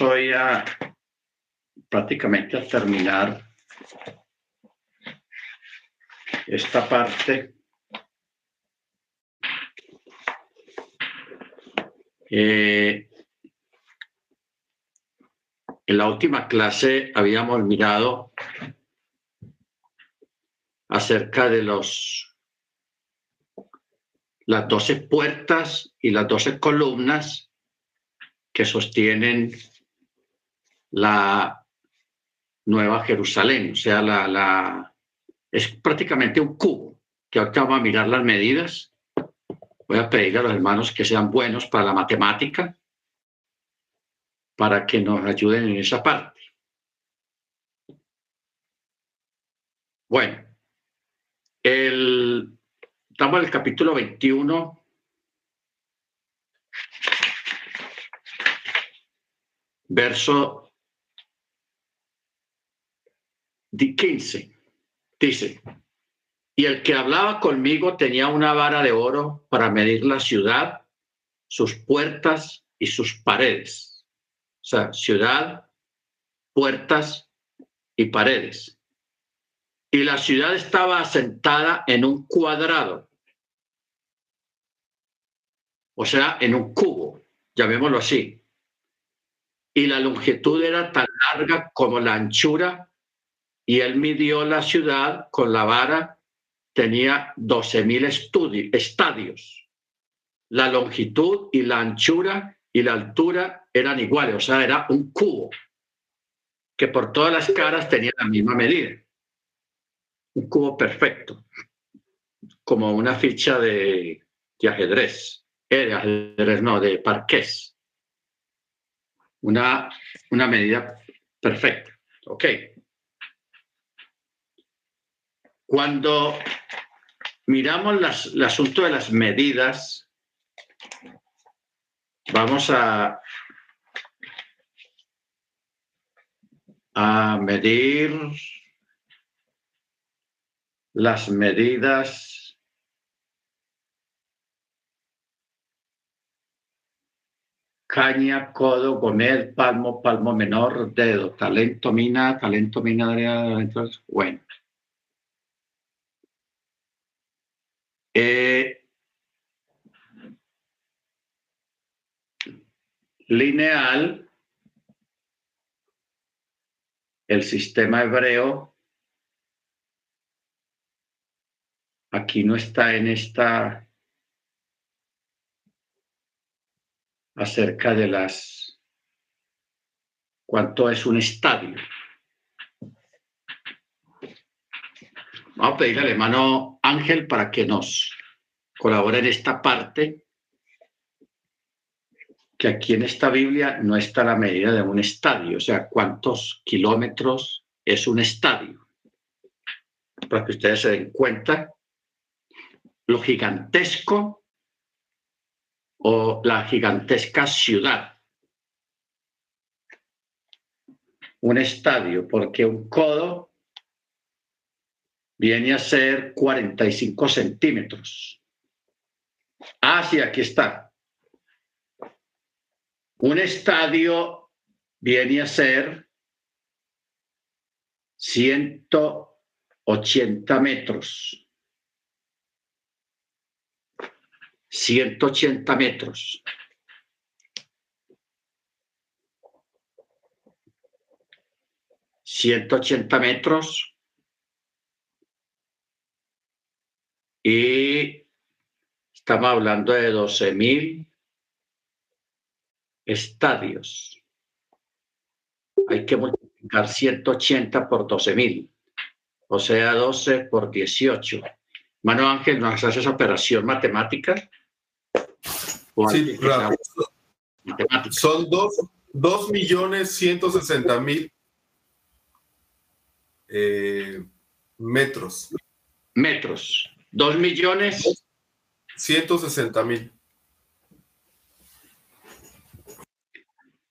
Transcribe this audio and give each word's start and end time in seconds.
hoy 0.00 0.32
a 0.32 0.64
prácticamente 1.88 2.58
a 2.58 2.66
terminar 2.66 3.42
esta 6.46 6.86
parte. 6.88 7.54
Eh, 12.30 13.08
en 15.86 15.96
la 15.96 16.08
última 16.08 16.46
clase 16.46 17.10
habíamos 17.14 17.62
mirado 17.62 18.32
acerca 20.88 21.48
de 21.48 21.62
los 21.62 22.36
las 24.44 24.68
doce 24.68 24.96
puertas 24.96 25.94
y 26.00 26.10
las 26.10 26.28
doce 26.28 26.58
columnas 26.60 27.50
que 28.52 28.64
sostienen 28.64 29.52
la 30.90 31.64
Nueva 32.66 33.04
Jerusalén, 33.04 33.72
o 33.72 33.76
sea, 33.76 34.02
la, 34.02 34.28
la, 34.28 34.94
es 35.50 35.68
prácticamente 35.76 36.40
un 36.40 36.56
cubo, 36.56 37.00
que 37.30 37.38
ahorita 37.38 37.62
vamos 37.62 37.80
a 37.80 37.82
mirar 37.82 38.08
las 38.08 38.24
medidas. 38.24 38.92
Voy 39.86 39.98
a 39.98 40.10
pedir 40.10 40.36
a 40.36 40.42
los 40.42 40.52
hermanos 40.52 40.92
que 40.92 41.04
sean 41.04 41.30
buenos 41.30 41.66
para 41.66 41.84
la 41.84 41.94
matemática, 41.94 42.76
para 44.56 44.84
que 44.86 45.00
nos 45.00 45.24
ayuden 45.24 45.70
en 45.70 45.76
esa 45.76 46.02
parte. 46.02 46.38
Bueno, 50.10 50.44
el, 51.62 52.58
estamos 53.10 53.38
en 53.38 53.44
el 53.44 53.50
capítulo 53.50 53.94
21. 53.94 54.84
Verso 59.90 60.67
15. 63.76 64.52
Dice, 65.20 65.62
y 66.56 66.64
el 66.64 66.82
que 66.82 66.94
hablaba 66.94 67.40
conmigo 67.40 67.96
tenía 67.96 68.28
una 68.28 68.52
vara 68.52 68.82
de 68.82 68.92
oro 68.92 69.46
para 69.48 69.70
medir 69.70 70.04
la 70.04 70.20
ciudad, 70.20 70.86
sus 71.48 71.74
puertas 71.74 72.64
y 72.78 72.86
sus 72.86 73.20
paredes. 73.22 74.06
O 74.60 74.64
sea, 74.64 74.92
ciudad, 74.92 75.70
puertas 76.52 77.30
y 77.96 78.06
paredes. 78.06 78.78
Y 79.90 80.04
la 80.04 80.18
ciudad 80.18 80.54
estaba 80.54 81.00
asentada 81.00 81.84
en 81.86 82.04
un 82.04 82.26
cuadrado, 82.26 83.08
o 86.00 86.04
sea, 86.04 86.38
en 86.40 86.54
un 86.54 86.74
cubo, 86.74 87.24
llamémoslo 87.56 87.98
así. 87.98 88.40
Y 89.74 89.86
la 89.86 89.98
longitud 89.98 90.62
era 90.62 90.92
tan 90.92 91.06
larga 91.32 91.70
como 91.74 91.98
la 91.98 92.14
anchura 92.14 92.87
y 93.68 93.82
él 93.82 93.96
midió 93.96 94.46
la 94.46 94.62
ciudad 94.62 95.28
con 95.30 95.52
la 95.52 95.64
vara, 95.64 96.18
tenía 96.72 97.34
12.000 97.36 98.74
estadios. 98.74 99.68
La 100.48 100.70
longitud 100.70 101.50
y 101.52 101.60
la 101.60 101.80
anchura 101.80 102.58
y 102.72 102.82
la 102.82 102.94
altura 102.94 103.68
eran 103.70 104.00
iguales, 104.00 104.36
o 104.36 104.40
sea, 104.40 104.64
era 104.64 104.86
un 104.88 105.12
cubo 105.12 105.50
que 106.78 106.88
por 106.88 107.12
todas 107.12 107.30
las 107.30 107.50
caras 107.50 107.90
tenía 107.90 108.10
la 108.16 108.24
misma 108.24 108.54
medida. 108.54 109.02
Un 110.36 110.48
cubo 110.48 110.74
perfecto, 110.74 111.44
como 112.64 112.94
una 112.94 113.16
ficha 113.16 113.58
de, 113.58 114.24
ajedrez, 114.66 115.44
eh, 115.68 115.84
de 115.84 115.92
ajedrez 115.92 116.62
no, 116.62 116.80
de 116.80 117.00
parqués. 117.00 117.76
Una, 119.42 119.90
una 120.30 120.46
medida 120.46 120.98
perfecta. 121.38 122.00
Ok. 122.24 122.44
Cuando 125.68 126.34
miramos 127.46 128.00
las, 128.00 128.26
el 128.28 128.42
asunto 128.42 128.84
de 128.84 128.90
las 128.90 129.12
medidas, 129.12 130.08
vamos 132.32 132.70
a, 132.70 133.20
medir 137.42 138.18
las 140.94 141.28
medidas 141.28 142.58
caña, 147.86 148.54
codo, 148.54 148.98
gomet, 148.98 149.54
palmo, 149.54 150.00
palmo 150.00 150.34
menor, 150.34 150.94
dedo, 150.94 151.32
talento, 151.32 151.92
mina, 151.92 152.38
talento, 152.38 152.80
mina, 152.82 153.14
bueno. 154.08 154.47
Eh, 158.20 158.84
lineal, 163.28 164.28
el 167.28 167.42
sistema 167.44 168.02
hebreo, 168.02 168.74
aquí 172.10 172.42
no 172.42 172.56
está 172.56 172.96
en 172.96 173.06
esta 173.06 173.88
acerca 177.36 177.94
de 177.94 178.08
las 178.08 178.82
cuánto 180.44 180.90
es 180.90 181.06
un 181.06 181.18
estadio. 181.18 181.76
Vamos 185.58 185.74
a 185.74 185.78
pedirle 185.78 186.02
al 186.02 186.08
hermano 186.10 186.78
Ángel 186.82 187.26
para 187.26 187.50
que 187.50 187.66
nos 187.66 188.16
colabore 188.78 189.18
en 189.18 189.26
esta 189.26 189.60
parte, 189.60 190.24
que 192.56 192.68
aquí 192.68 192.94
en 192.94 193.02
esta 193.02 193.28
Biblia 193.28 193.78
no 193.82 193.96
está 193.96 194.22
la 194.22 194.36
medida 194.36 194.72
de 194.72 194.82
un 194.82 195.00
estadio, 195.00 195.56
o 195.56 195.60
sea, 195.60 195.88
cuántos 195.88 196.62
kilómetros 196.64 197.66
es 197.84 198.06
un 198.06 198.20
estadio, 198.20 198.88
para 200.30 200.44
que 200.44 200.52
ustedes 200.52 200.80
se 200.82 200.90
den 200.92 201.10
cuenta 201.10 201.74
lo 203.08 203.20
gigantesco 203.20 204.44
o 205.96 206.40
la 206.44 206.66
gigantesca 206.66 207.48
ciudad. 207.48 208.16
Un 211.40 211.58
estadio, 211.58 212.28
porque 212.28 212.64
un 212.64 212.88
codo 212.88 213.47
viene 215.38 215.72
a 215.72 215.78
ser 215.78 216.34
45 216.34 217.28
centímetros. 217.28 218.42
Ah, 219.80 220.06
sí, 220.08 220.20
aquí 220.20 220.42
está. 220.42 220.92
Un 223.20 223.38
estadio 223.38 224.52
viene 225.00 225.42
a 225.42 225.46
ser 225.46 226.08
180 228.16 230.60
metros. 230.60 231.44
180 234.70 235.76
metros. 235.76 236.42
¿180 242.24 243.18
metros? 243.18 243.97
Y 247.42 248.24
estamos 249.12 249.48
hablando 249.48 249.92
de 249.92 250.10
12 250.10 250.52
mil 250.52 251.08
estadios. 253.04 254.22
Hay 255.88 256.04
que 256.04 256.16
multiplicar 256.16 256.88
180 256.88 257.88
por 257.88 258.06
12 258.06 258.34
mil, 258.34 258.70
o 259.48 259.58
sea, 259.58 259.94
12 259.94 260.40
por 260.46 260.70
18. 260.70 261.40
Mano 262.02 262.28
Ángel, 262.28 262.60
¿nos 262.60 262.82
hace 262.84 263.00
esa 263.00 263.10
operación 263.10 263.64
matemática? 263.64 264.34
Sí, 266.10 266.36
claro. 266.38 266.76
Son 268.10 268.46
2 269.12 269.50
millones 269.50 270.14
160 270.14 271.00
mil 271.00 271.32
eh, 273.48 274.22
metros. 274.78 275.54
Metros. 276.14 276.90
Dos 277.10 277.36
millones. 277.36 278.24
Ciento 278.96 279.38
sesenta 279.38 279.82
mil. 279.84 280.12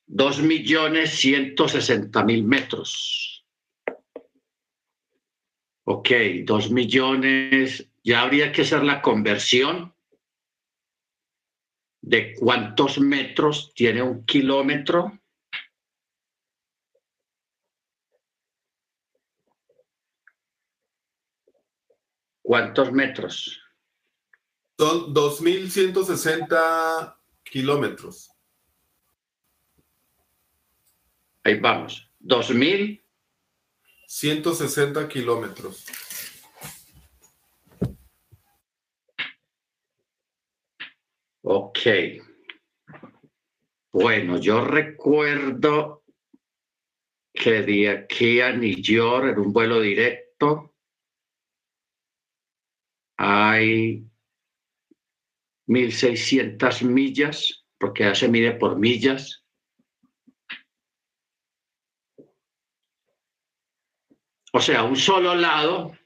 Dos 0.06 0.42
millones 0.42 1.12
ciento 1.12 1.68
sesenta 1.68 2.24
mil 2.24 2.44
metros. 2.44 3.46
Ok, 5.86 6.10
dos 6.44 6.72
millones. 6.72 7.90
Ya 8.04 8.22
habría 8.22 8.52
que 8.52 8.62
hacer 8.62 8.84
la 8.84 9.02
conversión 9.02 9.94
de 12.02 12.34
cuántos 12.36 13.00
metros 13.00 13.74
tiene 13.74 14.02
un 14.02 14.26
kilómetro 14.26 15.20
¿Cuántos 22.48 22.94
metros? 22.94 23.60
Son 24.80 25.14
2.160 25.14 27.18
kilómetros. 27.44 28.32
Ahí 31.44 31.60
vamos. 31.60 32.10
2.000. 32.22 33.04
160 34.08 35.10
kilómetros. 35.10 35.86
Ok. 41.42 41.80
Bueno, 43.92 44.40
yo 44.40 44.64
recuerdo 44.64 46.06
que 47.34 47.64
de 47.64 47.90
aquí 47.90 48.40
a 48.40 48.54
New 48.54 48.78
York, 48.78 49.34
en 49.34 49.40
un 49.40 49.52
vuelo 49.52 49.82
directo, 49.82 50.77
hay 53.18 54.06
1.600 55.68 56.84
millas, 56.84 57.66
porque 57.78 58.04
ya 58.04 58.16
se 58.16 58.28
mide 58.28 58.54
por 58.54 58.78
millas. 58.78 59.44
O 64.54 64.62
sea, 64.62 64.84
un 64.84 64.96
solo 64.96 65.36
lado 65.36 65.98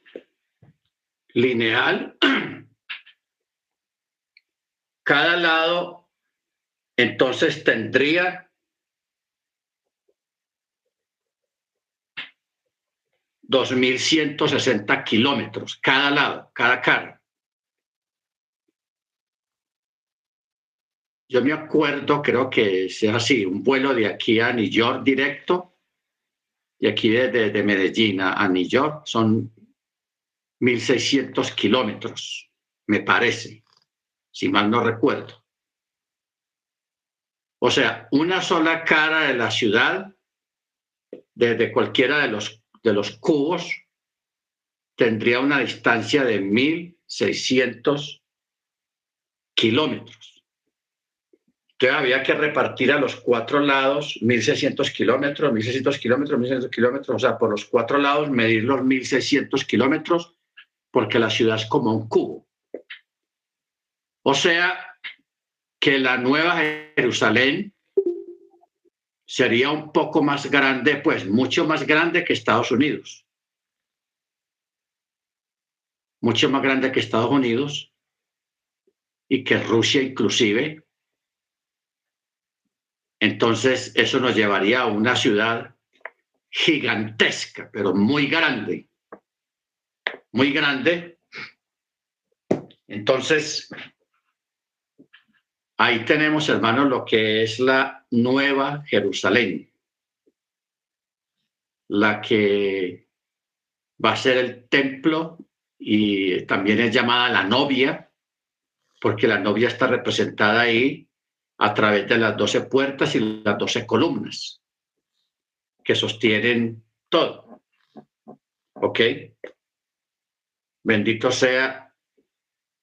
lineal. 1.33 2.17
Cada 5.03 5.37
lado 5.37 6.09
entonces 6.97 7.63
tendría 7.63 8.50
dos 13.51 13.74
mil 13.74 14.00
ciento 14.00 14.48
sesenta 14.48 15.03
kilómetros 15.03 15.75
cada 15.75 16.09
lado, 16.09 16.51
cada 16.53 16.80
cara. 16.80 17.21
Yo 21.27 21.44
me 21.44 21.51
acuerdo, 21.51 22.21
creo 22.21 22.50
que 22.50 22.86
es 22.86 23.03
así, 23.03 23.45
un 23.45 23.62
vuelo 23.62 23.94
de 23.94 24.07
aquí 24.07 24.39
a 24.39 24.53
New 24.53 24.69
York 24.69 25.03
directo, 25.03 25.77
y 26.80 26.88
aquí 26.88 27.09
desde 27.09 27.51
de 27.51 27.63
Medellín 27.63 28.21
a 28.21 28.48
New 28.48 28.65
York 28.65 29.03
son 29.06 29.54
1.600 30.62 31.54
kilómetros, 31.54 32.50
me 32.88 33.01
parece, 33.01 33.65
si 34.31 34.47
mal 34.47 34.71
no 34.71 34.81
recuerdo. 34.81 35.44
O 37.59 37.69
sea, 37.69 38.07
una 38.12 38.42
sola 38.42 38.86
cara 38.86 39.27
de 39.27 39.33
la 39.33 39.51
ciudad, 39.51 40.15
desde 41.33 41.71
cualquiera 41.71 42.19
de 42.19 42.30
los, 42.30 42.60
de 42.83 42.94
los 42.94 43.12
cubos, 43.18 43.72
tendría 44.95 45.39
una 45.39 45.60
distancia 45.60 46.24
de 46.24 46.42
1.600 46.42 48.22
kilómetros. 49.56 50.44
Entonces 51.74 51.98
había 51.98 52.22
que 52.22 52.36
repartir 52.36 52.92
a 52.92 53.00
los 53.00 53.16
cuatro 53.16 53.60
lados 53.60 54.19
1.600 54.22 54.94
kilómetros, 54.94 55.51
1.600 55.51 56.00
kilómetros, 56.00 56.39
1.600 56.39 56.69
kilómetros, 56.69 57.16
o 57.16 57.19
sea, 57.19 57.38
por 57.38 57.50
los 57.50 57.66
cuatro 57.66 57.98
lados 57.98 58.30
medir 58.30 58.63
los 58.63 58.81
1.600 58.81 59.66
kilómetros, 59.66 60.36
porque 60.92 61.18
la 61.18 61.31
ciudad 61.31 61.56
es 61.56 61.66
como 61.66 61.92
un 61.92 62.07
cubo. 62.07 62.48
O 64.24 64.36
sea, 64.36 64.95
que 65.80 65.98
la 65.98 66.18
Nueva 66.18 66.62
Jerusalén 66.95 67.74
sería 69.31 69.72
un 69.72 69.94
poco 69.94 70.22
más 70.22 70.51
grande, 70.51 70.98
pues 70.98 71.25
mucho 71.25 71.66
más 71.66 71.88
grande 71.88 72.25
que 72.25 72.33
Estados 72.33 72.69
Unidos. 72.69 73.25
Mucho 76.19 76.50
más 76.50 76.62
grande 76.62 76.92
que 76.92 77.00
Estados 77.00 77.31
Unidos 77.31 77.94
y 79.30 79.45
que 79.45 79.63
Rusia 79.63 80.01
inclusive. 80.01 80.86
Entonces, 83.22 83.94
eso 83.95 84.19
nos 84.19 84.36
llevaría 84.36 84.81
a 84.81 84.88
una 84.88 85.16
ciudad 85.16 85.78
gigantesca, 86.50 87.69
pero 87.72 87.95
muy 87.95 88.28
grande. 88.28 88.89
Muy 90.33 90.51
grande. 90.51 91.19
Entonces, 92.86 93.69
Ahí 95.83 96.06
tenemos, 96.06 96.48
hermanos, 96.48 96.88
lo 96.88 97.04
que 97.04 97.42
es 97.42 97.60
la 97.60 98.06
nueva 98.12 98.83
Jerusalén, 98.86 99.68
la 101.88 102.22
que 102.22 103.07
va 104.06 104.12
a 104.12 104.16
ser 104.16 104.38
el 104.38 104.69
templo 104.69 105.39
y 105.80 106.45
también 106.45 106.81
es 106.81 106.94
llamada 106.94 107.30
la 107.30 107.45
novia, 107.45 108.12
porque 109.01 109.28
la 109.28 109.39
novia 109.39 109.69
está 109.69 109.88
representada 109.88 110.62
ahí 110.62 111.10
a 111.57 111.74
través 111.74 112.07
de 112.07 112.19
las 112.19 112.38
doce 112.38 112.62
puertas 112.62 113.16
y 113.16 113.42
las 113.44 113.57
doce 113.57 113.83
columnas 113.88 114.62
que 115.83 115.95
sostienen 115.95 116.83
todo. 117.10 117.63
¿Ok? 118.75 119.00
Bendito 120.83 121.31
sea 121.31 121.92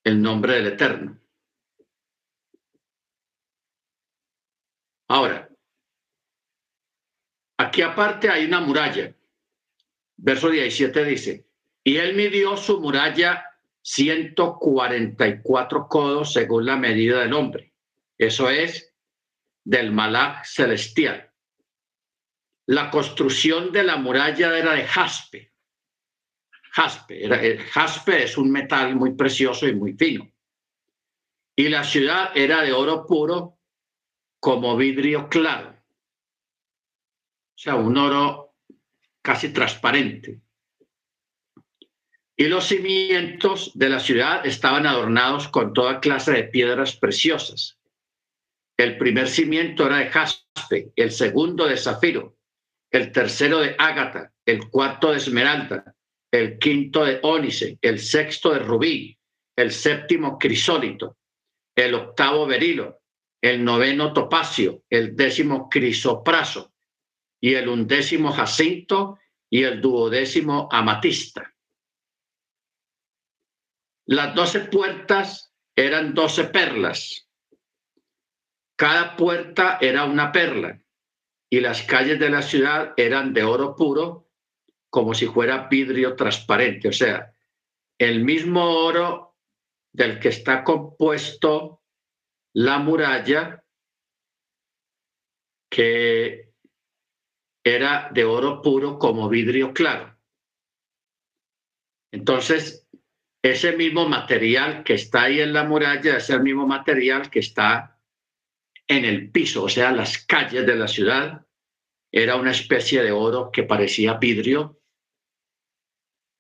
el 0.03 0.21
nombre 0.21 0.55
del 0.55 0.67
Eterno. 0.67 1.28
Ahora, 5.09 5.49
aquí 7.57 7.83
aparte 7.83 8.29
hay 8.29 8.45
una 8.45 8.61
muralla. 8.61 9.13
Verso 10.17 10.51
17 10.51 11.05
dice, 11.05 11.47
y 11.83 11.97
él 11.97 12.15
midió 12.15 12.57
su 12.57 12.81
muralla 12.81 13.45
144 13.83 15.89
codos 15.89 16.33
según 16.33 16.67
la 16.67 16.77
medida 16.77 17.21
del 17.21 17.33
hombre. 17.33 17.73
Eso 18.19 18.51
es 18.51 18.93
del 19.65 19.93
malach 19.93 20.45
celestial. 20.45 21.33
La 22.67 22.91
construcción 22.91 23.73
de 23.73 23.85
la 23.85 23.97
muralla 23.97 24.59
era 24.59 24.75
de 24.75 24.85
jaspe. 24.85 25.53
Jaspe, 26.73 27.25
era, 27.25 27.43
el 27.43 27.61
jaspe 27.61 28.25
es 28.25 28.37
un 28.37 28.51
metal 28.51 28.95
muy 28.95 29.15
precioso 29.15 29.67
y 29.67 29.75
muy 29.75 29.95
fino. 29.95 30.31
Y 31.57 31.71
la 31.71 31.83
ciudad 31.83 32.37
era 32.37 32.63
de 32.63 32.73
oro 32.73 33.07
puro 33.07 33.58
como 34.41 34.77
vidrio 34.77 35.29
claro, 35.29 35.71
o 35.71 37.61
sea, 37.61 37.75
un 37.75 37.97
oro 37.97 38.55
casi 39.21 39.53
transparente. 39.53 40.41
Y 42.37 42.45
los 42.45 42.67
cimientos 42.67 43.73
de 43.75 43.89
la 43.89 43.99
ciudad 43.99 44.47
estaban 44.47 44.87
adornados 44.87 45.49
con 45.49 45.73
toda 45.73 45.99
clase 45.99 46.33
de 46.33 46.45
piedras 46.45 46.95
preciosas. 46.97 47.79
El 48.77 48.97
primer 48.97 49.29
cimiento 49.29 49.87
era 49.87 49.97
de 49.97 50.07
jaspe, 50.07 50.93
el 50.95 51.11
segundo 51.11 51.67
de 51.67 51.77
zafiro, 51.77 52.37
el 52.93 53.11
tercero 53.11 53.59
de 53.59 53.75
ágata, 53.77 54.33
el 54.47 54.71
cuarto 54.71 55.11
de 55.11 55.17
esmeralda, 55.17 55.97
el 56.31 56.59
quinto 56.61 57.05
de 57.05 57.19
ónice, 57.23 57.77
el 57.83 57.99
sexto 57.99 58.53
de 58.53 58.61
rubí, 58.61 59.19
el 59.57 59.73
séptimo 59.73 60.39
crisólito, 60.39 61.17
el 61.75 61.95
octavo 61.95 62.47
berilo, 62.47 63.01
el 63.41 63.65
noveno 63.65 64.13
topacio, 64.13 64.85
el 64.91 65.15
décimo 65.15 65.69
crisopraso 65.69 66.73
y 67.41 67.55
el 67.55 67.69
undécimo 67.69 68.33
jacinto 68.33 69.19
y 69.49 69.63
el 69.63 69.81
duodécimo 69.81 70.69
amatista. 70.71 71.55
Las 74.07 74.35
doce 74.35 74.61
puertas 74.61 75.53
eran 75.77 76.15
doce 76.15 76.45
perlas. 76.45 77.29
Cada 78.77 79.17
puerta 79.17 79.79
era 79.81 80.05
una 80.05 80.33
perla 80.33 80.81
y 81.51 81.61
las 81.61 81.83
calles 81.83 82.19
de 82.19 82.31
la 82.31 82.43
ciudad 82.43 82.95
eran 82.97 83.33
de 83.33 83.45
oro 83.45 83.75
puro 83.77 84.29
como 84.91 85.15
si 85.15 85.27
fuera 85.27 85.69
vidrio 85.69 86.17
transparente, 86.17 86.89
o 86.89 86.93
sea, 86.93 87.35
el 87.99 88.25
mismo 88.25 88.65
oro 88.65 89.37
del 89.93 90.19
que 90.19 90.29
está 90.29 90.65
compuesto 90.65 91.78
la 92.59 92.81
muralla 92.81 93.65
que 95.71 96.51
era 97.65 98.11
de 98.13 98.25
oro 98.25 98.61
puro 98.61 98.99
como 98.99 99.29
vidrio 99.29 99.73
claro. 99.73 100.19
Entonces, 102.13 102.89
ese 103.45 103.77
mismo 103.77 104.09
material 104.09 104.83
que 104.83 104.95
está 104.95 105.25
ahí 105.25 105.41
en 105.41 105.53
la 105.53 105.63
muralla 105.63 106.17
es 106.17 106.31
el 106.31 106.43
mismo 106.43 106.67
material 106.67 107.31
que 107.31 107.39
está 107.39 108.01
en 108.89 109.05
el 109.05 109.31
piso, 109.31 109.63
o 109.63 109.69
sea, 109.69 109.93
las 109.93 110.27
calles 110.27 110.67
de 110.67 110.75
la 110.75 110.89
ciudad. 110.89 111.47
Era 112.11 112.35
una 112.35 112.51
especie 112.51 113.05
de 113.05 113.13
oro 113.13 113.53
que 113.53 113.63
parecía 113.63 114.15
vidrio 114.15 114.81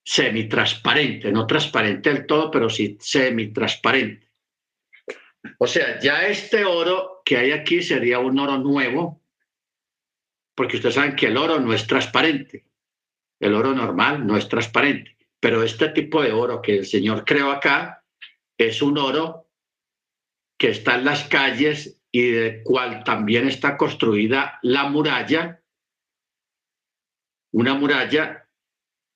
semitransparente, 0.05 1.31
no 1.31 1.47
transparente 1.47 2.13
del 2.13 2.27
todo, 2.27 2.51
pero 2.51 2.69
sí 2.69 2.97
semitransparente. 2.99 4.27
O 5.59 5.66
sea, 5.66 5.99
ya 6.00 6.26
este 6.26 6.64
oro 6.64 7.23
que 7.25 7.37
hay 7.37 7.52
aquí 7.52 7.83
sería 7.83 8.18
un 8.18 8.38
oro 8.38 8.59
nuevo, 8.59 9.23
porque 10.54 10.76
ustedes 10.76 10.97
saben 10.97 11.16
que 11.16 11.26
el 11.26 11.37
oro 11.37 11.61
no 11.61 11.73
es 11.73 11.87
transparente. 11.87 12.64
El 13.40 13.54
oro 13.54 13.73
normal 13.73 14.26
no 14.26 14.37
es 14.37 14.49
transparente. 14.49 15.16
Pero 15.40 15.62
este 15.62 15.90
tipo 15.90 16.23
de 16.23 16.33
oro 16.33 16.61
que 16.61 16.78
el 16.78 16.87
Señor 16.87 17.25
creó 17.25 17.52
acá 17.52 18.04
es 18.57 18.83
un 18.83 18.99
oro 18.99 19.49
que 20.59 20.71
está 20.71 20.97
en 20.97 21.04
las 21.04 21.25
calles 21.28 22.02
y 22.11 22.30
de 22.30 22.62
cual 22.64 23.04
también 23.04 23.47
está 23.47 23.76
construida 23.76 24.59
la 24.62 24.88
muralla, 24.88 25.62
una 27.52 27.75
muralla 27.75 28.49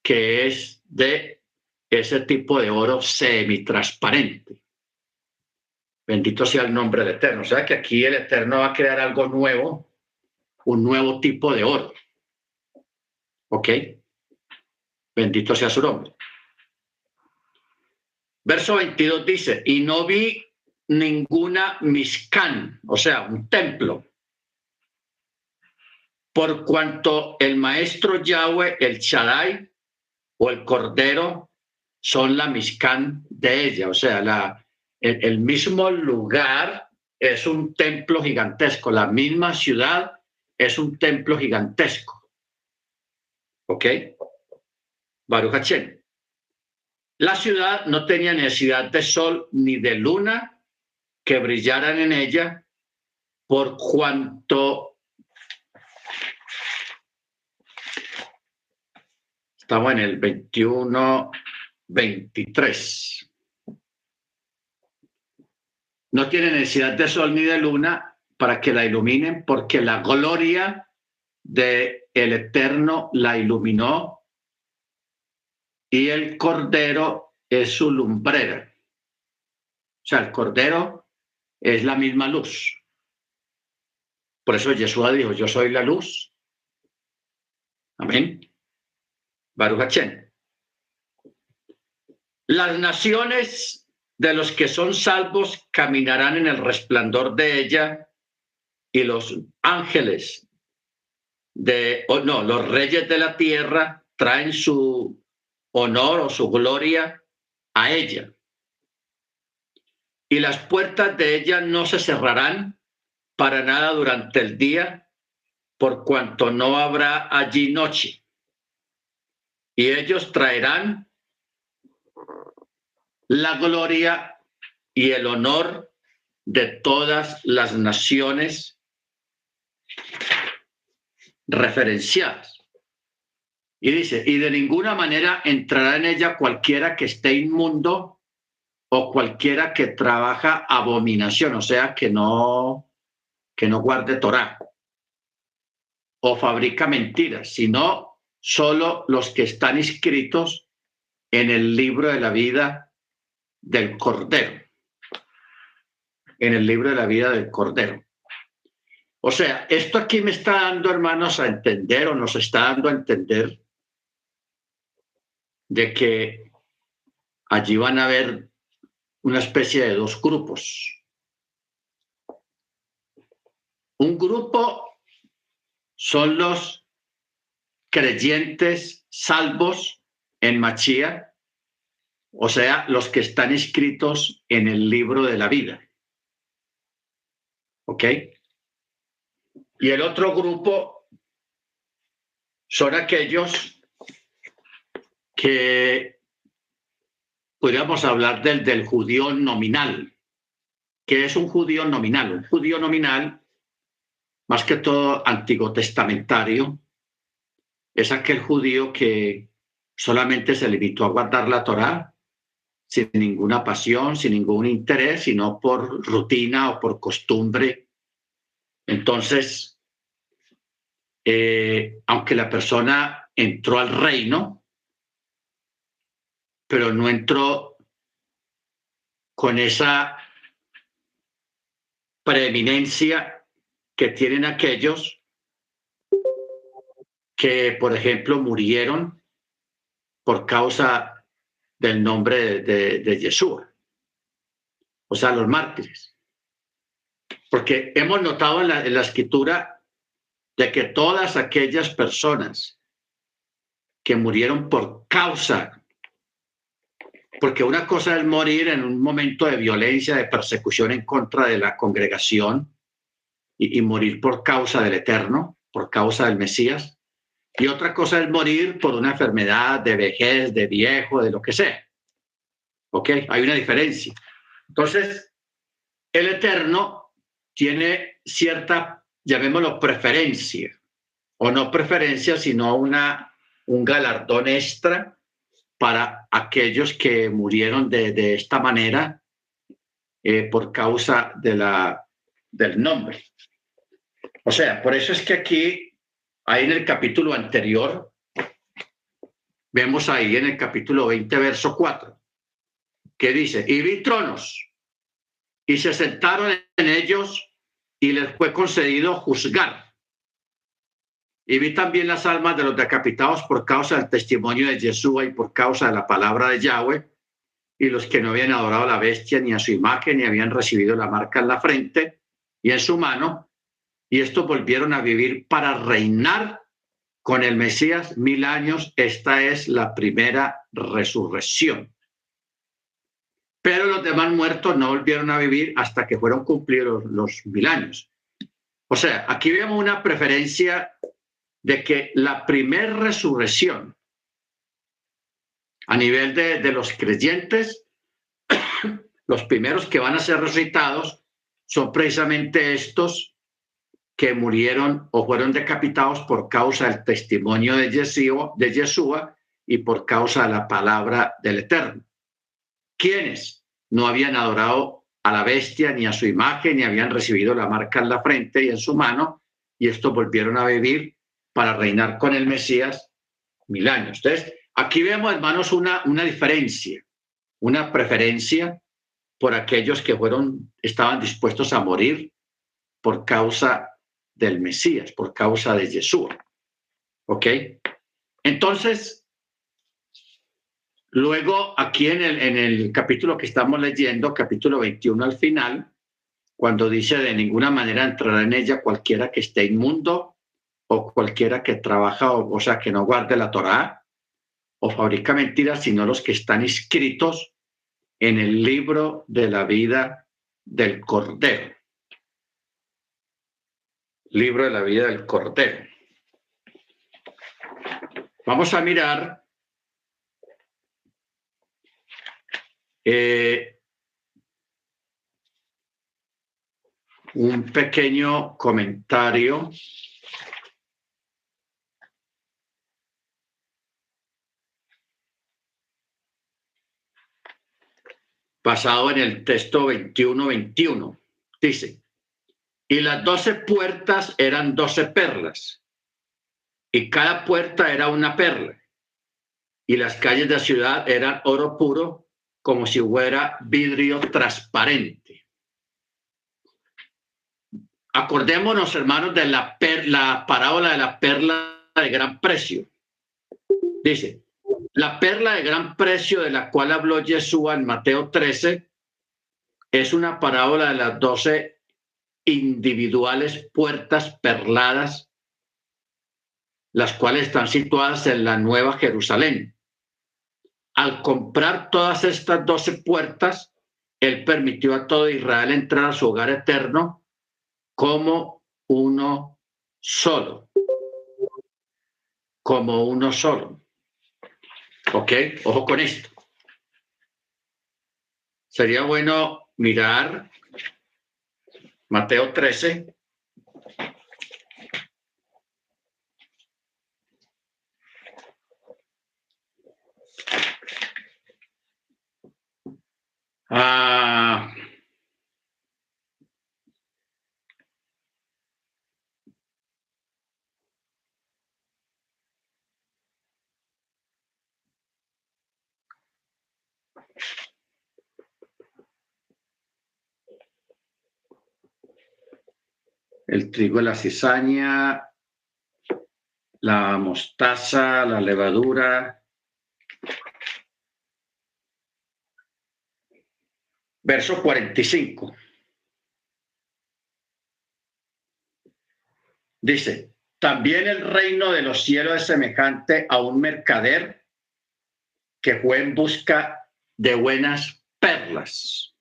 que 0.03 0.47
es 0.47 0.83
de 0.85 1.43
ese 1.91 2.21
tipo 2.21 2.61
de 2.61 2.71
oro 2.71 3.03
semitransparente. 3.03 4.62
Bendito 6.07 6.45
sea 6.45 6.63
el 6.63 6.75
nombre 6.75 7.05
del 7.05 7.17
Eterno. 7.17 7.43
O 7.43 7.45
sea 7.45 7.65
que 7.65 7.75
aquí 7.75 8.05
el 8.05 8.15
Eterno 8.15 8.59
va 8.59 8.67
a 8.67 8.73
crear 8.73 8.99
algo 9.01 9.29
nuevo, 9.29 9.89
un 10.65 10.83
nuevo 10.83 11.21
tipo 11.21 11.53
de 11.53 11.65
oro. 11.65 11.93
¿Ok? 13.49 13.69
Bendito 15.15 15.55
sea 15.55 15.71
su 15.71 15.83
nombre. 15.83 16.15
Verso 18.45 18.77
22 18.77 19.25
dice, 19.25 19.63
y 19.65 19.81
no 19.81 20.05
vi 20.07 20.45
ninguna 20.89 21.79
miscán, 21.81 22.81
o 22.87 22.97
sea, 22.97 23.23
un 23.23 23.49
templo, 23.49 24.05
por 26.33 26.65
cuanto 26.65 27.37
el 27.39 27.57
maestro 27.57 28.21
Yahweh, 28.23 28.79
el 28.81 28.99
Shaddai 28.99 29.71
o 30.39 30.51
el 30.51 30.65
Cordero 30.65 31.51
son 32.01 32.37
la 32.37 32.49
miscán 32.49 33.25
de 33.31 33.67
ella, 33.67 33.89
o 33.89 33.95
sea, 33.95 34.23
la, 34.23 34.62
el, 35.03 35.41
mismo 35.41 35.91
lugar 35.91 36.89
es 37.19 37.47
un 37.47 37.75
templo 37.75 38.23
gigantesco, 38.23 38.91
la 38.91 39.09
misma 39.09 39.53
ciudad 39.53 40.13
es 40.57 40.79
un 40.79 40.97
templo 40.99 41.37
gigantesco. 41.39 42.31
¿Ok? 43.69 43.87
Baruch 45.29 45.55
Hachem. 45.55 46.01
La 47.19 47.35
ciudad 47.35 47.87
no 47.87 48.07
tenía 48.07 48.33
necesidad 48.33 48.91
de 48.91 49.03
sol 49.03 49.49
ni 49.53 49.77
de 49.77 49.97
luna 49.97 50.61
que 51.25 51.39
brillaran 51.39 51.99
en 51.99 52.13
ella, 52.13 52.65
por 53.47 53.77
cuanto 53.77 54.99
estamos 59.57 59.93
en 59.93 59.99
el 59.99 60.19
21, 60.19 61.31
23. 61.89 63.32
No 66.13 66.29
tiene 66.29 66.51
necesidad 66.51 66.93
de 66.93 67.09
sol 67.09 67.35
ni 67.35 67.43
de 67.43 67.59
luna 67.59 68.17
para 68.37 68.61
que 68.61 68.73
la 68.73 68.85
iluminen, 68.85 69.45
porque 69.47 69.81
la 69.81 70.03
gloria 70.03 70.89
de 71.43 72.09
el 72.13 72.33
Eterno 72.33 73.11
la 73.15 73.39
iluminó 73.39 74.21
y 75.91 76.09
el 76.09 76.37
cordero 76.37 77.35
es 77.49 77.73
su 77.73 77.91
lumbrera. 77.91 78.75
O 80.03 80.07
sea, 80.07 80.21
el 80.21 80.33
cordero 80.33 81.09
es 81.61 81.85
la 81.85 81.95
misma 81.95 82.29
luz. 82.29 82.79
Por 84.45 84.57
eso 84.57 84.75
Jesús 84.75 85.13
dijo, 85.13 85.33
yo 85.33 85.47
soy 85.47 85.71
la 85.71 85.83
luz. 85.83 86.35
Amén. 87.99 88.41
Baruch 89.55 89.99
Las 92.49 92.79
naciones 92.79 93.82
de 94.23 94.35
los 94.35 94.53
que 94.53 94.69
son 94.69 94.95
salvos 94.95 95.67
caminarán 95.73 96.37
en 96.37 96.47
el 96.47 96.59
resplandor 96.59 97.35
de 97.35 97.59
ella 97.59 98.09
y 98.93 99.03
los 99.03 99.37
ángeles 99.63 100.47
de, 101.55 102.05
oh, 102.07 102.21
no, 102.21 102.45
los 102.45 102.69
reyes 102.69 103.09
de 103.09 103.19
la 103.19 103.37
tierra 103.37 104.07
traen 104.15 104.53
su 104.53 105.21
honor 105.73 106.21
o 106.21 106.31
su 106.31 106.49
gloria 106.53 107.21
a 107.75 107.91
ella. 107.91 108.33
Y 110.29 110.39
las 110.39 110.59
puertas 110.67 111.17
de 111.17 111.35
ella 111.35 111.61
no 111.61 111.85
se 111.85 111.99
cerrarán 111.99 112.79
para 113.35 113.65
nada 113.65 113.93
durante 113.93 114.39
el 114.39 114.57
día, 114.57 115.11
por 115.79 116.05
cuanto 116.05 116.53
no 116.53 116.79
habrá 116.79 117.27
allí 117.37 117.73
noche. 117.73 118.25
Y 119.75 119.91
ellos 119.91 120.31
traerán 120.31 121.11
la 123.33 123.57
gloria 123.57 124.37
y 124.93 125.13
el 125.13 125.27
honor 125.27 125.91
de 126.45 126.67
todas 126.67 127.41
las 127.45 127.75
naciones 127.75 128.79
referenciadas. 131.47 132.59
Y 133.81 133.91
dice, 133.91 134.23
y 134.27 134.37
de 134.37 134.51
ninguna 134.51 134.95
manera 134.95 135.41
entrará 135.47 135.97
en 135.97 136.05
ella 136.05 136.37
cualquiera 136.37 136.95
que 136.95 137.07
esté 137.07 137.33
inmundo 137.33 138.21
o 138.91 139.11
cualquiera 139.11 139.73
que 139.73 139.87
trabaja 139.89 140.67
abominación, 140.69 141.55
o 141.55 141.63
sea, 141.63 141.95
que 141.95 142.11
no, 142.11 142.91
que 143.57 143.67
no 143.67 143.81
guarde 143.81 144.17
Torah 144.17 144.59
o 146.21 146.37
fabrica 146.37 146.87
mentiras, 146.87 147.55
sino 147.55 148.19
solo 148.41 149.07
los 149.09 149.31
que 149.31 149.45
están 149.45 149.79
inscritos 149.79 150.69
en 151.31 151.51
el 151.51 151.75
libro 151.75 152.09
de 152.09 152.21
la 152.21 152.31
vida 152.31 152.92
del 153.63 153.97
Cordero, 153.97 154.61
en 156.39 156.55
el 156.55 156.67
libro 156.67 156.91
de 156.91 156.97
la 156.97 157.07
vida 157.07 157.31
del 157.31 157.51
Cordero. 157.51 158.05
O 159.21 159.31
sea, 159.31 159.67
esto 159.71 159.99
aquí 159.99 160.21
me 160.21 160.33
está 160.33 160.53
dando, 160.53 160.91
hermanos, 160.91 161.39
a 161.39 161.47
entender 161.47 162.09
o 162.09 162.15
nos 162.15 162.35
está 162.35 162.65
dando 162.65 162.89
a 162.89 162.93
entender 162.93 163.63
de 165.69 165.95
que 165.95 166.53
allí 167.49 167.77
van 167.77 167.99
a 167.99 168.07
haber 168.07 168.51
una 169.23 169.39
especie 169.39 169.85
de 169.85 169.95
dos 169.95 170.21
grupos. 170.21 171.05
Un 173.99 174.19
grupo 174.19 174.99
son 175.95 176.37
los 176.37 176.85
creyentes 177.91 179.07
salvos 179.09 180.03
en 180.41 180.59
Machía, 180.59 181.32
o 182.33 182.49
sea, 182.49 182.87
los 182.89 183.09
que 183.09 183.21
están 183.21 183.53
escritos 183.53 184.45
en 184.49 184.67
el 184.67 184.89
libro 184.89 185.23
de 185.23 185.37
la 185.37 185.49
vida. 185.49 185.81
¿Ok? 187.87 188.05
Y 189.81 189.91
el 189.91 190.01
otro 190.01 190.35
grupo 190.35 191.09
son 192.69 192.95
aquellos 192.95 193.83
que 195.35 196.21
podríamos 197.59 198.05
hablar 198.05 198.43
del, 198.43 198.65
del 198.65 198.87
judío 198.87 199.35
nominal. 199.35 200.09
que 201.05 201.25
es 201.25 201.37
un 201.37 201.49
judío 201.49 201.85
nominal? 201.85 202.33
Un 202.33 202.45
judío 202.45 202.79
nominal, 202.79 203.43
más 204.49 204.65
que 204.65 204.77
todo 204.77 205.27
antiguo 205.27 205.73
testamentario, 205.73 206.79
es 207.95 208.13
aquel 208.13 208.41
judío 208.41 208.93
que 208.93 209.51
solamente 209.97 210.55
se 210.55 210.69
limitó 210.69 211.05
a 211.05 211.09
guardar 211.11 211.49
la 211.49 211.65
Torá 211.65 212.12
sin 212.93 213.09
ninguna 213.15 213.65
pasión, 213.65 214.17
sin 214.17 214.33
ningún 214.33 214.67
interés, 214.67 215.23
sino 215.23 215.59
por 215.59 216.07
rutina 216.07 216.69
o 216.69 216.79
por 216.79 217.01
costumbre. 217.01 217.89
Entonces, 218.87 219.81
eh, 221.25 222.03
aunque 222.07 222.35
la 222.35 222.51
persona 222.51 223.31
entró 223.35 223.79
al 223.79 223.89
reino, 223.99 224.63
pero 226.67 226.93
no 226.93 227.09
entró 227.09 227.79
con 229.35 229.59
esa 229.59 230.19
preeminencia 232.23 233.43
que 233.97 234.09
tienen 234.09 234.45
aquellos 234.45 235.23
que, 237.35 237.73
por 237.81 237.97
ejemplo, 237.97 238.39
murieron 238.39 239.23
por 240.25 240.45
causa 240.45 241.22
del 241.83 242.03
nombre 242.03 242.63
de, 242.63 243.01
de, 243.01 243.19
Yeshua, 243.19 243.69
o 245.09 245.15
sea, 245.15 245.33
los 245.33 245.47
mártires. 245.49 246.17
Porque 247.51 247.93
hemos 247.95 248.23
notado 248.23 248.63
en 248.63 248.69
la, 248.69 248.87
en 248.87 248.95
la 248.95 249.03
escritura 249.03 249.85
de 250.57 250.73
que 250.73 250.85
todas 250.85 251.37
aquellas 251.37 251.91
personas 251.91 252.81
que 254.05 254.17
murieron 254.17 254.69
por 254.69 255.07
causa 255.09 255.83
porque 257.43 257.65
una 257.65 257.89
cosa 257.89 258.17
es 258.17 258.25
morir 258.25 258.69
en 258.69 258.85
un 258.85 259.03
momento 259.03 259.47
de 259.47 259.57
violencia, 259.57 260.15
de 260.15 260.27
persecución 260.27 260.93
en 260.93 261.05
contra 261.05 261.49
de 261.49 261.59
la 261.59 261.77
congregación 261.77 262.73
y, 263.59 263.83
morir 263.83 264.21
por 264.21 264.45
causa 264.45 264.81
del 264.83 264.95
Eterno, 264.95 265.59
por 265.73 265.91
causa 265.91 266.27
del 266.27 266.37
Mesías. 266.39 267.01
Y 267.59 267.67
otra 267.67 267.93
cosa 267.93 268.21
es 268.23 268.31
morir 268.31 268.79
por 268.79 268.95
una 268.95 269.13
enfermedad 269.13 269.81
de 269.81 269.97
vejez, 269.97 270.55
de 270.55 270.67
viejo, 270.67 271.23
de 271.23 271.31
lo 271.31 271.43
que 271.43 271.53
sea. 271.53 271.87
¿Ok? 272.91 273.11
Hay 273.29 273.43
una 273.43 273.55
diferencia. 273.55 274.15
Entonces, 274.69 275.33
el 276.13 276.29
Eterno 276.29 277.13
tiene 277.55 278.21
cierta, 278.25 279.05
llamémoslo, 279.25 279.79
preferencia, 279.79 280.71
o 281.39 281.51
no 281.51 281.71
preferencia, 281.71 282.37
sino 282.37 282.77
una, 282.77 283.33
un 283.67 283.85
galardón 283.85 284.49
extra 284.49 285.19
para 285.79 286.29
aquellos 286.31 286.95
que 286.95 287.29
murieron 287.29 287.91
de, 287.91 288.35
esta 288.35 288.61
manera 288.61 289.21
eh, 290.23 290.45
por 290.45 290.71
causa 290.71 291.33
de 291.37 291.57
la, 291.57 292.07
del 292.51 292.81
nombre. 292.81 293.25
O 294.45 294.51
sea, 294.51 294.81
por 294.83 294.95
eso 294.95 295.13
es 295.13 295.23
que 295.23 295.35
aquí, 295.35 295.92
ahí 296.45 296.65
en 296.65 296.73
el 296.73 296.85
capítulo 296.85 297.33
anterior, 297.33 298.13
vemos 299.73 300.09
ahí 300.09 300.37
en 300.37 300.47
el 300.47 300.57
capítulo 300.57 301.07
20, 301.07 301.37
verso 301.39 301.77
4, 301.77 302.21
que 303.17 303.33
dice, 303.33 303.65
y 303.67 303.81
vi 303.83 304.03
tronos, 304.03 304.71
y 305.67 305.79
se 305.79 305.95
sentaron 305.95 306.53
en 306.77 306.89
ellos, 306.89 307.49
y 308.01 308.13
les 308.13 308.37
fue 308.37 308.53
concedido 308.53 309.15
juzgar. 309.15 309.95
Y 311.47 311.59
vi 311.59 311.75
también 311.75 312.09
las 312.09 312.27
almas 312.27 312.57
de 312.57 312.65
los 312.65 312.77
decapitados 312.77 313.43
por 313.45 313.65
causa 313.65 313.97
del 313.97 314.11
testimonio 314.11 314.69
de 314.69 314.81
Jesús 314.81 315.25
y 315.25 315.31
por 315.31 315.53
causa 315.53 315.87
de 315.87 315.95
la 315.95 316.07
palabra 316.07 316.49
de 316.49 316.61
Yahweh, 316.61 317.09
y 317.79 317.91
los 317.91 318.07
que 318.07 318.21
no 318.21 318.31
habían 318.31 318.53
adorado 318.53 318.85
a 318.85 318.87
la 318.87 318.99
bestia 318.99 319.41
ni 319.41 319.53
a 319.53 319.59
su 319.59 319.73
imagen, 319.73 320.19
ni 320.19 320.25
habían 320.25 320.51
recibido 320.51 320.95
la 320.95 321.09
marca 321.09 321.41
en 321.41 321.49
la 321.49 321.61
frente 321.61 322.21
y 322.63 322.71
en 322.71 322.79
su 322.79 322.97
mano, 322.97 323.52
y 324.13 324.21
estos 324.21 324.47
volvieron 324.47 324.93
a 324.93 325.01
vivir 325.01 325.47
para 325.49 325.73
reinar 325.73 326.61
con 327.23 327.43
el 327.43 327.57
Mesías 327.57 328.19
mil 328.19 328.45
años. 328.45 328.93
Esta 328.97 329.43
es 329.43 329.69
la 329.69 329.95
primera 329.95 330.67
resurrección. 330.71 331.95
Pero 333.63 333.87
los 333.87 334.05
demás 334.05 334.31
muertos 334.31 334.77
no 334.77 334.91
volvieron 334.91 335.31
a 335.31 335.39
vivir 335.39 335.73
hasta 335.77 336.07
que 336.07 336.19
fueron 336.19 336.45
cumplidos 336.45 337.07
los 337.07 337.41
mil 337.47 337.67
años. 337.67 338.11
O 338.87 338.97
sea, 338.97 339.25
aquí 339.31 339.51
vemos 339.51 339.81
una 339.81 340.03
preferencia 340.03 340.93
de 341.63 341.83
que 341.83 342.11
la 342.15 342.45
primera 342.45 342.95
resurrección 342.95 343.97
a 345.87 345.97
nivel 345.97 346.35
de, 346.35 346.59
de 346.59 346.73
los 346.73 346.93
creyentes, 346.93 347.87
los 349.27 349.45
primeros 349.45 349.87
que 349.87 350.01
van 350.01 350.17
a 350.17 350.19
ser 350.19 350.39
resucitados 350.39 351.25
son 351.65 351.93
precisamente 351.93 352.75
estos 352.75 353.32
que 354.17 354.35
murieron 354.35 355.09
o 355.11 355.27
fueron 355.27 355.53
decapitados 355.53 356.21
por 356.21 356.49
causa 356.49 356.89
del 356.89 357.05
testimonio 357.05 357.77
de 357.77 357.91
Yeshua, 357.91 358.53
de 358.57 358.73
Yeshua 358.73 359.37
y 359.67 359.79
por 359.79 360.07
causa 360.07 360.45
de 360.45 360.53
la 360.53 360.69
palabra 360.69 361.35
del 361.43 361.61
Eterno. 361.61 362.05
¿Quiénes 362.97 363.65
no 363.91 364.07
habían 364.07 364.37
adorado 364.37 365.05
a 365.23 365.33
la 365.33 365.45
bestia 365.45 365.93
ni 365.93 366.07
a 366.07 366.13
su 366.13 366.27
imagen, 366.27 366.77
ni 366.77 366.83
habían 366.83 367.11
recibido 367.11 367.55
la 367.55 367.69
marca 367.69 368.01
en 368.01 368.09
la 368.09 368.23
frente 368.23 368.65
y 368.65 368.69
en 368.69 368.79
su 368.79 368.95
mano, 368.95 369.43
y 369.79 369.89
estos 369.89 370.13
volvieron 370.13 370.57
a 370.59 370.67
vivir 370.67 371.17
para 371.53 371.77
reinar 371.77 372.19
con 372.19 372.35
el 372.35 372.47
Mesías 372.47 373.11
mil 373.69 373.89
años. 373.89 374.21
Entonces, 374.23 374.55
aquí 374.75 375.03
vemos, 375.03 375.33
hermanos, 375.33 375.73
una, 375.73 376.03
una 376.07 376.25
diferencia, 376.25 377.03
una 377.61 377.93
preferencia 377.93 378.81
por 379.39 379.55
aquellos 379.55 380.03
que 380.03 380.17
fueron, 380.17 380.73
estaban 380.81 381.21
dispuestos 381.21 381.73
a 381.73 381.81
morir 381.81 382.33
por 383.01 383.25
causa 383.25 383.92
del 384.35 384.61
Mesías, 384.61 385.13
por 385.13 385.35
causa 385.35 385.75
de 385.75 385.87
Jesús. 385.87 386.29
¿Ok? 387.27 387.47
Entonces, 388.43 389.25
luego 391.11 391.79
aquí 391.79 392.09
en 392.09 392.23
el, 392.23 392.41
en 392.41 392.57
el 392.57 392.93
capítulo 392.93 393.37
que 393.37 393.47
estamos 393.47 393.81
leyendo, 393.81 394.35
capítulo 394.35 394.81
21 394.81 395.25
al 395.25 395.39
final, 395.39 395.93
cuando 396.57 396.89
dice 396.89 397.19
de 397.19 397.35
ninguna 397.35 397.71
manera 397.71 398.05
entrará 398.05 398.43
en 398.43 398.53
ella 398.53 398.83
cualquiera 398.83 399.31
que 399.31 399.41
esté 399.41 399.65
inmundo 399.65 400.37
o 400.89 401.13
cualquiera 401.13 401.63
que 401.63 401.77
trabaja 401.77 402.33
o, 402.33 402.55
o 402.55 402.61
sea 402.61 402.79
que 402.79 402.93
no 402.93 403.05
guarde 403.05 403.37
la 403.37 403.51
Torá 403.51 404.05
o 404.81 404.91
fabrica 404.91 405.33
mentiras, 405.33 405.83
sino 405.83 406.05
los 406.05 406.23
que 406.23 406.33
están 406.33 406.63
inscritos 406.63 407.53
en 408.21 408.39
el 408.39 408.63
libro 408.63 409.25
de 409.29 409.49
la 409.49 409.65
vida 409.65 410.27
del 410.65 411.01
Cordero 411.01 411.82
libro 414.33 414.65
de 414.65 414.71
la 414.71 414.83
vida 414.83 415.09
del 415.09 415.27
Cordero. 415.27 415.87
Vamos 418.47 418.73
a 418.75 418.81
mirar 418.81 419.45
eh, 423.05 423.79
un 427.35 427.65
pequeño 427.73 428.57
comentario 428.57 429.71
basado 438.65 439.11
en 439.11 439.19
el 439.19 439.45
texto 439.45 439.91
21-21. 439.91 441.19
Dice, 441.61 442.02
y 442.93 443.01
las 443.01 443.25
doce 443.25 443.55
puertas 443.55 444.35
eran 444.37 444.75
doce 444.75 445.07
perlas, 445.07 445.83
y 446.93 447.09
cada 447.09 447.47
puerta 447.47 447.91
era 447.91 448.09
una 448.09 448.37
perla, 448.37 448.79
y 449.87 449.97
las 449.97 450.17
calles 450.17 450.47
de 450.47 450.57
la 450.57 450.61
ciudad 450.61 451.09
eran 451.09 451.41
oro 451.45 451.79
puro, 451.79 452.29
como 452.61 452.85
si 452.85 453.01
fuera 453.01 453.57
vidrio 453.63 454.21
transparente. 454.21 455.47
Acordémonos, 458.13 458.95
hermanos, 458.95 459.35
de 459.35 459.47
la, 459.47 459.79
la 460.05 460.45
parábola 460.47 460.91
de 460.91 460.99
la 460.99 461.19
perla 461.19 461.89
de 461.95 462.11
gran 462.11 462.41
precio. 462.41 462.91
Dice, 464.05 464.45
la 464.93 465.19
perla 465.19 465.55
de 465.55 465.63
gran 465.63 465.97
precio 465.97 466.43
de 466.43 466.51
la 466.51 466.69
cual 466.69 466.93
habló 466.93 467.25
Jesús 467.25 467.73
en 467.73 467.87
Mateo 467.87 468.29
13 468.29 468.87
es 469.91 470.13
una 470.13 470.39
parábola 470.39 470.91
de 470.91 470.95
las 470.97 471.19
doce 471.19 471.82
individuales 472.45 473.69
puertas 473.73 474.39
perladas, 474.41 475.31
las 476.93 477.15
cuales 477.15 477.47
están 477.47 477.69
situadas 477.69 478.27
en 478.27 478.45
la 478.45 478.59
Nueva 478.59 478.99
Jerusalén. 478.99 479.75
Al 480.95 481.23
comprar 481.23 481.91
todas 481.91 482.25
estas 482.25 482.67
doce 482.67 483.03
puertas, 483.03 483.73
él 484.21 484.45
permitió 484.45 484.95
a 484.95 485.07
todo 485.07 485.29
Israel 485.29 485.73
entrar 485.73 486.05
a 486.05 486.13
su 486.13 486.29
hogar 486.29 486.51
eterno 486.51 487.25
como 487.95 488.63
uno 488.89 489.59
solo. 490.01 490.69
Como 492.63 493.05
uno 493.05 493.33
solo. 493.33 493.81
¿Ok? 495.13 495.33
Ojo 495.65 495.85
con 495.85 495.99
esto. 495.99 496.29
Sería 498.69 499.03
bueno 499.03 499.67
mirar 499.77 500.52
Mateo 502.13 502.53
13. 502.53 503.07
Ah, 513.71 514.71
el 533.53 533.71
trigo 533.71 534.01
y 534.01 534.05
la 534.05 534.15
cizaña, 534.15 535.29
la 536.81 537.19
mostaza, 537.19 538.25
la 538.25 538.41
levadura. 538.41 539.45
Verso 544.23 544.63
45. 544.63 545.55
Dice, 549.83 550.33
también 550.59 551.07
el 551.07 551.21
reino 551.21 551.73
de 551.73 551.83
los 551.83 552.05
cielos 552.05 552.37
es 552.37 552.47
semejante 552.47 553.27
a 553.29 553.43
un 553.43 553.61
mercader 553.61 554.47
que 555.61 555.79
fue 555.79 556.01
en 556.01 556.15
busca 556.15 556.89
de 557.19 557.35
buenas 557.35 558.03
perlas, 558.19 559.15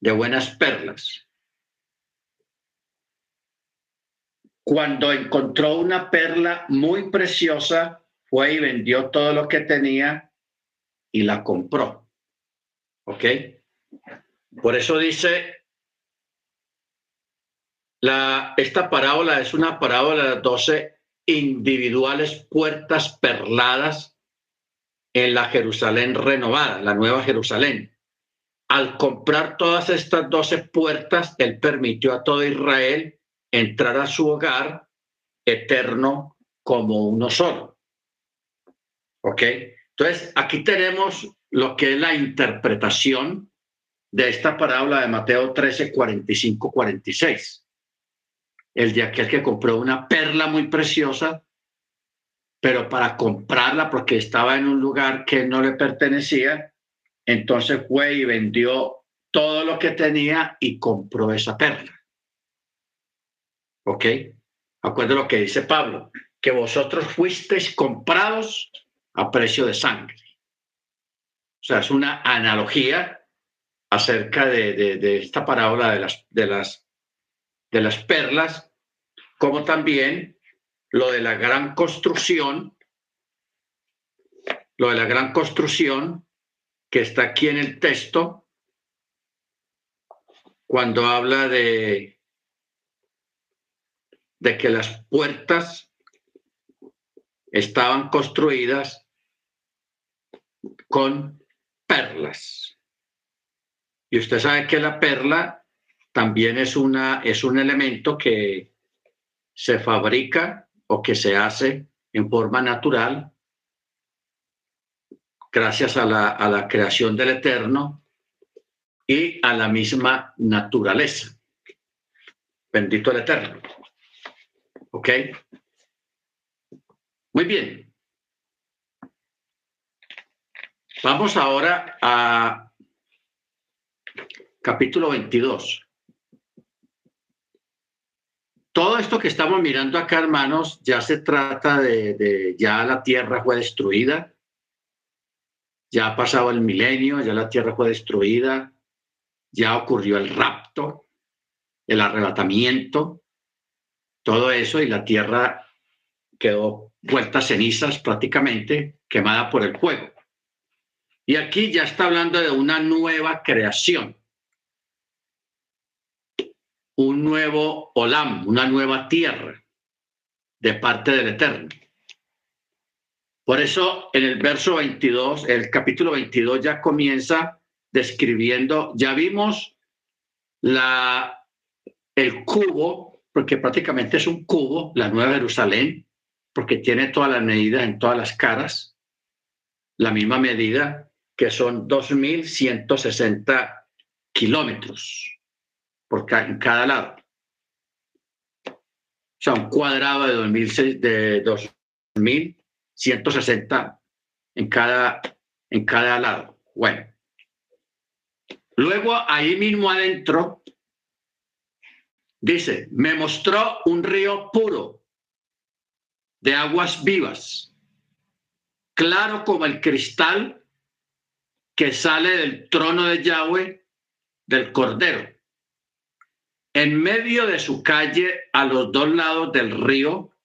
de 0.00 0.12
buenas 0.12 0.50
perlas. 0.56 1.31
Cuando 4.72 5.12
encontró 5.12 5.80
una 5.80 6.10
perla 6.10 6.64
muy 6.70 7.10
preciosa, 7.10 8.02
fue 8.24 8.54
y 8.54 8.58
vendió 8.58 9.10
todo 9.10 9.34
lo 9.34 9.46
que 9.46 9.60
tenía 9.60 10.32
y 11.12 11.24
la 11.24 11.44
compró. 11.44 12.08
¿Ok? 13.04 13.22
Por 14.62 14.74
eso 14.74 14.96
dice, 14.96 15.56
la, 18.00 18.54
esta 18.56 18.88
parábola 18.88 19.40
es 19.40 19.52
una 19.52 19.78
parábola 19.78 20.36
de 20.36 20.40
12 20.40 20.96
individuales 21.26 22.46
puertas 22.50 23.18
perladas 23.18 24.16
en 25.12 25.34
la 25.34 25.50
Jerusalén 25.50 26.14
renovada, 26.14 26.80
la 26.80 26.94
nueva 26.94 27.22
Jerusalén. 27.22 27.94
Al 28.70 28.96
comprar 28.96 29.58
todas 29.58 29.90
estas 29.90 30.30
doce 30.30 30.56
puertas, 30.56 31.34
él 31.36 31.60
permitió 31.60 32.14
a 32.14 32.24
todo 32.24 32.42
Israel 32.42 33.18
entrar 33.52 33.96
a 33.98 34.06
su 34.06 34.28
hogar 34.28 34.88
eterno 35.44 36.36
como 36.64 37.08
uno 37.08 37.30
solo. 37.30 37.78
¿Ok? 39.22 39.42
Entonces, 39.90 40.32
aquí 40.34 40.64
tenemos 40.64 41.28
lo 41.50 41.76
que 41.76 41.92
es 41.92 42.00
la 42.00 42.14
interpretación 42.14 43.52
de 44.10 44.28
esta 44.28 44.56
parábola 44.56 45.02
de 45.02 45.08
Mateo 45.08 45.52
13, 45.52 45.92
45, 45.92 46.72
46. 46.72 47.66
El 48.74 48.92
de 48.92 49.02
aquel 49.02 49.28
que 49.28 49.42
compró 49.42 49.76
una 49.76 50.08
perla 50.08 50.46
muy 50.46 50.68
preciosa, 50.68 51.44
pero 52.60 52.88
para 52.88 53.16
comprarla 53.16 53.90
porque 53.90 54.16
estaba 54.16 54.56
en 54.56 54.66
un 54.66 54.80
lugar 54.80 55.24
que 55.24 55.44
no 55.44 55.60
le 55.60 55.72
pertenecía, 55.72 56.72
entonces 57.26 57.82
fue 57.86 58.14
y 58.14 58.24
vendió 58.24 59.04
todo 59.30 59.64
lo 59.64 59.78
que 59.78 59.90
tenía 59.92 60.56
y 60.60 60.78
compró 60.78 61.32
esa 61.32 61.56
perla. 61.56 62.01
¿Ok? 63.84 64.04
Acuerdo 64.82 65.14
lo 65.14 65.28
que 65.28 65.36
dice 65.36 65.62
Pablo, 65.62 66.10
que 66.40 66.50
vosotros 66.50 67.06
fuisteis 67.06 67.74
comprados 67.74 68.70
a 69.14 69.30
precio 69.30 69.66
de 69.66 69.74
sangre. 69.74 70.16
O 71.60 71.64
sea, 71.64 71.78
es 71.78 71.90
una 71.90 72.22
analogía 72.22 73.24
acerca 73.90 74.46
de, 74.46 75.18
esta 75.18 75.44
parábola 75.44 75.92
de 75.92 76.00
las, 76.00 76.26
de, 76.30 76.46
las, 76.46 76.88
de 77.70 77.80
las 77.80 78.02
perlas, 78.04 78.72
como 79.38 79.64
también 79.64 80.38
lo 80.90 81.12
de 81.12 81.20
la 81.20 81.34
gran 81.34 81.74
construcción, 81.74 82.76
lo 84.78 84.90
de 84.90 84.96
la 84.96 85.04
gran 85.04 85.32
construcción 85.32 86.26
que 86.90 87.00
está 87.02 87.22
aquí 87.22 87.48
en 87.48 87.58
el 87.58 87.78
texto, 87.78 88.48
cuando 90.66 91.06
habla 91.06 91.48
de, 91.48 92.21
de 94.42 94.58
que 94.58 94.68
las 94.70 95.04
puertas 95.08 95.88
estaban 97.46 98.08
construidas 98.08 99.06
con 100.88 101.40
perlas. 101.86 102.76
Y 104.10 104.18
usted 104.18 104.40
sabe 104.40 104.66
que 104.66 104.80
la 104.80 104.98
perla 104.98 105.64
también 106.10 106.58
es, 106.58 106.74
una, 106.74 107.22
es 107.22 107.44
un 107.44 107.56
elemento 107.56 108.18
que 108.18 108.74
se 109.54 109.78
fabrica 109.78 110.68
o 110.88 111.00
que 111.00 111.14
se 111.14 111.36
hace 111.36 111.86
en 112.12 112.28
forma 112.28 112.60
natural 112.60 113.32
gracias 115.52 115.96
a 115.96 116.04
la, 116.04 116.30
a 116.30 116.50
la 116.50 116.66
creación 116.66 117.16
del 117.16 117.30
Eterno 117.30 118.04
y 119.06 119.38
a 119.46 119.54
la 119.54 119.68
misma 119.68 120.34
naturaleza. 120.38 121.38
Bendito 122.72 123.12
el 123.12 123.18
Eterno. 123.18 123.81
¿Ok? 124.94 125.08
Muy 127.32 127.44
bien. 127.44 127.94
Vamos 131.02 131.36
ahora 131.36 131.98
a 132.02 132.70
capítulo 134.60 135.10
22. 135.10 135.80
Todo 138.72 138.98
esto 138.98 139.18
que 139.18 139.28
estamos 139.28 139.60
mirando 139.62 139.98
acá, 139.98 140.18
hermanos, 140.18 140.80
ya 140.82 141.00
se 141.00 141.18
trata 141.18 141.80
de, 141.80 142.14
de, 142.14 142.56
ya 142.58 142.84
la 142.84 143.02
tierra 143.02 143.42
fue 143.42 143.56
destruida, 143.56 144.34
ya 145.90 146.08
ha 146.08 146.16
pasado 146.16 146.50
el 146.50 146.60
milenio, 146.60 147.20
ya 147.22 147.32
la 147.32 147.48
tierra 147.48 147.74
fue 147.74 147.88
destruida, 147.88 148.72
ya 149.50 149.76
ocurrió 149.76 150.18
el 150.18 150.28
rapto, 150.34 151.08
el 151.86 152.00
arrebatamiento, 152.00 153.21
todo 154.22 154.52
eso 154.52 154.80
y 154.80 154.86
la 154.86 155.04
tierra 155.04 155.66
quedó 156.38 156.92
vuelta 157.02 157.38
a 157.38 157.42
cenizas 157.42 157.98
prácticamente, 157.98 158.98
quemada 159.08 159.50
por 159.50 159.64
el 159.64 159.78
fuego. 159.78 160.12
Y 161.26 161.36
aquí 161.36 161.72
ya 161.72 161.84
está 161.84 162.06
hablando 162.06 162.40
de 162.40 162.50
una 162.50 162.80
nueva 162.80 163.42
creación, 163.42 164.16
un 166.96 167.24
nuevo 167.24 167.92
Olam, 167.94 168.46
una 168.46 168.66
nueva 168.66 169.08
tierra 169.08 169.62
de 170.58 170.74
parte 170.74 171.12
del 171.12 171.28
Eterno. 171.28 171.68
Por 173.44 173.60
eso 173.60 174.10
en 174.12 174.24
el 174.24 174.38
verso 174.38 174.76
22, 174.76 175.48
el 175.48 175.70
capítulo 175.70 176.12
22 176.12 176.60
ya 176.60 176.80
comienza 176.80 177.60
describiendo, 177.90 178.92
ya 178.94 179.14
vimos 179.14 179.76
la, 180.60 181.44
el 182.14 182.44
cubo, 182.44 183.11
porque 183.32 183.56
prácticamente 183.56 184.18
es 184.18 184.26
un 184.26 184.44
cubo, 184.44 184.92
la 184.94 185.08
Nueva 185.08 185.34
Jerusalén, 185.34 186.06
porque 186.52 186.78
tiene 186.78 187.08
todas 187.08 187.30
las 187.30 187.42
medidas 187.42 187.82
en 187.84 187.98
todas 187.98 188.16
las 188.16 188.36
caras, 188.36 188.96
la 189.98 190.10
misma 190.10 190.38
medida, 190.38 191.10
que 191.36 191.50
son 191.50 191.88
2.160 191.88 193.84
kilómetros 194.32 195.38
por 196.08 196.26
en 196.30 196.58
cada 196.58 196.86
lado. 196.86 197.16
O 198.66 199.44
sea, 199.44 199.54
un 199.54 199.68
cuadrado 199.70 200.26
de 200.26 200.34
2.000 200.34 201.00
de 202.14 202.56
160 202.94 204.00
en 204.54 204.68
cada, 204.68 205.22
en 205.70 205.84
cada 205.84 206.20
lado. 206.20 206.58
Bueno. 206.74 207.06
Luego, 208.76 209.14
ahí 209.26 209.56
mismo 209.56 209.90
adentro, 209.90 210.62
dice, 212.42 212.88
me 212.90 213.14
mostró 213.14 213.78
un 213.86 214.02
río 214.02 214.50
puro 214.52 215.02
de 216.40 216.54
aguas 216.54 217.02
vivas, 217.04 217.74
claro 218.94 219.44
como 219.44 219.64
el 219.64 219.80
cristal 219.80 220.62
que 221.76 221.92
sale 221.92 222.36
del 222.36 222.68
trono 222.68 223.04
de 223.04 223.22
Yahweh, 223.22 223.86
del 224.46 224.72
Cordero. 224.72 225.32
En 226.74 227.00
medio 227.00 227.46
de 227.46 227.58
su 227.58 227.82
calle, 227.82 228.50
a 228.52 228.64
los 228.64 228.90
dos 228.90 229.08
lados 229.14 229.52
del 229.52 229.80
río, 229.80 230.36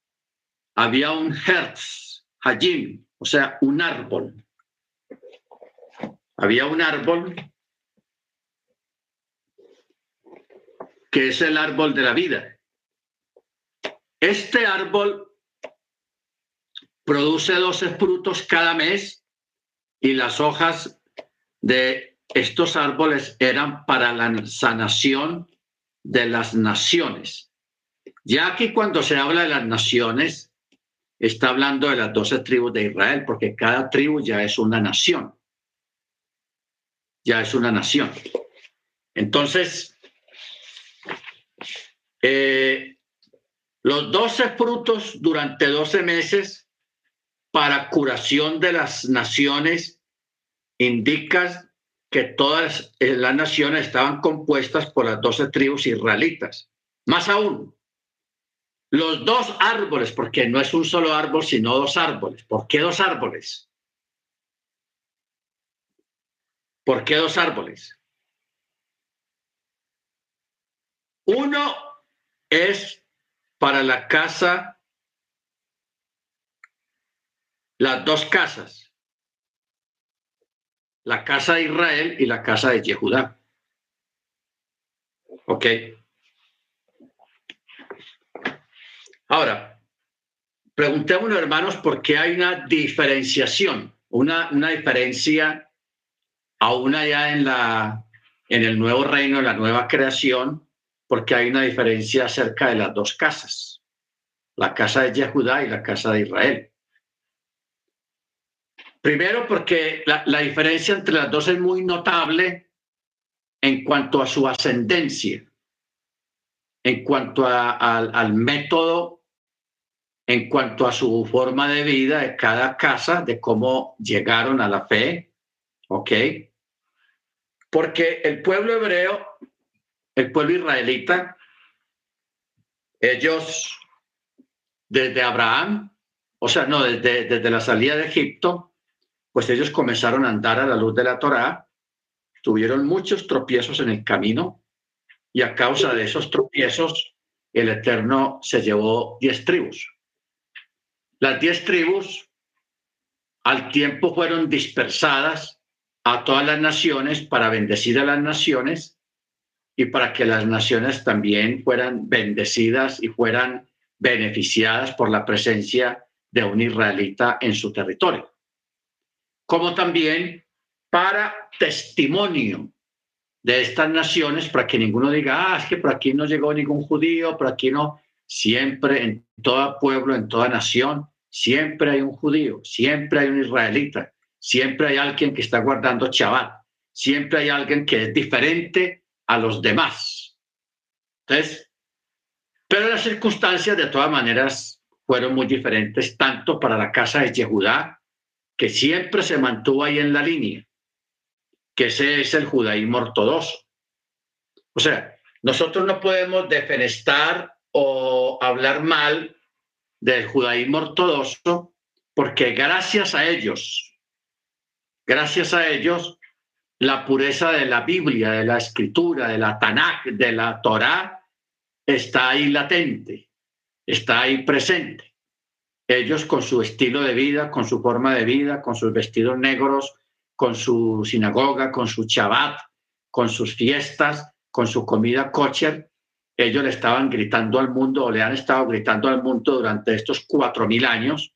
había 0.75 1.11
un 1.11 1.33
hertz 1.33 2.27
hajim, 2.41 3.05
o 3.17 3.25
sea, 3.25 3.57
un 3.61 3.81
árbol. 3.81 4.45
Había 6.37 6.67
un 6.67 6.81
árbol 6.81 7.35
que 11.11 11.29
es 11.29 11.41
el 11.41 11.57
árbol 11.57 11.93
de 11.93 12.01
la 12.01 12.13
vida. 12.13 12.57
Este 14.19 14.65
árbol 14.65 15.31
produce 17.05 17.53
12 17.53 17.95
frutos 17.97 18.43
cada 18.43 18.73
mes 18.73 19.23
y 20.01 20.13
las 20.13 20.39
hojas 20.39 20.99
de 21.61 22.17
estos 22.33 22.75
árboles 22.75 23.35
eran 23.39 23.85
para 23.85 24.13
la 24.13 24.45
sanación 24.45 25.49
de 26.03 26.25
las 26.25 26.53
naciones. 26.53 27.51
Ya 28.23 28.55
que 28.55 28.73
cuando 28.73 29.03
se 29.03 29.17
habla 29.17 29.43
de 29.43 29.49
las 29.49 29.65
naciones, 29.65 30.51
está 31.19 31.49
hablando 31.49 31.89
de 31.89 31.95
las 31.95 32.13
doce 32.13 32.39
tribus 32.39 32.73
de 32.73 32.83
Israel, 32.83 33.23
porque 33.25 33.55
cada 33.55 33.89
tribu 33.89 34.21
ya 34.21 34.43
es 34.43 34.59
una 34.59 34.81
nación. 34.81 35.33
Ya 37.23 37.41
es 37.41 37.53
una 37.53 37.71
nación. 37.71 38.11
Entonces, 39.15 39.96
eh, 42.29 42.97
los 43.83 44.11
doce 44.11 44.49
frutos 44.49 45.21
durante 45.21 45.67
doce 45.67 46.03
meses 46.03 46.67
para 47.51 47.89
curación 47.89 48.59
de 48.59 48.73
las 48.73 49.05
naciones 49.07 50.01
indican 50.77 51.71
que 52.11 52.25
todas 52.25 52.91
las 52.99 53.33
naciones 53.33 53.87
estaban 53.87 54.19
compuestas 54.19 54.91
por 54.91 55.05
las 55.05 55.21
doce 55.21 55.47
tribus 55.47 55.87
israelitas. 55.87 56.69
Más 57.05 57.29
aún, 57.29 57.73
los 58.91 59.23
dos 59.23 59.55
árboles, 59.61 60.11
porque 60.11 60.49
no 60.49 60.59
es 60.59 60.73
un 60.73 60.83
solo 60.83 61.13
árbol, 61.13 61.45
sino 61.45 61.77
dos 61.77 61.95
árboles. 61.95 62.43
¿Por 62.43 62.67
qué 62.67 62.79
dos 62.79 62.99
árboles? 62.99 63.69
¿Por 66.83 67.05
qué 67.05 67.15
dos 67.15 67.37
árboles? 67.37 67.97
Uno 71.25 71.86
es 72.49 73.03
para 73.57 73.83
la 73.83 74.07
casa, 74.07 74.79
las 77.77 78.05
dos 78.05 78.25
casas, 78.25 78.93
la 81.03 81.23
casa 81.23 81.55
de 81.55 81.63
Israel 81.63 82.15
y 82.19 82.25
la 82.25 82.43
casa 82.43 82.71
de 82.71 82.81
Yehudá. 82.81 83.39
¿Ok? 85.45 85.65
Ahora, 89.29 89.81
preguntémonos, 90.75 91.37
hermanos, 91.37 91.77
por 91.77 92.01
qué 92.01 92.17
hay 92.17 92.35
una 92.35 92.65
diferenciación 92.67 93.97
una, 94.09 94.49
una 94.51 94.69
diferencia 94.69 95.69
aún 96.59 96.95
allá 96.95 97.33
en, 97.33 97.45
la, 97.45 98.05
en 98.49 98.63
el 98.63 98.79
nuevo 98.79 99.03
reino, 99.03 99.39
en 99.39 99.45
la 99.45 99.53
nueva 99.53 99.87
creación, 99.87 100.66
porque 101.07 101.35
hay 101.35 101.49
una 101.49 101.63
diferencia 101.63 102.25
acerca 102.25 102.69
de 102.69 102.75
las 102.75 102.93
dos 102.93 103.15
casas, 103.15 103.81
la 104.55 104.73
casa 104.73 105.03
de 105.03 105.13
Yehudá 105.13 105.63
y 105.63 105.69
la 105.69 105.81
casa 105.81 106.11
de 106.11 106.21
Israel. 106.21 106.71
Primero 109.01 109.47
porque 109.47 110.03
la, 110.05 110.39
diferencia 110.41 110.95
entre 110.95 111.13
las 111.13 111.31
dos 111.31 111.47
es 111.47 111.59
muy 111.59 111.83
notable 111.83 112.71
en 113.61 113.83
cuanto 113.83 114.21
a 114.21 114.27
su 114.27 114.47
ascendencia, 114.47 115.49
en 116.83 117.03
cuanto 117.03 117.47
al 117.47 118.33
método, 118.33 119.17
en 120.27 120.49
cuanto 120.49 120.85
a 120.85 120.91
su 120.91 121.25
forma 121.25 121.69
de 121.71 121.83
vida 121.83 122.19
de 122.19 122.35
cada 122.35 122.75
casa, 122.75 123.21
de 123.21 123.39
cómo 123.39 123.95
llegaron 123.97 124.59
a 124.59 124.67
la 124.67 124.85
fe, 124.85 125.31
¿ok? 125.87 126.11
Porque 127.69 128.21
el 128.25 128.41
pueblo 128.41 128.73
hebreo, 128.73 129.36
el 130.17 130.31
pueblo 130.31 130.55
israelita, 130.55 131.37
ellos 132.99 133.71
desde 134.89 135.21
Abraham, 135.21 135.95
o 136.39 136.49
sea, 136.49 136.65
no, 136.65 136.83
desde, 136.83 137.25
desde 137.25 137.51
la 137.51 137.61
salida 137.61 137.95
de 137.95 138.07
Egipto, 138.07 138.73
pues 139.31 139.47
ellos 139.51 139.69
comenzaron 139.69 140.25
a 140.25 140.29
andar 140.29 140.59
a 140.59 140.65
la 140.65 140.75
luz 140.75 140.95
de 140.95 141.03
la 141.03 141.19
Torá, 141.19 141.69
tuvieron 142.41 142.87
muchos 142.87 143.27
tropiezos 143.27 143.79
en 143.79 143.89
el 143.89 144.03
camino 144.03 144.63
y 145.31 145.43
a 145.43 145.53
causa 145.53 145.93
de 145.93 146.05
esos 146.05 146.31
tropiezos 146.31 147.15
el 147.53 147.69
Eterno 147.69 148.39
se 148.41 148.63
llevó 148.63 149.19
diez 149.21 149.45
tribus. 149.45 149.87
Las 151.19 151.39
diez 151.39 151.63
tribus 151.63 152.27
al 153.43 153.69
tiempo 153.69 154.15
fueron 154.15 154.49
dispersadas 154.49 155.61
a 156.03 156.23
todas 156.23 156.45
las 156.45 156.59
naciones 156.59 157.21
para 157.21 157.49
bendecir 157.49 157.99
a 157.99 158.05
las 158.05 158.19
naciones 158.19 158.96
y 159.77 159.85
para 159.85 160.11
que 160.11 160.25
las 160.25 160.45
naciones 160.45 161.05
también 161.05 161.63
fueran 161.63 162.09
bendecidas 162.09 163.01
y 163.01 163.07
fueran 163.07 163.65
beneficiadas 163.97 164.93
por 164.95 165.09
la 165.09 165.23
presencia 165.23 166.03
de 166.31 166.43
un 166.43 166.61
israelita 166.61 167.37
en 167.39 167.55
su 167.55 167.71
territorio 167.71 168.29
como 169.47 169.73
también 169.73 170.45
para 170.91 171.33
testimonio 171.57 172.69
de 173.41 173.61
estas 173.61 173.89
naciones, 173.89 174.49
para 174.49 174.67
que 174.67 174.77
ninguno 174.77 175.09
diga, 175.09 175.53
ah, 175.53 175.57
es 175.57 175.65
que 175.65 175.77
por 175.77 175.95
aquí 175.95 176.13
no 176.13 176.25
llegó 176.25 176.53
ningún 176.53 176.83
judío, 176.83 177.37
por 177.37 177.47
aquí 177.47 177.71
no. 177.71 177.99
Siempre 178.27 179.03
en 179.03 179.25
todo 179.41 179.77
pueblo, 179.79 180.13
en 180.13 180.27
toda 180.27 180.49
nación, 180.49 181.07
siempre 181.29 181.91
hay 181.91 182.01
un 182.01 182.11
judío, 182.11 182.59
siempre 182.63 183.21
hay 183.21 183.29
un 183.29 183.41
israelita, 183.41 184.11
siempre 184.37 184.89
hay 184.89 184.97
alguien 184.97 185.33
que 185.33 185.41
está 185.41 185.59
guardando 185.59 186.09
Shabbat, 186.11 186.61
siempre 186.91 187.39
hay 187.39 187.49
alguien 187.49 187.85
que 187.85 188.03
es 188.03 188.13
diferente 188.13 189.05
a 189.27 189.37
los 189.37 189.61
demás. 189.61 190.37
Entonces, 191.27 191.69
pero 192.67 192.89
las 192.89 193.03
circunstancias 193.03 193.77
de 193.77 193.87
todas 193.87 194.09
maneras 194.09 194.81
fueron 195.05 195.35
muy 195.35 195.47
diferentes, 195.47 196.17
tanto 196.17 196.59
para 196.59 196.77
la 196.77 196.91
casa 196.91 197.21
de 197.21 197.31
Yehudá 197.31 198.01
que 198.57 198.69
siempre 198.69 199.21
se 199.21 199.37
mantuvo 199.37 199.83
ahí 199.83 199.99
en 199.99 200.11
la 200.11 200.23
línea, 200.23 200.65
que 201.75 201.85
ese 201.85 202.21
es 202.21 202.33
el 202.33 202.45
judaísmo 202.45 202.97
ortodoxo. 202.97 203.57
O 204.73 204.79
sea, 204.79 205.15
nosotros 205.43 205.85
no 205.85 205.99
podemos 205.99 206.49
defenestar 206.49 207.53
o 207.71 208.39
hablar 208.41 208.83
mal 208.83 209.37
del 209.99 210.27
judaísmo 210.27 210.79
ortodoxo 210.79 211.73
porque 212.13 212.51
gracias 212.51 213.13
a 213.13 213.27
ellos, 213.27 213.95
gracias 215.05 215.53
a 215.53 215.67
ellos, 215.67 216.16
la 216.79 217.05
pureza 217.05 217.51
de 217.51 217.65
la 217.65 217.81
Biblia, 217.81 218.31
de 218.31 218.45
la 218.45 218.57
escritura, 218.57 219.27
de 219.27 219.37
la 219.37 219.57
Tanakh, 219.57 220.05
de 220.05 220.31
la 220.31 220.61
Torá, 220.61 221.23
está 221.85 222.29
ahí 222.29 222.49
latente, 222.49 223.29
está 223.85 224.21
ahí 224.21 224.43
presente. 224.43 225.15
Ellos 225.87 226.25
con 226.25 226.41
su 226.41 226.61
estilo 226.61 227.01
de 227.01 227.13
vida, 227.13 227.49
con 227.49 227.65
su 227.65 227.81
forma 227.81 228.13
de 228.13 228.25
vida, 228.25 228.61
con 228.61 228.75
sus 228.75 228.91
vestidos 228.91 229.37
negros, 229.37 229.93
con 230.35 230.55
su 230.55 231.03
sinagoga, 231.05 231.71
con 231.71 231.87
su 231.87 232.03
Shabbat, 232.03 232.59
con 233.09 233.29
sus 233.29 233.55
fiestas, 233.55 234.31
con 234.51 234.67
su 234.67 234.85
comida 234.85 235.31
kosher, 235.31 235.89
ellos 236.37 236.63
le 236.63 236.69
estaban 236.69 237.09
gritando 237.09 237.59
al 237.59 237.71
mundo 237.71 238.05
o 238.05 238.11
le 238.11 238.21
han 238.21 238.33
estado 238.33 238.67
gritando 238.67 239.07
al 239.07 239.23
mundo 239.23 239.53
durante 239.53 239.95
estos 239.95 240.23
cuatro 240.27 240.67
mil 240.67 240.85
años 240.85 241.33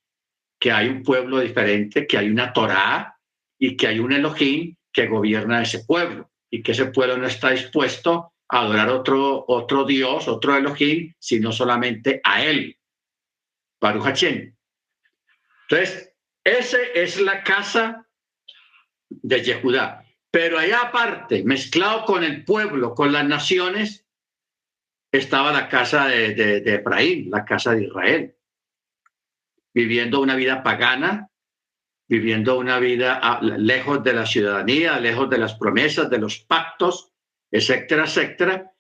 que 0.60 0.72
hay 0.72 0.88
un 0.88 1.02
pueblo 1.02 1.40
diferente, 1.40 2.06
que 2.06 2.20
hay 2.20 2.30
una 2.30 2.54
Torá 2.54 3.18
y 3.60 3.76
que 3.76 3.88
hay 3.88 4.00
un 4.00 4.12
Elohim 4.12 4.76
que 4.92 5.08
gobierna 5.08 5.62
ese 5.62 5.84
pueblo 5.86 6.30
y 6.50 6.62
que 6.62 6.74
ese 6.74 6.86
pueblo 6.88 7.18
no 7.18 7.28
está 7.28 7.52
dispuesto 7.52 8.34
a 8.50 8.62
adorar 8.62 8.90
otro, 8.90 9.46
otro 9.48 9.86
Dios, 9.86 10.28
otro 10.28 10.56
Elohim, 10.56 11.14
sino 11.18 11.52
solamente 11.52 12.20
a 12.24 12.44
él. 12.44 12.78
Baruch 13.80 14.24
Entonces, 14.24 16.14
esa 16.44 16.78
es 16.94 17.20
la 17.20 17.44
casa 17.44 18.08
de 19.10 19.42
Yehudá. 19.42 20.06
Pero 20.30 20.60
allá 20.60 20.82
aparte, 20.84 21.44
mezclado 21.44 22.06
con 22.06 22.24
el 22.24 22.46
pueblo, 22.46 22.94
con 22.94 23.12
las 23.12 23.26
naciones, 23.26 24.06
estaba 25.12 25.52
la 25.52 25.68
casa 25.68 26.08
de, 26.08 26.34
de, 26.34 26.76
Efraín, 26.76 27.30
la 27.30 27.44
casa 27.44 27.74
de 27.74 27.86
Israel, 27.86 28.36
viviendo 29.74 30.22
una 30.22 30.36
vida 30.36 30.64
pagana, 30.64 31.30
viviendo 32.12 32.60
una 32.60 32.78
vida 32.78 33.40
lejos 33.42 34.04
de 34.04 34.12
la 34.12 34.26
ciudadanía, 34.26 35.00
lejos 35.00 35.30
de 35.30 35.38
las 35.38 35.56
promesas, 35.56 36.10
de 36.10 36.18
los 36.18 36.40
pactos, 36.40 37.14
etcétera, 37.50 38.04
etcétera, 38.04 38.74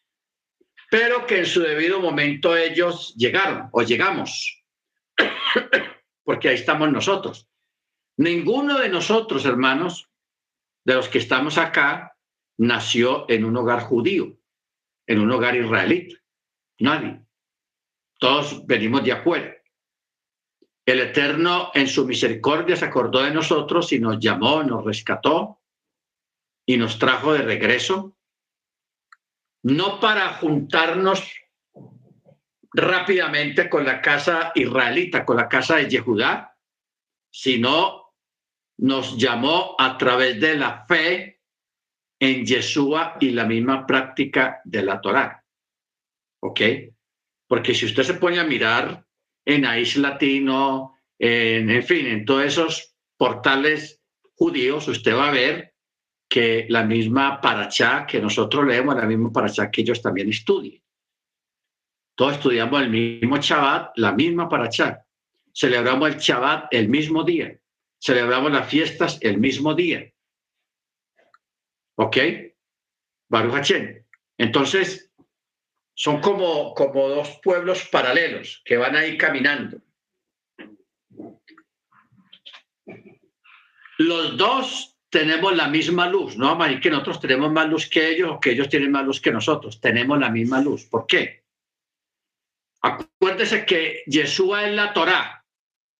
pero 0.89 1.25
que 1.25 1.39
en 1.39 1.45
su 1.45 1.61
debido 1.61 2.01
momento 2.01 2.57
ellos 2.57 3.15
llegaron 3.15 3.69
o 3.71 3.83
llegamos 3.83 4.61
porque 6.25 6.49
ahí 6.49 6.55
estamos 6.55 6.91
nosotros. 6.91 7.47
Ninguno 8.17 8.77
de 8.77 8.89
nosotros, 8.89 9.45
hermanos, 9.45 10.09
de 10.83 10.95
los 10.95 11.07
que 11.07 11.19
estamos 11.19 11.57
acá, 11.57 12.17
nació 12.57 13.25
en 13.29 13.45
un 13.45 13.55
hogar 13.55 13.83
judío, 13.83 14.37
en 15.07 15.19
un 15.19 15.31
hogar 15.31 15.55
israelita. 15.55 16.17
Nadie. 16.79 17.21
Todos 18.19 18.67
venimos 18.67 19.05
de 19.05 19.13
afuera. 19.13 19.55
El 20.85 20.99
Eterno 20.99 21.71
en 21.73 21.87
su 21.87 22.05
misericordia 22.05 22.75
se 22.75 22.85
acordó 22.85 23.23
de 23.23 23.31
nosotros 23.31 23.91
y 23.93 23.99
nos 23.99 24.19
llamó, 24.19 24.63
nos 24.63 24.83
rescató 24.83 25.61
y 26.65 26.77
nos 26.77 26.97
trajo 26.97 27.33
de 27.33 27.43
regreso, 27.43 28.17
no 29.63 29.99
para 29.99 30.33
juntarnos 30.35 31.31
rápidamente 32.73 33.69
con 33.69 33.85
la 33.85 34.01
casa 34.01 34.51
israelita, 34.55 35.25
con 35.25 35.37
la 35.37 35.47
casa 35.49 35.75
de 35.75 35.89
Yehudá, 35.89 36.57
sino 37.31 38.13
nos 38.77 39.17
llamó 39.17 39.75
a 39.77 39.97
través 39.97 40.39
de 40.39 40.55
la 40.55 40.85
fe 40.87 41.41
en 42.19 42.45
Yeshua 42.45 43.17
y 43.19 43.31
la 43.31 43.45
misma 43.45 43.85
práctica 43.85 44.61
de 44.63 44.83
la 44.83 45.01
Torá. 45.01 45.43
¿Ok? 46.41 46.61
Porque 47.47 47.75
si 47.75 47.85
usted 47.85 48.03
se 48.03 48.13
pone 48.15 48.39
a 48.39 48.43
mirar 48.43 49.05
en 49.45 49.65
Aish 49.65 49.97
Latino, 49.97 50.97
en, 51.17 51.83
fin, 51.83 52.07
en 52.07 52.25
todos 52.25 52.45
esos 52.45 52.95
portales 53.17 54.01
judíos, 54.33 54.87
usted 54.87 55.15
va 55.15 55.29
a 55.29 55.33
ver 55.33 55.75
que 56.27 56.65
la 56.69 56.83
misma 56.83 57.41
paracha 57.41 58.05
que 58.05 58.19
nosotros 58.19 58.65
leemos, 58.65 58.95
la 58.95 59.05
misma 59.05 59.31
paracha 59.31 59.69
que 59.69 59.81
ellos 59.81 60.01
también 60.01 60.29
estudian. 60.29 60.81
Todos 62.15 62.33
estudiamos 62.33 62.81
el 62.81 62.89
mismo 62.89 63.37
Shabbat, 63.37 63.97
la 63.97 64.11
misma 64.11 64.47
Parachá. 64.47 65.05
Celebramos 65.53 66.09
el 66.09 66.17
Shabbat 66.17 66.73
el 66.73 66.87
mismo 66.87 67.23
día. 67.23 67.59
Celebramos 67.99 68.51
las 68.51 68.69
fiestas 68.69 69.17
el 69.21 69.37
mismo 69.39 69.73
día. 69.73 70.11
¿Ok? 71.95 72.17
Baruch 73.29 73.73
Entonces, 74.37 75.10
son 75.93 76.21
como, 76.21 76.73
como 76.73 77.09
dos 77.09 77.39
pueblos 77.43 77.87
paralelos 77.91 78.61
que 78.65 78.77
van 78.77 78.95
ahí 78.95 79.17
caminando. 79.17 79.79
Los 83.97 84.37
dos 84.37 84.97
tenemos 85.09 85.55
la 85.55 85.67
misma 85.67 86.07
luz, 86.07 86.37
no 86.37 86.47
vamos 86.47 86.65
a 86.65 86.67
decir 86.69 86.81
que 86.81 86.89
nosotros 86.89 87.19
tenemos 87.19 87.51
más 87.51 87.67
luz 87.67 87.87
que 87.87 88.09
ellos 88.09 88.31
o 88.31 88.39
que 88.39 88.51
ellos 88.51 88.69
tienen 88.69 88.91
más 88.91 89.05
luz 89.05 89.19
que 89.19 89.31
nosotros. 89.31 89.79
Tenemos 89.79 90.17
la 90.17 90.29
misma 90.29 90.61
luz. 90.61 90.85
¿Por 90.85 91.05
qué? 91.05 91.43
Acuérdese 92.81 93.65
que 93.65 94.03
Yeshua 94.07 94.65
es 94.65 94.73
la 94.73 94.93
Torá 94.93 95.45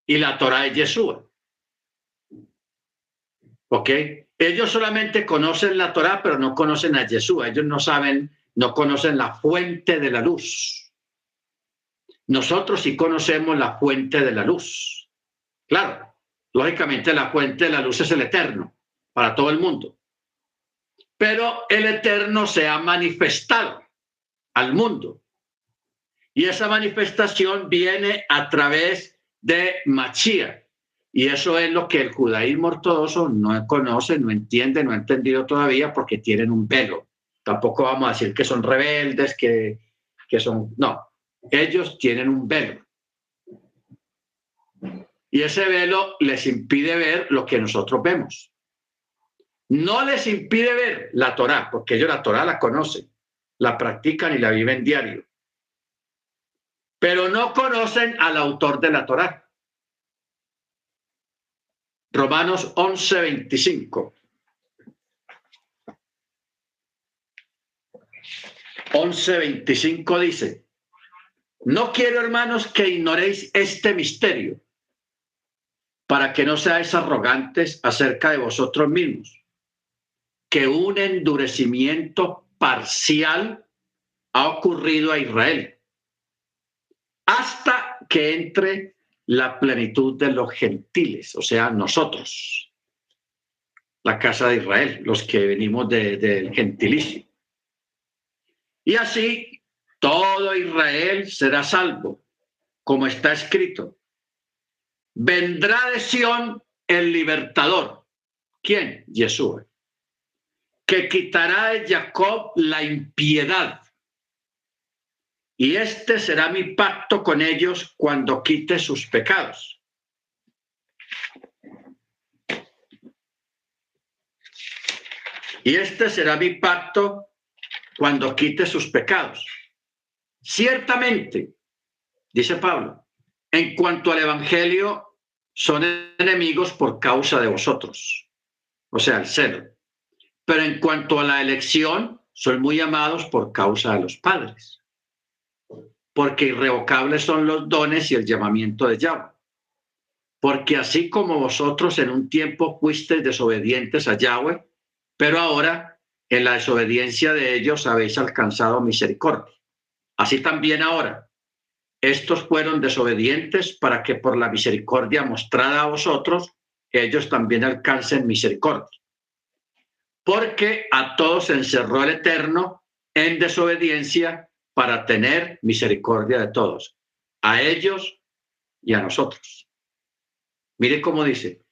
y 0.07 0.17
la 0.17 0.37
Torá 0.37 0.65
es 0.65 0.73
Yeshua. 0.73 1.23
¿Ok? 3.67 3.89
Ellos 4.37 4.71
solamente 4.71 5.25
conocen 5.25 5.77
la 5.77 5.93
Torá, 5.93 6.23
pero 6.23 6.39
no 6.39 6.55
conocen 6.55 6.95
a 6.95 7.05
Yeshua. 7.05 7.49
Ellos 7.49 7.65
no 7.65 7.79
saben, 7.79 8.35
no 8.55 8.73
conocen 8.73 9.17
la 9.17 9.33
fuente 9.33 9.99
de 9.99 10.11
la 10.11 10.21
luz. 10.21 10.93
Nosotros 12.27 12.81
sí 12.81 12.95
conocemos 12.95 13.57
la 13.57 13.77
fuente 13.77 14.21
de 14.21 14.31
la 14.31 14.43
luz. 14.45 15.09
Claro, 15.67 16.11
Lógicamente 16.53 17.13
la 17.13 17.29
fuente 17.29 17.65
de 17.65 17.71
la 17.71 17.81
luz 17.81 18.01
es 18.01 18.11
el 18.11 18.21
eterno 18.21 18.75
para 19.13 19.35
todo 19.35 19.49
el 19.49 19.59
mundo. 19.59 19.97
Pero 21.17 21.63
el 21.69 21.85
eterno 21.85 22.47
se 22.47 22.67
ha 22.67 22.79
manifestado 22.79 23.83
al 24.53 24.73
mundo. 24.73 25.21
Y 26.33 26.45
esa 26.45 26.67
manifestación 26.67 27.69
viene 27.69 28.25
a 28.27 28.49
través 28.49 29.19
de 29.41 29.75
Machía. 29.85 30.65
Y 31.13 31.27
eso 31.27 31.59
es 31.59 31.71
lo 31.71 31.87
que 31.87 32.01
el 32.01 32.13
judaísmo 32.13 32.69
ortodoxo 32.69 33.29
no 33.29 33.67
conoce, 33.67 34.17
no 34.17 34.31
entiende, 34.31 34.83
no 34.83 34.91
ha 34.91 34.95
entendido 34.95 35.45
todavía 35.45 35.91
porque 35.93 36.17
tienen 36.17 36.51
un 36.51 36.67
velo. 36.67 37.09
Tampoco 37.43 37.83
vamos 37.83 38.07
a 38.07 38.13
decir 38.13 38.33
que 38.33 38.43
son 38.43 38.61
rebeldes, 38.63 39.35
que, 39.35 39.79
que 40.27 40.39
son... 40.39 40.73
No, 40.77 41.11
ellos 41.49 41.97
tienen 41.97 42.29
un 42.29 42.47
velo. 42.47 42.85
Y 45.31 45.41
ese 45.41 45.65
velo 45.65 46.17
les 46.19 46.45
impide 46.45 46.95
ver 46.95 47.27
lo 47.31 47.45
que 47.45 47.59
nosotros 47.59 48.01
vemos. 48.03 48.51
No 49.69 50.03
les 50.03 50.27
impide 50.27 50.73
ver 50.73 51.09
la 51.13 51.33
Torá, 51.33 51.69
porque 51.71 51.95
ellos 51.95 52.09
la 52.09 52.21
Torá 52.21 52.43
la 52.43 52.59
conocen, 52.59 53.09
la 53.57 53.77
practican 53.77 54.35
y 54.35 54.37
la 54.37 54.51
viven 54.51 54.83
diario. 54.83 55.25
Pero 56.99 57.29
no 57.29 57.53
conocen 57.53 58.19
al 58.19 58.35
autor 58.35 58.81
de 58.81 58.91
la 58.91 59.05
Torá. 59.05 59.49
Romanos 62.11 62.73
11, 62.75 63.21
25. 63.21 64.13
11.25 68.93 70.19
dice, 70.19 70.65
no 71.63 71.91
quiero 71.91 72.19
hermanos 72.19 72.67
que 72.67 72.87
ignoréis 72.87 73.51
este 73.53 73.93
misterio 73.93 74.59
para 76.07 76.33
que 76.33 76.43
no 76.43 76.57
seáis 76.57 76.93
arrogantes 76.93 77.79
acerca 77.83 78.31
de 78.31 78.37
vosotros 78.37 78.89
mismos, 78.89 79.41
que 80.49 80.67
un 80.67 80.97
endurecimiento 80.97 82.45
parcial 82.57 83.65
ha 84.33 84.49
ocurrido 84.49 85.13
a 85.13 85.19
Israel, 85.19 85.79
hasta 87.25 87.97
que 88.09 88.33
entre 88.33 88.95
la 89.27 89.57
plenitud 89.59 90.17
de 90.17 90.31
los 90.31 90.51
gentiles, 90.51 91.35
o 91.35 91.41
sea, 91.41 91.69
nosotros, 91.69 92.73
la 94.03 94.19
casa 94.19 94.49
de 94.49 94.57
Israel, 94.57 95.01
los 95.05 95.23
que 95.23 95.47
venimos 95.47 95.87
del 95.87 96.19
de, 96.19 96.51
gentilicio. 96.53 97.23
Y 98.83 98.95
así 98.95 99.61
todo 99.99 100.55
Israel 100.55 101.31
será 101.31 101.63
salvo, 101.63 102.23
como 102.83 103.07
está 103.07 103.33
escrito. 103.33 103.97
Vendrá 105.13 105.91
de 105.91 105.99
Sión 105.99 106.63
el 106.87 107.11
libertador. 107.13 108.05
¿Quién? 108.63 109.03
Yeshua. 109.07 109.65
Que 110.85 111.07
quitará 111.07 111.69
de 111.69 111.87
Jacob 111.87 112.51
la 112.55 112.83
impiedad. 112.83 113.81
Y 115.57 115.75
este 115.75 116.19
será 116.19 116.49
mi 116.49 116.73
pacto 116.73 117.21
con 117.23 117.41
ellos 117.41 117.93
cuando 117.95 118.41
quite 118.41 118.79
sus 118.79 119.05
pecados. 119.05 119.79
Y 125.63 125.75
este 125.75 126.09
será 126.09 126.37
mi 126.37 126.55
pacto 126.55 127.30
cuando 128.01 128.35
quite 128.35 128.65
sus 128.65 128.87
pecados. 128.87 129.45
Ciertamente, 130.41 131.53
dice 132.33 132.55
Pablo, 132.55 133.05
en 133.51 133.75
cuanto 133.75 134.11
al 134.11 134.17
Evangelio, 134.17 135.19
son 135.53 135.83
enemigos 136.17 136.73
por 136.73 136.99
causa 136.99 137.39
de 137.39 137.45
vosotros, 137.45 138.27
o 138.89 138.97
sea, 138.97 139.19
el 139.19 139.27
celo. 139.27 139.67
Pero 140.45 140.63
en 140.63 140.79
cuanto 140.79 141.19
a 141.19 141.23
la 141.23 141.43
elección, 141.43 142.19
son 142.33 142.59
muy 142.59 142.79
amados 142.79 143.25
por 143.25 143.51
causa 143.51 143.93
de 143.93 143.99
los 143.99 144.17
padres, 144.17 144.81
porque 146.11 146.45
irrevocables 146.45 147.21
son 147.21 147.45
los 147.45 147.69
dones 147.69 148.09
y 148.09 148.15
el 148.15 148.25
llamamiento 148.25 148.87
de 148.87 148.97
Yahweh. 148.97 149.29
Porque 150.39 150.75
así 150.75 151.07
como 151.07 151.37
vosotros 151.37 151.99
en 151.99 152.09
un 152.09 152.29
tiempo 152.29 152.79
fuisteis 152.79 153.23
desobedientes 153.23 154.07
a 154.07 154.17
Yahweh, 154.17 154.65
pero 155.17 155.37
ahora 155.37 155.90
en 156.31 156.45
la 156.45 156.53
desobediencia 156.53 157.33
de 157.33 157.53
ellos 157.53 157.85
habéis 157.85 158.17
alcanzado 158.17 158.79
misericordia. 158.79 159.53
Así 160.17 160.39
también 160.39 160.81
ahora, 160.81 161.29
estos 161.99 162.47
fueron 162.47 162.79
desobedientes 162.79 163.77
para 163.77 164.01
que 164.01 164.15
por 164.15 164.37
la 164.37 164.47
misericordia 164.47 165.23
mostrada 165.23 165.81
a 165.81 165.87
vosotros, 165.87 166.53
ellos 166.89 167.27
también 167.27 167.65
alcancen 167.65 168.25
misericordia. 168.25 168.87
Porque 170.23 170.85
a 170.89 171.17
todos 171.17 171.49
encerró 171.49 172.03
el 172.03 172.11
Eterno 172.11 172.81
en 173.13 173.37
desobediencia 173.37 174.49
para 174.73 175.05
tener 175.05 175.59
misericordia 175.63 176.39
de 176.39 176.47
todos, 176.47 176.95
a 177.41 177.61
ellos 177.61 178.21
y 178.81 178.93
a 178.93 179.01
nosotros. 179.01 179.67
Mire 180.77 181.01
cómo 181.01 181.25
dice, 181.25 181.65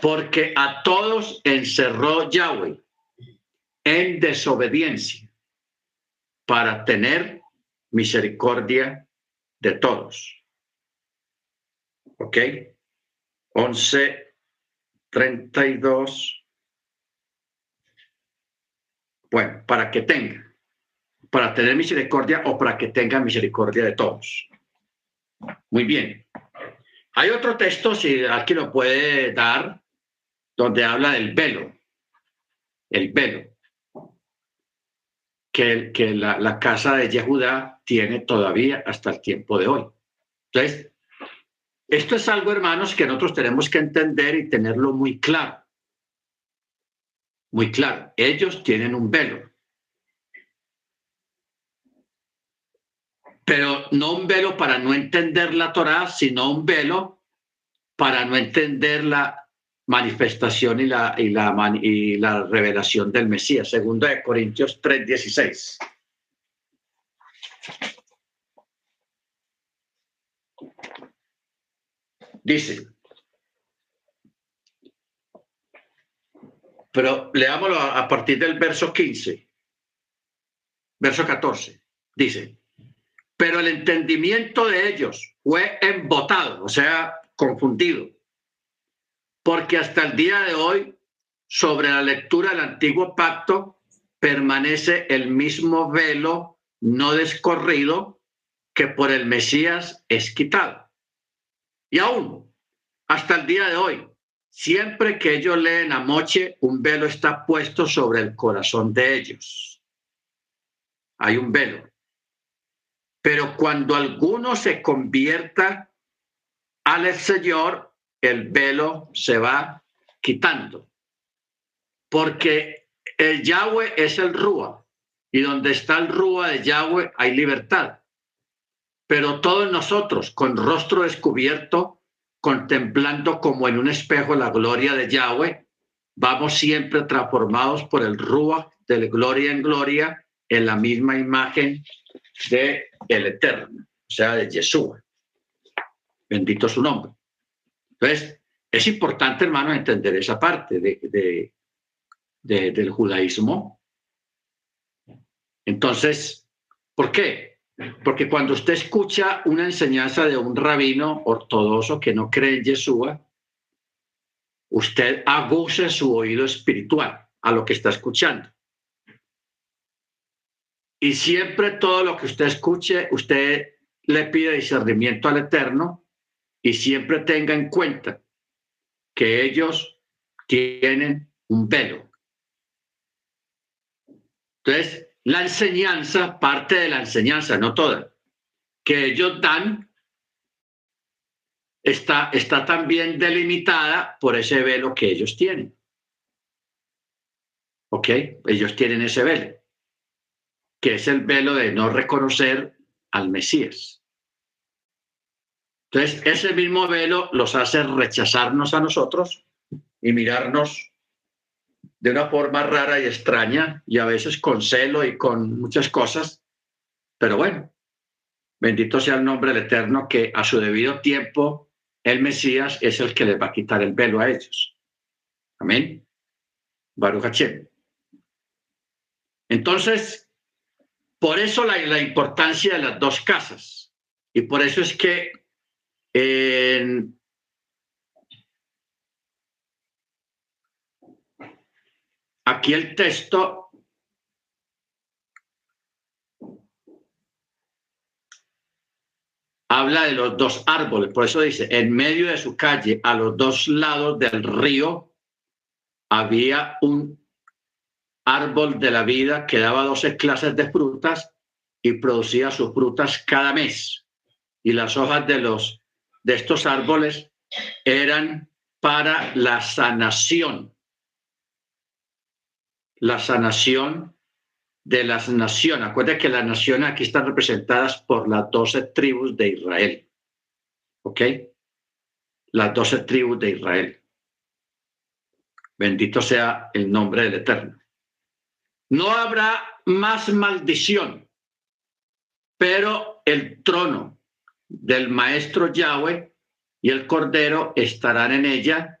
porque 0.00 0.54
a 0.56 0.84
todos 0.84 1.40
encerró 1.42 2.30
Yahweh 2.30 2.80
en 3.84 4.20
desobediencia 4.20 5.28
para 6.46 6.84
tener 6.84 7.40
misericordia 7.90 9.06
de 9.58 9.72
todos. 9.72 10.44
¿Ok? 12.18 12.36
11, 13.54 14.34
32. 15.10 16.44
Bueno, 19.30 19.64
para 19.66 19.90
que 19.90 20.02
tenga, 20.02 20.54
para 21.30 21.54
tener 21.54 21.76
misericordia 21.76 22.42
o 22.46 22.58
para 22.58 22.76
que 22.76 22.88
tenga 22.88 23.20
misericordia 23.20 23.84
de 23.84 23.92
todos. 23.92 24.48
Muy 25.70 25.84
bien. 25.84 26.26
Hay 27.14 27.30
otro 27.30 27.56
texto, 27.56 27.94
si 27.94 28.24
alguien 28.24 28.58
lo 28.58 28.72
puede 28.72 29.32
dar, 29.32 29.80
donde 30.56 30.84
habla 30.84 31.12
del 31.12 31.34
velo. 31.34 31.72
El 32.88 33.12
velo. 33.12 33.49
Que, 35.92 36.14
la 36.14 36.58
casa 36.58 36.96
de 36.96 37.10
Yehudá 37.10 37.82
tiene 37.84 38.20
todavía 38.20 38.82
hasta 38.86 39.10
el 39.10 39.20
tiempo 39.20 39.58
de 39.58 39.68
hoy. 39.68 39.86
Entonces, 40.52 40.90
esto 41.86 42.16
es 42.16 42.28
algo, 42.28 42.52
hermanos, 42.52 42.94
que 42.94 43.04
nosotros 43.04 43.34
tenemos 43.34 43.68
que 43.68 43.78
entender 43.78 44.36
y 44.36 44.48
tenerlo 44.48 44.92
muy 44.92 45.18
claro. 45.18 45.64
Muy 47.52 47.72
claro. 47.72 48.12
Ellos 48.16 48.62
tienen 48.62 48.94
un 48.94 49.10
velo. 49.10 49.50
Pero 53.44 53.86
no 53.90 54.12
un 54.12 54.28
velo 54.28 54.56
para 54.56 54.78
no 54.78 54.94
entender 54.94 55.52
la 55.52 55.72
Torá, 55.72 56.06
sino 56.06 56.50
un 56.50 56.64
velo 56.64 57.20
para 57.96 58.24
no 58.24 58.36
entender 58.36 59.04
la 59.04 59.49
manifestación 59.90 60.78
y 60.78 60.86
la, 60.86 61.16
y 61.18 61.30
la, 61.30 61.52
y 61.82 62.16
la 62.16 62.44
revelación 62.44 63.10
del 63.10 63.28
Mesías. 63.28 63.68
Segundo 63.70 64.06
de 64.06 64.22
Corintios 64.22 64.80
3:16. 64.80 65.78
Dice, 72.44 72.86
pero 76.92 77.32
leámoslo 77.34 77.76
a, 77.76 78.06
partir 78.06 78.38
del 78.38 78.60
verso 78.60 78.92
15, 78.92 79.48
verso 81.00 81.26
14. 81.26 81.82
Dice, 82.14 82.56
pero 83.36 83.58
el 83.58 83.66
entendimiento 83.66 84.68
de 84.68 84.88
ellos 84.88 85.34
fue 85.42 85.78
embotado, 85.82 86.64
o 86.64 86.68
sea, 86.68 87.20
confundido, 87.34 88.08
porque 89.42 89.78
hasta 89.78 90.04
el 90.04 90.16
día 90.16 90.40
de 90.40 90.54
hoy, 90.54 90.98
sobre 91.46 91.88
la 91.88 92.02
lectura 92.02 92.50
del 92.50 92.60
antiguo 92.60 93.14
pacto, 93.14 93.80
permanece 94.18 95.06
el 95.08 95.30
mismo 95.30 95.90
velo 95.90 96.58
no 96.80 97.12
descorrido 97.12 98.20
que 98.74 98.86
por 98.86 99.10
el 99.10 99.26
Mesías 99.26 100.04
es 100.08 100.34
quitado. 100.34 100.88
Y 101.90 101.98
aún, 101.98 102.54
hasta 103.08 103.36
el 103.36 103.46
día 103.46 103.68
de 103.68 103.76
hoy, 103.76 104.08
siempre 104.48 105.18
que 105.18 105.36
ellos 105.36 105.56
leen 105.58 105.92
a 105.92 106.00
Moche, 106.00 106.56
un 106.60 106.82
velo 106.82 107.06
está 107.06 107.44
puesto 107.44 107.86
sobre 107.86 108.20
el 108.20 108.36
corazón 108.36 108.94
de 108.94 109.14
ellos. 109.14 109.82
Hay 111.18 111.36
un 111.36 111.50
velo. 111.50 111.90
Pero 113.22 113.56
cuando 113.56 113.94
alguno 113.94 114.56
se 114.56 114.80
convierta 114.80 115.92
al 116.84 117.12
Señor, 117.14 117.89
el 118.20 118.48
velo 118.48 119.10
se 119.14 119.38
va 119.38 119.82
quitando. 120.20 120.88
Porque 122.08 122.88
el 123.16 123.42
Yahweh 123.42 123.94
es 123.96 124.18
el 124.18 124.34
Rúa. 124.34 124.84
Y 125.32 125.42
donde 125.42 125.70
está 125.70 125.98
el 125.98 126.08
Rúa 126.08 126.48
de 126.48 126.62
Yahweh 126.62 127.12
hay 127.16 127.34
libertad. 127.34 128.00
Pero 129.06 129.40
todos 129.40 129.70
nosotros, 129.70 130.30
con 130.30 130.56
rostro 130.56 131.02
descubierto, 131.02 132.00
contemplando 132.40 133.40
como 133.40 133.68
en 133.68 133.78
un 133.78 133.88
espejo 133.88 134.34
la 134.34 134.50
gloria 134.50 134.94
de 134.94 135.08
Yahweh, 135.08 135.66
vamos 136.16 136.54
siempre 136.54 137.02
transformados 137.02 137.84
por 137.84 138.02
el 138.02 138.18
Ruach 138.18 138.68
de 138.86 139.08
gloria 139.08 139.52
en 139.52 139.62
gloria 139.62 140.26
en 140.48 140.66
la 140.66 140.76
misma 140.76 141.16
imagen 141.16 141.84
de 142.50 142.90
el 143.08 143.26
Eterno, 143.26 143.80
o 143.82 144.10
sea, 144.10 144.34
de 144.34 144.50
Yeshua. 144.50 145.00
Bendito 146.28 146.68
su 146.68 146.82
nombre. 146.82 147.12
Entonces, 148.00 148.40
es 148.72 148.86
importante, 148.86 149.44
hermano, 149.44 149.72
entender 149.72 150.16
esa 150.16 150.38
parte 150.38 150.80
de, 150.80 151.52
del 152.42 152.90
judaísmo. 152.90 153.80
Entonces, 155.66 156.48
¿por 156.94 157.12
qué? 157.12 157.58
Porque 158.04 158.28
cuando 158.28 158.54
usted 158.54 158.74
escucha 158.74 159.42
una 159.44 159.64
enseñanza 159.64 160.26
de 160.26 160.36
un 160.36 160.56
rabino 160.56 161.22
ortodoxo 161.24 162.00
que 162.00 162.14
no 162.14 162.30
cree 162.30 162.58
en 162.58 162.64
Yeshua, 162.64 163.26
usted 164.70 165.22
aguza 165.26 165.88
su 165.88 166.14
oído 166.14 166.44
espiritual 166.44 167.28
a 167.42 167.52
lo 167.52 167.64
que 167.64 167.72
está 167.72 167.90
escuchando. 167.90 168.48
Y 171.02 171.14
siempre 171.14 171.72
todo 171.72 172.04
lo 172.04 172.16
que 172.16 172.26
usted 172.26 172.46
escuche, 172.46 173.08
usted 173.10 173.74
le 174.02 174.26
pide 174.26 174.52
discernimiento 174.52 175.28
al 175.28 175.38
Eterno 175.38 175.99
y 176.62 176.74
siempre 176.74 177.20
tenga 177.20 177.54
en 177.54 177.68
cuenta 177.68 178.22
que 179.14 179.42
ellos 179.42 179.98
tienen 180.46 181.32
un 181.48 181.68
velo. 181.68 182.10
Entonces, 184.64 185.08
la 185.24 185.42
enseñanza, 185.42 186.38
parte 186.38 186.74
de 186.74 186.88
la 186.88 187.00
enseñanza, 187.00 187.56
no 187.58 187.74
toda, 187.74 188.14
que 188.84 189.06
ellos 189.06 189.40
dan, 189.40 189.90
está, 191.82 192.30
está 192.32 192.64
también 192.64 193.18
delimitada 193.18 194.18
por 194.20 194.36
ese 194.36 194.62
velo 194.62 194.94
que 194.94 195.06
ellos 195.06 195.36
tienen. 195.36 195.76
¿Ok? 197.90 198.08
Ellos 198.46 198.76
tienen 198.76 199.02
ese 199.02 199.24
velo, 199.24 199.56
que 200.80 200.94
es 200.94 201.08
el 201.08 201.22
velo 201.22 201.54
de 201.54 201.72
no 201.72 201.90
reconocer 201.90 202.76
al 203.10 203.28
Mesías. 203.30 203.99
Entonces, 205.92 206.22
ese 206.24 206.54
mismo 206.54 206.86
velo 206.86 207.28
los 207.32 207.54
hace 207.56 207.82
rechazarnos 207.82 208.74
a 208.74 208.80
nosotros 208.80 209.44
y 210.00 210.12
mirarnos 210.12 210.92
de 211.98 212.10
una 212.10 212.28
forma 212.28 212.62
rara 212.62 213.00
y 213.00 213.06
extraña 213.06 213.82
y 213.86 213.98
a 213.98 214.04
veces 214.04 214.38
con 214.38 214.62
celo 214.62 215.04
y 215.04 215.18
con 215.18 215.60
muchas 215.60 215.88
cosas. 215.88 216.42
Pero 217.18 217.36
bueno, 217.36 217.72
bendito 218.60 219.00
sea 219.00 219.16
el 219.16 219.24
nombre 219.24 219.52
del 219.52 219.64
Eterno 219.64 220.06
que 220.08 220.30
a 220.32 220.44
su 220.44 220.60
debido 220.60 221.00
tiempo 221.00 221.70
el 222.04 222.22
Mesías 222.22 222.78
es 222.80 223.00
el 223.00 223.12
que 223.12 223.24
les 223.24 223.40
va 223.40 223.46
a 223.46 223.52
quitar 223.52 223.82
el 223.82 223.92
velo 223.92 224.20
a 224.20 224.30
ellos. 224.30 224.76
Amén. 225.58 226.06
Baruch 226.96 227.24
Hashem. 227.24 227.68
Entonces, 229.48 230.30
por 231.18 231.40
eso 231.40 231.64
la, 231.64 231.76
la 231.78 232.00
importancia 232.00 232.74
de 232.74 232.82
las 232.82 233.00
dos 233.00 233.20
casas. 233.22 233.92
Y 234.32 234.42
por 234.42 234.62
eso 234.62 234.80
es 234.80 234.96
que 234.96 235.32
Aquí 242.44 242.74
el 242.74 242.96
texto 242.96 243.70
habla 249.68 250.02
de 250.06 250.12
los 250.12 250.36
dos 250.36 250.64
árboles, 250.66 251.12
por 251.14 251.26
eso 251.26 251.42
dice, 251.42 251.68
en 251.70 251.92
medio 251.92 252.26
de 252.26 252.36
su 252.36 252.56
calle, 252.56 253.00
a 253.04 253.14
los 253.14 253.36
dos 253.36 253.68
lados 253.68 254.18
del 254.18 254.42
río, 254.42 255.14
había 256.10 256.76
un 256.82 257.24
árbol 258.24 258.80
de 258.80 258.90
la 258.90 259.04
vida 259.04 259.46
que 259.46 259.60
daba 259.60 259.84
12 259.84 260.16
clases 260.16 260.56
de 260.56 260.70
frutas 260.72 261.32
y 261.82 261.94
producía 261.94 262.50
sus 262.50 262.74
frutas 262.74 263.22
cada 263.24 263.52
mes. 263.52 264.06
Y 264.64 264.72
las 264.72 264.96
hojas 264.96 265.26
de, 265.28 265.38
los, 265.38 265.79
de 266.22 266.34
estos 266.34 266.66
árboles 266.66 267.30
eran 267.84 268.50
para 268.80 269.34
la 269.34 269.60
sanación 269.60 270.74
la 273.00 273.18
sanación 273.18 274.14
de 274.84 275.04
las 275.04 275.28
naciones. 275.28 275.88
Acuérdense 275.88 276.20
que 276.20 276.28
las 276.28 276.44
naciones 276.44 276.90
aquí 276.90 277.04
están 277.04 277.26
representadas 277.26 278.00
por 278.02 278.28
las 278.28 278.50
doce 278.50 278.82
tribus 278.82 279.36
de 279.36 279.48
Israel. 279.48 280.08
¿Ok? 281.02 281.20
Las 282.52 282.74
doce 282.74 282.98
tribus 282.98 283.38
de 283.38 283.50
Israel. 283.50 284.02
Bendito 285.78 286.20
sea 286.20 286.70
el 286.74 286.90
nombre 286.90 287.24
del 287.24 287.34
Eterno. 287.34 287.78
No 288.90 289.10
habrá 289.10 289.80
más 289.86 290.28
maldición, 290.30 291.26
pero 292.58 293.22
el 293.24 293.62
trono 293.62 294.19
del 294.70 295.08
maestro 295.08 295.72
Yahweh 295.72 296.32
y 296.80 296.90
el 296.90 297.06
cordero 297.06 297.72
estarán 297.74 298.32
en 298.32 298.46
ella 298.46 298.98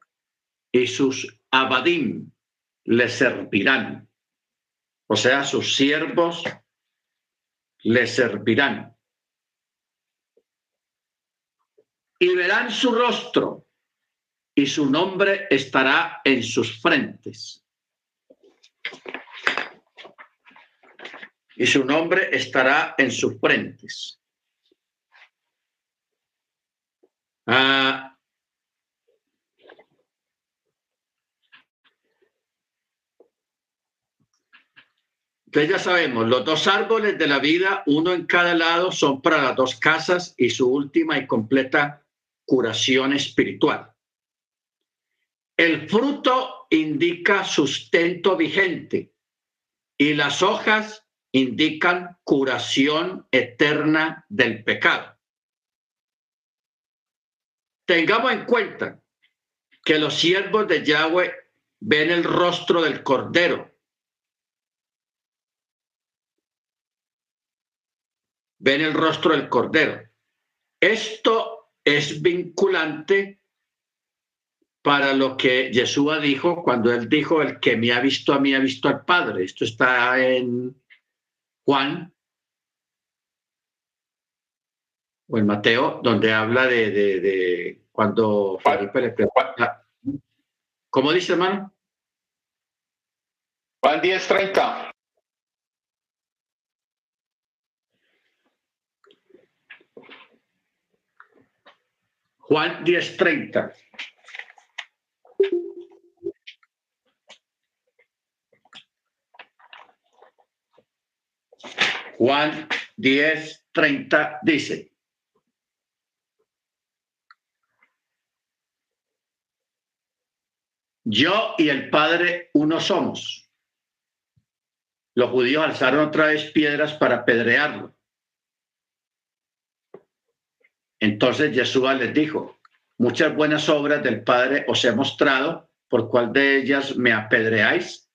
y 0.72 0.86
sus 0.86 1.40
abadim, 1.50 2.30
le 2.84 3.08
servirán. 3.08 4.08
O 5.06 5.16
sea, 5.16 5.44
sus 5.44 5.76
siervos 5.76 6.44
le 7.82 8.06
servirán. 8.06 8.96
Y 12.18 12.34
verán 12.34 12.70
su 12.70 12.92
rostro 12.92 13.66
y 14.54 14.66
su 14.66 14.90
nombre 14.90 15.46
estará 15.50 16.20
en 16.24 16.42
sus 16.42 16.80
frentes. 16.82 17.64
Y 21.56 21.66
su 21.66 21.84
nombre 21.84 22.28
estará 22.32 22.94
en 22.98 23.10
sus 23.10 23.38
frentes. 23.40 24.19
Ah, 27.52 28.16
Entonces 35.46 35.68
ya 35.68 35.78
sabemos, 35.80 36.28
los 36.28 36.44
dos 36.44 36.68
árboles 36.68 37.18
de 37.18 37.26
la 37.26 37.40
vida, 37.40 37.82
uno 37.86 38.12
en 38.12 38.26
cada 38.26 38.54
lado, 38.54 38.92
son 38.92 39.20
para 39.20 39.42
las 39.42 39.56
dos 39.56 39.80
casas 39.80 40.32
y 40.38 40.50
su 40.50 40.72
última 40.72 41.18
y 41.18 41.26
completa 41.26 42.06
curación 42.46 43.14
espiritual. 43.14 43.92
El 45.56 45.88
fruto 45.88 46.68
indica 46.70 47.42
sustento 47.42 48.36
vigente 48.36 49.12
y 49.98 50.14
las 50.14 50.40
hojas 50.40 51.04
indican 51.32 52.16
curación 52.22 53.26
eterna 53.32 54.24
del 54.28 54.62
pecado. 54.62 55.19
Tengamos 57.90 58.30
en 58.30 58.44
cuenta 58.44 59.02
que 59.84 59.98
los 59.98 60.14
siervos 60.14 60.68
de 60.68 60.84
Yahweh 60.84 61.34
ven 61.80 62.12
el 62.12 62.22
rostro 62.22 62.82
del 62.82 63.02
Cordero 63.02 63.68
ven 68.60 68.82
el 68.82 68.94
rostro 68.94 69.32
del 69.32 69.48
Cordero. 69.48 70.08
Esto 70.80 71.72
es 71.82 72.22
vinculante 72.22 73.40
para 74.82 75.12
lo 75.12 75.36
que 75.36 75.72
Yeshua 75.72 76.20
dijo 76.20 76.62
cuando 76.62 76.92
él 76.92 77.08
dijo, 77.08 77.42
el 77.42 77.58
que 77.58 77.76
me 77.76 77.92
ha 77.92 77.98
visto 77.98 78.32
a 78.32 78.38
mí 78.38 78.54
ha 78.54 78.60
visto 78.60 78.86
al 78.86 79.04
Padre. 79.04 79.42
Esto 79.42 79.64
está 79.64 80.24
en 80.24 80.80
Juan 81.64 82.14
o 85.30 85.38
en 85.38 85.46
Mateo, 85.46 86.00
donde 86.02 86.32
habla 86.32 86.66
de, 86.66 86.90
de, 86.90 87.82
cuando 87.92 88.58
Felipe 88.62 89.00
le 89.00 89.10
pregunta. 89.10 89.86
¿Cómo 90.90 91.12
dice, 91.12 91.32
hermano? 91.32 91.72
Juan 93.80 94.00
10:30. 94.00 94.90
Juan 102.38 102.84
10:30. 102.84 103.72
Juan 112.18 112.68
10:30 112.98 114.40
dice, 114.42 114.90
yo 121.04 121.54
y 121.58 121.68
el 121.68 121.90
Padre 121.90 122.50
uno 122.54 122.80
somos. 122.80 123.50
Los 125.14 125.30
judíos 125.30 125.64
alzaron 125.64 126.08
otra 126.08 126.26
vez 126.26 126.50
piedras 126.52 126.94
para 126.94 127.16
apedrearlo. 127.16 127.96
Entonces 131.00 131.54
Jesús 131.54 131.82
les 131.94 132.12
dijo, 132.12 132.58
muchas 132.98 133.34
buenas 133.34 133.68
obras 133.68 134.02
del 134.02 134.22
Padre 134.22 134.64
os 134.68 134.84
he 134.84 134.92
mostrado, 134.92 135.70
¿por 135.88 136.08
cuál 136.08 136.32
de 136.32 136.58
ellas 136.58 136.96
me 136.96 137.12
apedreáis? 137.12 138.08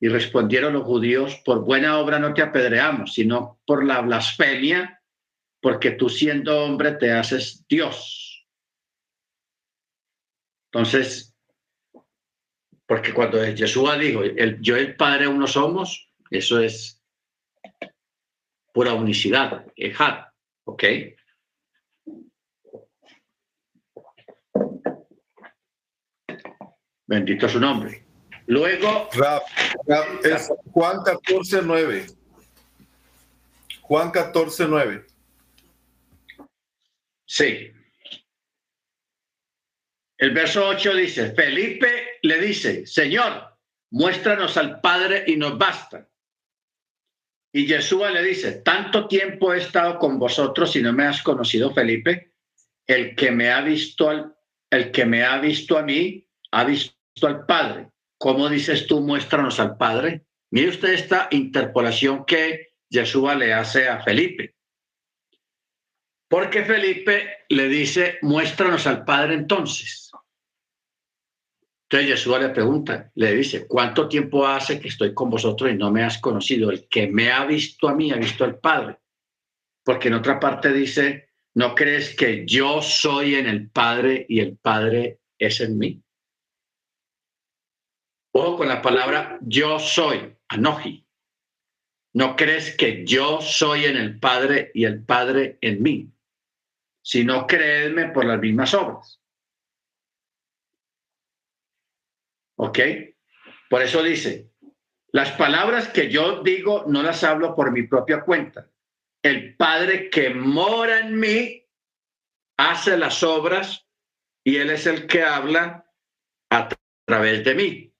Y 0.00 0.08
respondieron 0.08 0.74
los 0.74 0.84
judíos, 0.84 1.40
por 1.44 1.64
buena 1.64 1.98
obra 1.98 2.18
no 2.18 2.34
te 2.34 2.42
apedreamos, 2.42 3.14
sino 3.14 3.60
por 3.64 3.84
la 3.84 4.00
blasfemia, 4.02 5.02
porque 5.62 5.92
tú 5.92 6.08
siendo 6.08 6.64
hombre 6.64 6.92
te 6.92 7.12
haces 7.12 7.64
Dios. 7.66 8.46
Entonces, 10.70 11.35
porque 12.86 13.12
cuando 13.12 13.38
Jesús 13.38 13.88
dijo, 13.98 14.22
el, 14.22 14.60
yo 14.60 14.76
el 14.76 14.96
Padre 14.96 15.26
uno 15.26 15.46
somos, 15.46 16.08
eso 16.30 16.60
es 16.60 17.02
pura 18.72 18.94
unicidad, 18.94 19.66
ejad, 19.74 20.26
¿ok? 20.64 20.84
Bendito 27.06 27.48
su 27.48 27.60
nombre. 27.60 28.04
Luego. 28.46 29.08
es 30.22 30.48
Juan 30.72 31.02
14, 31.04 31.62
9. 31.64 32.06
Juan 33.82 34.10
14, 34.10 34.66
9. 34.68 35.06
Sí. 37.24 37.72
El 40.18 40.30
verso 40.30 40.66
8 40.66 40.94
dice, 40.94 41.32
Felipe 41.32 42.18
le 42.22 42.40
dice, 42.40 42.86
Señor, 42.86 43.58
muéstranos 43.90 44.56
al 44.56 44.80
Padre 44.80 45.24
y 45.26 45.36
nos 45.36 45.58
basta. 45.58 46.08
Y 47.52 47.66
Yeshua 47.66 48.10
le 48.10 48.22
dice, 48.22 48.52
tanto 48.52 49.08
tiempo 49.08 49.52
he 49.52 49.58
estado 49.58 49.98
con 49.98 50.18
vosotros 50.18 50.74
y 50.76 50.82
no 50.82 50.92
me 50.92 51.04
has 51.04 51.22
conocido, 51.22 51.72
Felipe. 51.72 52.34
El 52.86 53.14
que 53.14 53.30
me 53.30 53.50
ha 53.50 53.60
visto 53.60 54.08
al, 54.08 54.34
el 54.70 54.90
que 54.90 55.04
me 55.04 55.24
ha 55.24 55.38
visto 55.38 55.78
a 55.78 55.82
mí, 55.82 56.26
ha 56.52 56.64
visto 56.64 56.94
al 57.22 57.44
Padre. 57.46 57.90
¿Cómo 58.18 58.48
dices 58.48 58.86
tú, 58.86 59.00
muéstranos 59.00 59.60
al 59.60 59.76
Padre? 59.76 60.26
Mire 60.50 60.68
usted 60.68 60.94
esta 60.94 61.28
interpolación 61.30 62.24
que 62.24 62.74
Yeshua 62.88 63.34
le 63.34 63.52
hace 63.52 63.88
a 63.88 64.02
Felipe. 64.02 64.55
Porque 66.28 66.64
Felipe 66.64 67.44
le 67.48 67.68
dice, 67.68 68.18
muéstranos 68.22 68.86
al 68.86 69.04
Padre 69.04 69.34
entonces. 69.34 70.10
Entonces 71.88 72.08
Yeshua 72.08 72.40
le 72.40 72.48
pregunta, 72.48 73.12
le 73.14 73.32
dice, 73.32 73.68
¿cuánto 73.68 74.08
tiempo 74.08 74.44
hace 74.44 74.80
que 74.80 74.88
estoy 74.88 75.14
con 75.14 75.30
vosotros 75.30 75.70
y 75.70 75.74
no 75.74 75.92
me 75.92 76.02
has 76.02 76.18
conocido? 76.18 76.70
El 76.70 76.88
que 76.88 77.06
me 77.06 77.30
ha 77.30 77.44
visto 77.44 77.88
a 77.88 77.94
mí 77.94 78.10
ha 78.10 78.16
visto 78.16 78.42
al 78.42 78.58
Padre. 78.58 78.98
Porque 79.84 80.08
en 80.08 80.14
otra 80.14 80.40
parte 80.40 80.72
dice, 80.72 81.30
¿no 81.54 81.76
crees 81.76 82.16
que 82.16 82.44
yo 82.44 82.82
soy 82.82 83.36
en 83.36 83.46
el 83.46 83.70
Padre 83.70 84.26
y 84.28 84.40
el 84.40 84.56
Padre 84.56 85.20
es 85.38 85.60
en 85.60 85.78
mí? 85.78 86.02
Ojo 88.32 88.56
con 88.56 88.68
la 88.68 88.82
palabra 88.82 89.38
yo 89.42 89.78
soy, 89.78 90.34
anoji. 90.48 91.06
No 92.14 92.34
crees 92.34 92.76
que 92.76 93.04
yo 93.06 93.40
soy 93.40 93.84
en 93.84 93.96
el 93.96 94.18
Padre 94.18 94.72
y 94.74 94.86
el 94.86 95.04
Padre 95.04 95.58
en 95.60 95.82
mí, 95.82 96.10
sino 97.06 97.46
creedme 97.46 98.08
por 98.08 98.24
las 98.24 98.40
mismas 98.40 98.74
obras. 98.74 99.22
¿Ok? 102.58 102.80
Por 103.70 103.82
eso 103.82 104.02
dice, 104.02 104.50
las 105.12 105.30
palabras 105.32 105.86
que 105.86 106.10
yo 106.10 106.42
digo 106.42 106.84
no 106.88 107.04
las 107.04 107.22
hablo 107.22 107.54
por 107.54 107.70
mi 107.70 107.84
propia 107.84 108.22
cuenta. 108.22 108.68
El 109.22 109.56
Padre 109.56 110.10
que 110.10 110.30
mora 110.30 110.98
en 110.98 111.20
mí 111.20 111.64
hace 112.56 112.98
las 112.98 113.22
obras 113.22 113.86
y 114.42 114.56
Él 114.56 114.70
es 114.70 114.86
el 114.88 115.06
que 115.06 115.22
habla 115.22 115.88
a 116.50 116.68
través 117.04 117.44
de 117.44 117.54
mí. 117.54 117.94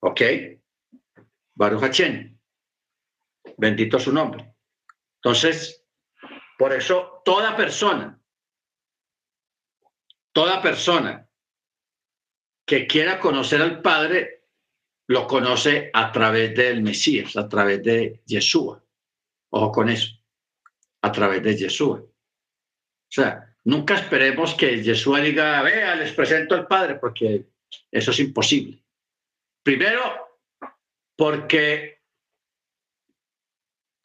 ¿Ok? 0.00 0.22
Baruch 1.54 1.84
Hachén. 1.84 2.40
Bendito 3.56 4.00
su 4.00 4.12
nombre. 4.12 4.56
Entonces, 5.22 5.77
por 6.58 6.72
eso 6.72 7.22
toda 7.24 7.56
persona, 7.56 8.20
toda 10.32 10.60
persona 10.60 11.30
que 12.66 12.86
quiera 12.86 13.20
conocer 13.20 13.62
al 13.62 13.80
Padre, 13.80 14.46
lo 15.06 15.26
conoce 15.26 15.90
a 15.94 16.10
través 16.10 16.54
del 16.54 16.82
Mesías, 16.82 17.36
a 17.36 17.48
través 17.48 17.82
de 17.84 18.20
Yeshua. 18.26 18.84
Ojo 19.50 19.72
con 19.72 19.88
eso, 19.88 20.20
a 21.00 21.12
través 21.12 21.44
de 21.44 21.56
Yeshua. 21.56 22.00
O 22.00 23.10
sea, 23.10 23.56
nunca 23.64 23.94
esperemos 23.94 24.54
que 24.54 24.82
Yeshua 24.82 25.20
diga, 25.20 25.62
vea, 25.62 25.94
les 25.94 26.12
presento 26.12 26.56
al 26.56 26.66
Padre, 26.66 26.96
porque 26.96 27.46
eso 27.90 28.10
es 28.10 28.18
imposible. 28.18 28.82
Primero, 29.62 30.02
porque 31.16 31.97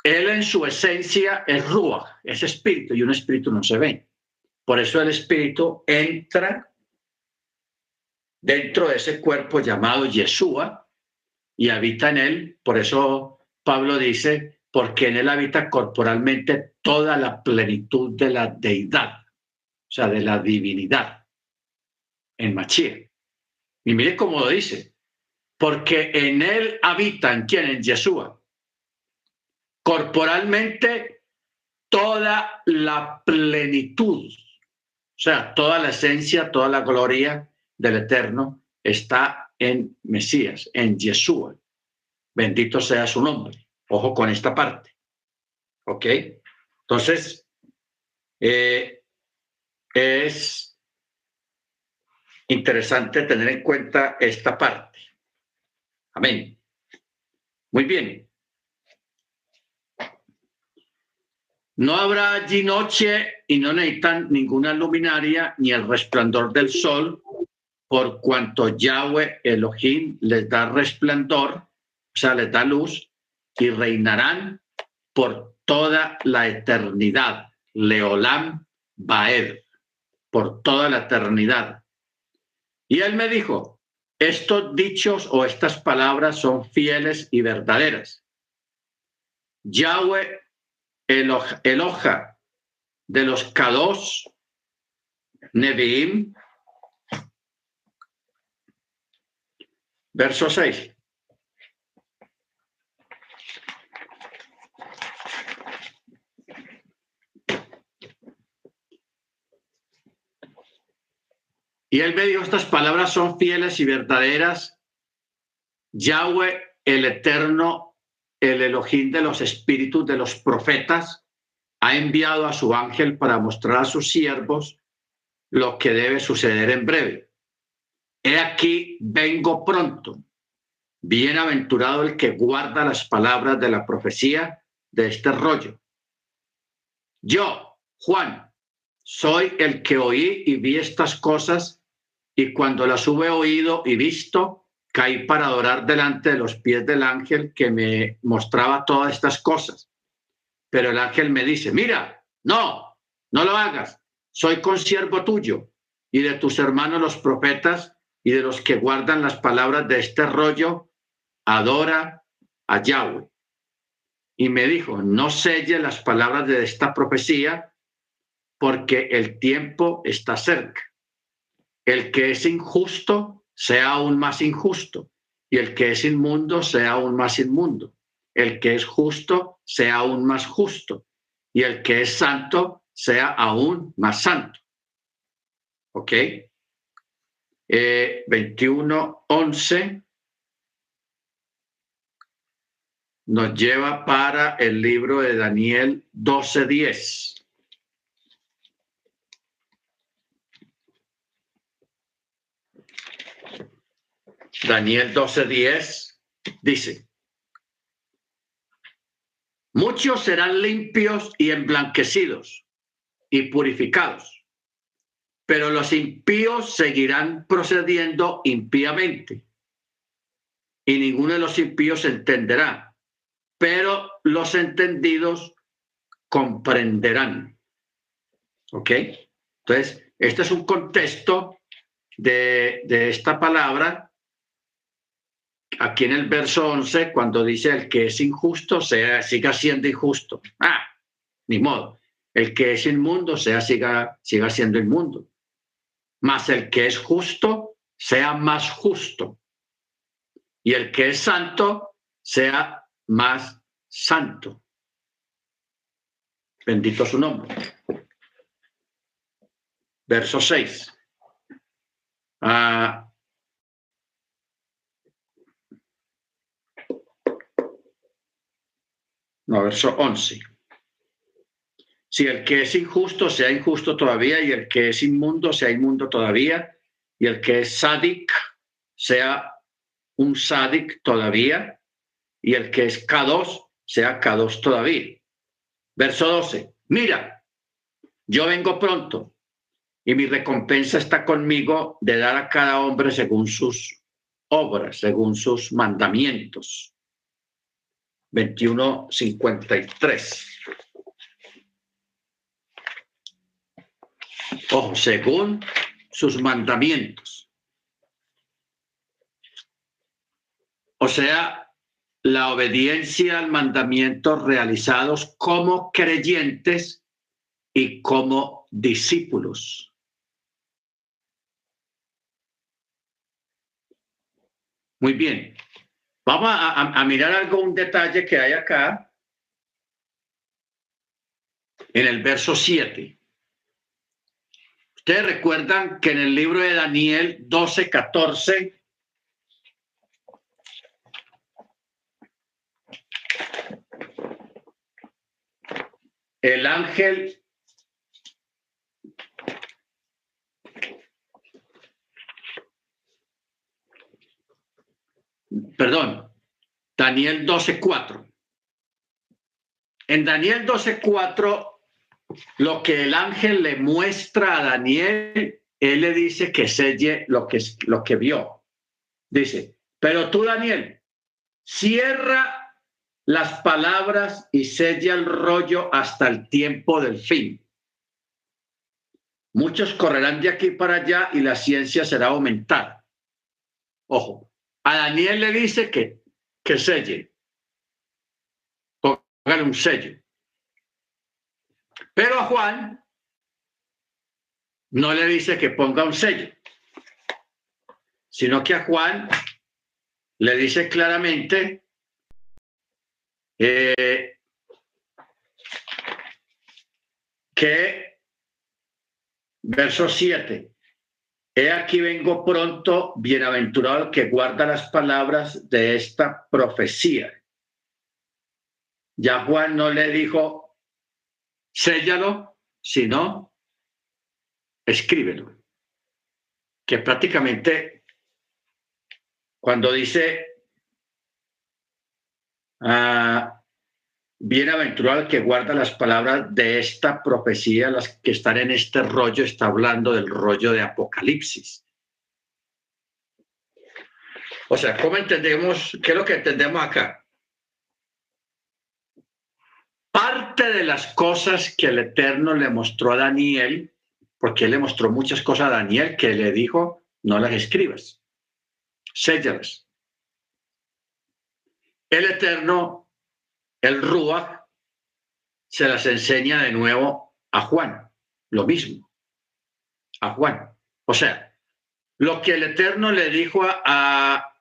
él 0.03 0.29
en 0.29 0.43
su 0.43 0.65
esencia 0.65 1.45
es 1.47 1.67
rúa, 1.69 2.19
es 2.23 2.43
espíritu, 2.43 2.93
y 2.93 3.01
un 3.01 3.11
espíritu 3.11 3.51
no 3.51 3.63
se 3.63 3.77
ve. 3.77 4.07
Por 4.65 4.79
eso 4.79 5.01
el 5.01 5.09
espíritu 5.09 5.83
entra 5.87 6.69
dentro 8.41 8.89
de 8.89 8.97
ese 8.97 9.21
cuerpo 9.21 9.61
llamado 9.61 10.05
Yeshua 10.05 10.87
y 11.55 11.69
habita 11.69 12.09
en 12.09 12.17
él. 12.17 12.59
Por 12.63 12.77
eso 12.77 13.47
Pablo 13.63 13.97
dice, 13.97 14.59
porque 14.71 15.07
en 15.07 15.17
él 15.17 15.29
habita 15.29 15.69
corporalmente 15.69 16.73
toda 16.81 17.15
la 17.15 17.41
plenitud 17.41 18.17
de 18.17 18.29
la 18.29 18.47
deidad, 18.47 19.21
o 19.21 19.91
sea, 19.91 20.07
de 20.07 20.19
la 20.19 20.39
divinidad 20.39 21.25
en 22.37 22.53
Machía. 22.53 22.97
Y 23.85 23.93
mire 23.93 24.15
cómo 24.15 24.39
lo 24.39 24.49
dice, 24.49 24.93
porque 25.57 26.11
en 26.13 26.41
él 26.41 26.79
habitan, 26.81 27.45
¿quién? 27.45 27.65
En 27.65 27.83
Yeshua. 27.83 28.42
Corporalmente, 29.83 31.23
toda 31.89 32.63
la 32.65 33.21
plenitud, 33.25 34.25
o 34.25 35.19
sea, 35.19 35.53
toda 35.53 35.77
la 35.79 35.89
esencia, 35.89 36.51
toda 36.51 36.69
la 36.69 36.81
gloria 36.81 37.49
del 37.77 37.97
Eterno 37.97 38.63
está 38.81 39.53
en 39.59 39.97
Mesías, 40.03 40.69
en 40.73 40.97
Yeshua. 40.97 41.55
Bendito 42.33 42.81
sea 42.81 43.05
su 43.05 43.21
nombre. 43.21 43.67
Ojo 43.89 44.13
con 44.13 44.29
esta 44.29 44.55
parte. 44.55 44.95
¿Ok? 45.85 46.05
Entonces, 46.81 47.45
eh, 48.39 49.03
es 49.93 50.79
interesante 52.47 53.23
tener 53.23 53.49
en 53.49 53.63
cuenta 53.63 54.17
esta 54.19 54.57
parte. 54.57 54.99
Amén. 56.13 56.59
Muy 57.71 57.85
bien. 57.85 58.29
No 61.75 61.95
habrá 61.95 62.33
allí 62.33 62.63
noche 62.63 63.33
y 63.47 63.57
no 63.57 63.73
necesitan 63.73 64.27
ninguna 64.29 64.73
luminaria 64.73 65.55
ni 65.57 65.71
el 65.71 65.87
resplandor 65.87 66.53
del 66.53 66.69
sol, 66.69 67.21
por 67.87 68.21
cuanto 68.21 68.77
Yahweh 68.77 69.39
Elohim 69.43 70.17
les 70.21 70.47
da 70.49 70.69
resplandor, 70.69 71.55
o 71.55 72.15
sea, 72.15 72.35
les 72.35 72.51
da 72.51 72.63
luz, 72.63 73.09
y 73.57 73.69
reinarán 73.69 74.61
por 75.13 75.55
toda 75.65 76.17
la 76.23 76.47
eternidad. 76.47 77.49
Leolam 77.73 78.65
Baed, 78.95 79.59
por 80.29 80.61
toda 80.61 80.89
la 80.89 80.99
eternidad. 80.99 81.83
Y 82.87 83.01
él 83.01 83.15
me 83.15 83.27
dijo, 83.27 83.79
estos 84.19 84.75
dichos 84.75 85.27
o 85.31 85.43
estas 85.43 85.81
palabras 85.81 86.39
son 86.39 86.69
fieles 86.69 87.27
y 87.31 87.41
verdaderas. 87.41 88.23
Yahweh 89.63 90.42
eloja 91.07 92.37
de 93.07 93.23
los 93.23 93.43
Kados 93.51 94.29
Nevi'im. 95.53 96.33
Verso 100.13 100.49
6. 100.49 100.93
Y 111.89 112.01
él 112.01 112.15
me 112.15 112.25
dijo, 112.25 112.41
estas 112.41 112.65
palabras 112.65 113.13
son 113.13 113.37
fieles 113.37 113.79
y 113.79 113.85
verdaderas. 113.85 114.79
Yahweh, 115.91 116.59
el 116.85 117.05
eterno, 117.05 117.92
el 118.51 118.61
Elohim 118.61 119.11
de 119.11 119.21
los 119.21 119.39
espíritus 119.39 120.05
de 120.05 120.17
los 120.17 120.35
profetas, 120.35 121.23
ha 121.79 121.95
enviado 121.95 122.45
a 122.45 122.53
su 122.53 122.73
ángel 122.73 123.17
para 123.17 123.39
mostrar 123.39 123.77
a 123.77 123.85
sus 123.85 124.09
siervos 124.09 124.77
lo 125.49 125.77
que 125.77 125.93
debe 125.93 126.19
suceder 126.19 126.69
en 126.69 126.85
breve. 126.85 127.29
He 128.21 128.39
aquí, 128.39 128.97
vengo 128.99 129.63
pronto. 129.63 130.23
Bienaventurado 131.01 132.03
el 132.03 132.17
que 132.17 132.31
guarda 132.31 132.85
las 132.85 133.07
palabras 133.07 133.59
de 133.59 133.69
la 133.69 133.85
profecía 133.85 134.61
de 134.91 135.07
este 135.07 135.31
rollo. 135.31 135.79
Yo, 137.21 137.77
Juan, 137.99 138.51
soy 139.03 139.53
el 139.59 139.83
que 139.83 139.97
oí 139.97 140.43
y 140.45 140.57
vi 140.57 140.77
estas 140.77 141.15
cosas, 141.15 141.81
y 142.35 142.51
cuando 142.51 142.87
las 142.87 143.07
hube 143.07 143.29
oído 143.29 143.83
y 143.85 143.95
visto, 143.95 144.62
caí 144.93 145.25
para 145.25 145.47
adorar 145.47 145.85
delante 145.85 146.31
de 146.31 146.37
los 146.37 146.55
pies 146.55 146.85
del 146.85 147.01
ángel 147.01 147.51
que 147.53 147.71
me 147.71 148.19
mostraba 148.21 148.85
todas 148.85 149.13
estas 149.13 149.41
cosas. 149.41 149.89
Pero 150.69 150.91
el 150.91 150.99
ángel 150.99 151.31
me 151.31 151.43
dice, 151.43 151.71
mira, 151.71 152.23
no, 152.43 152.95
no 153.31 153.43
lo 153.43 153.57
hagas, 153.57 153.99
soy 154.31 154.61
consiervo 154.61 155.23
tuyo 155.23 155.71
y 156.11 156.21
de 156.21 156.35
tus 156.35 156.59
hermanos 156.59 157.01
los 157.01 157.17
profetas 157.17 157.93
y 158.23 158.31
de 158.31 158.41
los 158.41 158.61
que 158.61 158.75
guardan 158.75 159.23
las 159.23 159.37
palabras 159.37 159.87
de 159.87 159.99
este 159.99 160.27
rollo, 160.27 160.91
adora 161.45 162.23
a 162.67 162.81
Yahweh. 162.81 163.27
Y 164.37 164.49
me 164.49 164.67
dijo, 164.67 165.01
no 165.01 165.29
selle 165.29 165.79
las 165.79 166.01
palabras 166.01 166.47
de 166.47 166.63
esta 166.63 166.93
profecía 166.93 167.73
porque 168.59 169.09
el 169.11 169.39
tiempo 169.39 170.01
está 170.05 170.37
cerca. 170.37 170.81
El 171.85 172.11
que 172.11 172.31
es 172.31 172.45
injusto 172.45 173.42
sea 173.55 173.91
aún 173.91 174.17
más 174.17 174.41
injusto 174.41 175.09
y 175.49 175.57
el 175.57 175.75
que 175.75 175.91
es 175.91 176.03
inmundo 176.05 176.63
sea 176.63 176.93
aún 176.93 177.15
más 177.15 177.39
inmundo. 177.39 177.93
El 178.33 178.59
que 178.59 178.75
es 178.75 178.85
justo 178.85 179.59
sea 179.63 179.97
aún 179.97 180.25
más 180.25 180.45
justo 180.45 181.05
y 181.53 181.63
el 181.63 181.83
que 181.83 182.01
es 182.01 182.17
santo 182.17 182.83
sea 182.91 183.27
aún 183.27 183.93
más 183.97 184.23
santo. 184.23 184.59
¿Ok? 185.93 186.11
Eh, 187.67 188.23
21, 188.27 189.25
11 189.27 190.03
nos 193.25 193.53
lleva 193.53 194.05
para 194.05 194.55
el 194.55 194.81
libro 194.81 195.21
de 195.21 195.35
Daniel 195.35 196.05
12, 196.11 196.67
10. 196.67 197.42
Daniel 204.67 205.13
12:10 205.13 206.19
dice, 206.61 207.07
muchos 209.73 210.23
serán 210.23 210.61
limpios 210.61 211.33
y 211.37 211.51
emblanquecidos 211.51 212.65
y 213.29 213.49
purificados, 213.49 214.45
pero 215.45 215.69
los 215.69 215.91
impíos 215.91 216.75
seguirán 216.75 217.45
procediendo 217.47 218.39
impíamente 218.45 219.43
y 220.85 220.97
ninguno 220.97 221.33
de 221.33 221.39
los 221.39 221.59
impíos 221.59 222.05
entenderá, 222.05 222.95
pero 223.57 224.11
los 224.23 224.55
entendidos 224.55 225.53
comprenderán. 226.29 227.57
¿Ok? 228.71 228.91
Entonces, 229.65 230.03
este 230.17 230.41
es 230.41 230.51
un 230.51 230.65
contexto 230.65 231.59
de, 232.17 232.81
de 232.85 233.09
esta 233.09 233.39
palabra 233.39 234.12
aquí 235.79 236.05
en 236.05 236.13
el 236.13 236.27
verso 236.27 236.71
11, 236.71 237.11
cuando 237.11 237.43
dice 237.43 237.69
el 237.69 237.89
que 237.89 238.07
es 238.07 238.19
injusto, 238.19 238.81
sea, 238.81 239.21
siga 239.21 239.53
siendo 239.53 239.87
injusto. 239.87 240.41
Ah, 240.59 240.85
ni 241.47 241.59
modo. 241.59 241.99
El 242.33 242.53
que 242.53 242.73
es 242.73 242.85
inmundo, 242.85 243.37
sea, 243.37 243.61
siga, 243.61 244.17
siga 244.21 244.49
siendo 244.49 244.79
inmundo. 244.79 245.27
Más 246.21 246.49
el 246.49 246.69
que 246.69 246.87
es 246.87 246.97
justo, 246.97 247.77
sea 247.97 248.33
más 248.33 248.71
justo. 248.71 249.39
Y 250.63 250.73
el 250.73 250.91
que 250.91 251.09
es 251.09 251.19
santo, 251.19 251.95
sea 252.21 252.83
más 253.07 253.61
santo. 253.87 254.63
Bendito 256.65 257.05
su 257.05 257.19
nombre. 257.19 257.55
Verso 260.07 260.39
6. 260.39 260.93
Ah, 262.41 263.09
No, 269.47 269.63
verso 269.63 269.95
11. 269.97 270.39
Si 272.09 272.27
el 272.27 272.43
que 272.43 272.61
es 272.61 272.75
injusto 272.75 273.29
sea 273.29 273.51
injusto 273.51 273.97
todavía, 273.97 274.39
y 274.41 274.51
el 274.51 274.67
que 274.67 274.89
es 274.89 275.01
inmundo 275.03 275.51
sea 275.51 275.71
inmundo 275.71 276.09
todavía, 276.09 276.77
y 277.17 277.25
el 277.25 277.41
que 277.41 277.61
es 277.61 277.79
sádic 277.79 278.31
sea 278.95 279.51
un 280.17 280.35
sádic 280.35 281.01
todavía, 281.01 281.79
y 282.41 282.53
el 282.53 282.69
que 282.69 282.85
es 282.85 283.07
K2 283.07 283.67
sea 283.85 284.19
K2 284.19 284.61
todavía. 284.61 285.17
Verso 285.95 286.27
12. 286.27 286.73
Mira, 286.89 287.43
yo 288.27 288.45
vengo 288.45 288.77
pronto, 288.77 289.33
y 290.05 290.15
mi 290.15 290.25
recompensa 290.27 290.97
está 290.97 291.25
conmigo 291.25 291.97
de 292.01 292.17
dar 292.17 292.35
a 292.35 292.49
cada 292.49 292.79
hombre 292.81 293.11
según 293.11 293.47
sus 293.47 294.01
obras, 294.49 294.99
según 294.99 295.35
sus 295.35 295.71
mandamientos. 295.71 296.93
2153. 298.33 300.49
Ojo, 304.71 304.95
según 304.95 305.63
sus 306.11 306.41
mandamientos. 306.41 307.51
O 310.97 311.07
sea, 311.07 311.71
la 312.23 312.53
obediencia 312.53 313.39
al 313.39 313.51
mandamiento 313.51 314.35
realizados 314.37 315.35
como 315.37 315.91
creyentes 315.91 317.03
y 317.73 318.01
como 318.01 318.65
discípulos. 318.71 319.93
Muy 324.99 325.13
bien. 325.13 325.55
Vamos 326.25 326.49
a, 326.51 327.03
mirar 327.03 327.33
algo, 327.33 327.59
un 327.59 327.75
detalle 327.75 328.25
que 328.25 328.37
hay 328.37 328.53
acá 328.53 329.11
en 331.93 332.07
el 332.07 332.23
verso 332.23 332.55
7. 332.55 333.17
Ustedes 334.95 335.25
recuerdan 335.25 335.99
que 335.99 336.11
en 336.11 336.19
el 336.19 336.33
libro 336.33 336.59
de 336.59 336.75
Daniel 336.75 337.37
12, 337.41 337.89
14, 337.89 338.81
el 346.41 346.65
ángel 346.65 347.42
perdón, 355.77 356.31
Daniel 356.97 357.45
12.4. 357.45 358.29
En 360.07 360.25
Daniel 360.25 360.65
12.4, 360.65 361.67
lo 362.57 362.83
que 362.83 363.03
el 363.03 363.13
ángel 363.13 363.63
le 363.63 363.77
muestra 363.77 364.59
a 364.59 364.63
Daniel, 364.63 365.61
él 365.79 366.01
le 366.01 366.13
dice 366.13 366.51
que 366.51 366.67
selle 366.67 367.25
lo 367.27 367.47
que, 367.47 367.59
lo 367.87 368.03
que 368.03 368.15
vio. 368.15 368.63
Dice, 369.29 369.77
pero 369.99 370.29
tú, 370.29 370.43
Daniel, 370.43 371.01
cierra 371.65 372.75
las 373.25 373.61
palabras 373.61 374.49
y 374.51 374.65
sella 374.65 375.13
el 375.13 375.25
rollo 375.25 375.93
hasta 375.93 376.27
el 376.27 376.49
tiempo 376.49 376.99
del 377.01 377.17
fin. 377.17 377.65
Muchos 379.53 379.93
correrán 379.93 380.41
de 380.41 380.49
aquí 380.49 380.71
para 380.71 380.95
allá 380.95 381.29
y 381.31 381.39
la 381.39 381.55
ciencia 381.55 382.05
será 382.05 382.27
aumentada. 382.27 383.05
Ojo, 384.07 384.51
a 384.83 384.95
Daniel 384.95 385.39
le 385.39 385.51
dice 385.51 385.89
que, 385.89 386.21
que 386.63 386.77
selle, 386.77 387.31
póngale 388.99 389.63
un 389.63 389.73
sello. 389.73 390.19
Pero 392.13 392.39
a 392.39 392.45
Juan 392.45 393.03
no 394.91 395.13
le 395.13 395.25
dice 395.25 395.57
que 395.57 395.71
ponga 395.71 396.03
un 396.03 396.13
sello, 396.13 396.53
sino 398.29 398.63
que 398.63 398.75
a 398.75 398.83
Juan 398.85 399.29
le 400.39 400.55
dice 400.57 400.89
claramente 400.89 401.83
eh, 403.57 404.39
que, 407.55 408.19
verso 409.61 410.09
7, 410.09 410.72
He 411.55 411.71
aquí 411.71 412.01
vengo 412.01 412.43
pronto, 412.43 413.13
bienaventurado 413.15 414.09
que 414.09 414.29
guarda 414.29 414.65
las 414.65 414.89
palabras 414.89 415.69
de 415.69 415.95
esta 415.95 416.47
profecía. 416.49 417.31
Ya 419.15 419.45
Juan 419.45 419.75
no 419.75 419.91
le 419.91 420.07
dijo, 420.09 420.75
séllalo, 421.71 422.57
sino 422.81 423.53
escríbelo. 424.83 425.55
Que 426.85 426.97
prácticamente 426.97 428.03
cuando 429.59 429.91
dice, 429.91 430.45
ah, 432.81 433.62
bienaventurado 434.45 435.21
el 435.21 435.27
que 435.29 435.39
guarda 435.39 435.73
las 435.73 435.91
palabras 435.91 436.53
de 436.53 436.77
esta 436.77 437.23
profecía, 437.23 437.89
las 437.89 438.09
que 438.17 438.31
están 438.31 438.57
en 438.57 438.71
este 438.71 439.01
rollo, 439.01 439.45
está 439.45 439.67
hablando 439.67 440.11
del 440.11 440.27
rollo 440.27 440.73
de 440.73 440.81
Apocalipsis. 440.81 441.85
O 444.67 444.75
sea, 444.75 444.97
¿cómo 444.97 445.15
entendemos? 445.15 445.97
¿Qué 446.03 446.11
es 446.11 446.17
lo 446.17 446.25
que 446.25 446.35
entendemos 446.35 446.83
acá? 446.83 447.25
Parte 450.11 450.73
de 450.73 450.83
las 450.83 451.13
cosas 451.13 451.73
que 451.77 451.87
el 451.87 451.99
Eterno 451.99 452.53
le 452.53 452.69
mostró 452.69 453.13
a 453.13 453.17
Daniel, 453.17 453.93
porque 454.37 454.65
él 454.65 454.71
le 454.71 454.77
mostró 454.77 455.09
muchas 455.09 455.41
cosas 455.41 455.67
a 455.67 455.77
Daniel 455.77 456.17
que 456.17 456.33
le 456.33 456.51
dijo, 456.51 457.05
no 457.23 457.39
las 457.39 457.53
escribas, 457.53 458.21
séllalas. 459.13 459.87
El 462.09 462.25
Eterno 462.25 463.02
el 463.83 464.01
Ruach 464.01 464.61
se 465.69 465.87
las 465.87 466.05
enseña 466.05 466.63
de 466.63 466.71
nuevo 466.71 467.35
a 467.51 467.61
Juan, 467.61 468.09
lo 468.49 468.65
mismo, 468.65 469.11
a 470.21 470.33
Juan. 470.33 470.73
O 471.05 471.13
sea, 471.13 471.53
lo 472.17 472.41
que 472.41 472.53
el 472.53 472.63
Eterno 472.63 473.11
le 473.11 473.29
dijo 473.29 473.61
a, 473.63 474.55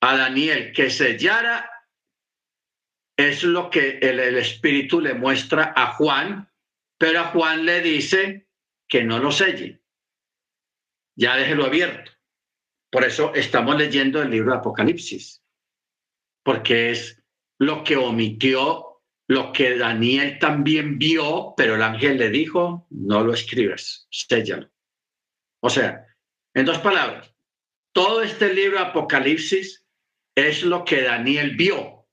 a 0.00 0.16
Daniel 0.16 0.72
que 0.72 0.90
sellara 0.90 1.70
es 3.16 3.44
lo 3.44 3.70
que 3.70 3.98
el, 3.98 4.18
el, 4.18 4.36
Espíritu 4.38 5.00
le 5.00 5.14
muestra 5.14 5.72
a 5.76 5.94
Juan, 5.94 6.50
pero 6.98 7.20
a 7.20 7.24
Juan 7.26 7.64
le 7.64 7.80
dice 7.80 8.48
que 8.88 9.04
no 9.04 9.20
lo 9.20 9.30
selle. 9.30 9.80
Ya 11.16 11.36
déjelo 11.36 11.64
abierto. 11.64 12.10
Por 12.90 13.04
eso 13.04 13.34
estamos 13.34 13.76
leyendo 13.76 14.20
el 14.20 14.30
libro 14.30 14.52
de 14.52 14.58
Apocalipsis, 14.58 15.44
porque 16.42 16.90
es 16.90 17.17
lo 17.58 17.84
que 17.84 17.96
omitió, 17.96 19.02
lo 19.28 19.52
que 19.52 19.76
Daniel 19.76 20.38
también 20.38 20.98
vio, 20.98 21.54
pero 21.56 21.74
el 21.74 21.82
ángel 21.82 22.18
le 22.18 22.30
dijo, 22.30 22.86
no 22.90 23.22
lo 23.22 23.34
escribes, 23.34 24.06
séllalo. 24.10 24.70
O 25.60 25.68
sea, 25.68 26.06
en 26.54 26.64
dos 26.64 26.78
palabras, 26.78 27.34
todo 27.92 28.22
este 28.22 28.54
libro 28.54 28.78
Apocalipsis 28.78 29.84
es 30.34 30.62
lo 30.62 30.84
que 30.84 31.02
Daniel 31.02 31.56
vio. 31.56 32.06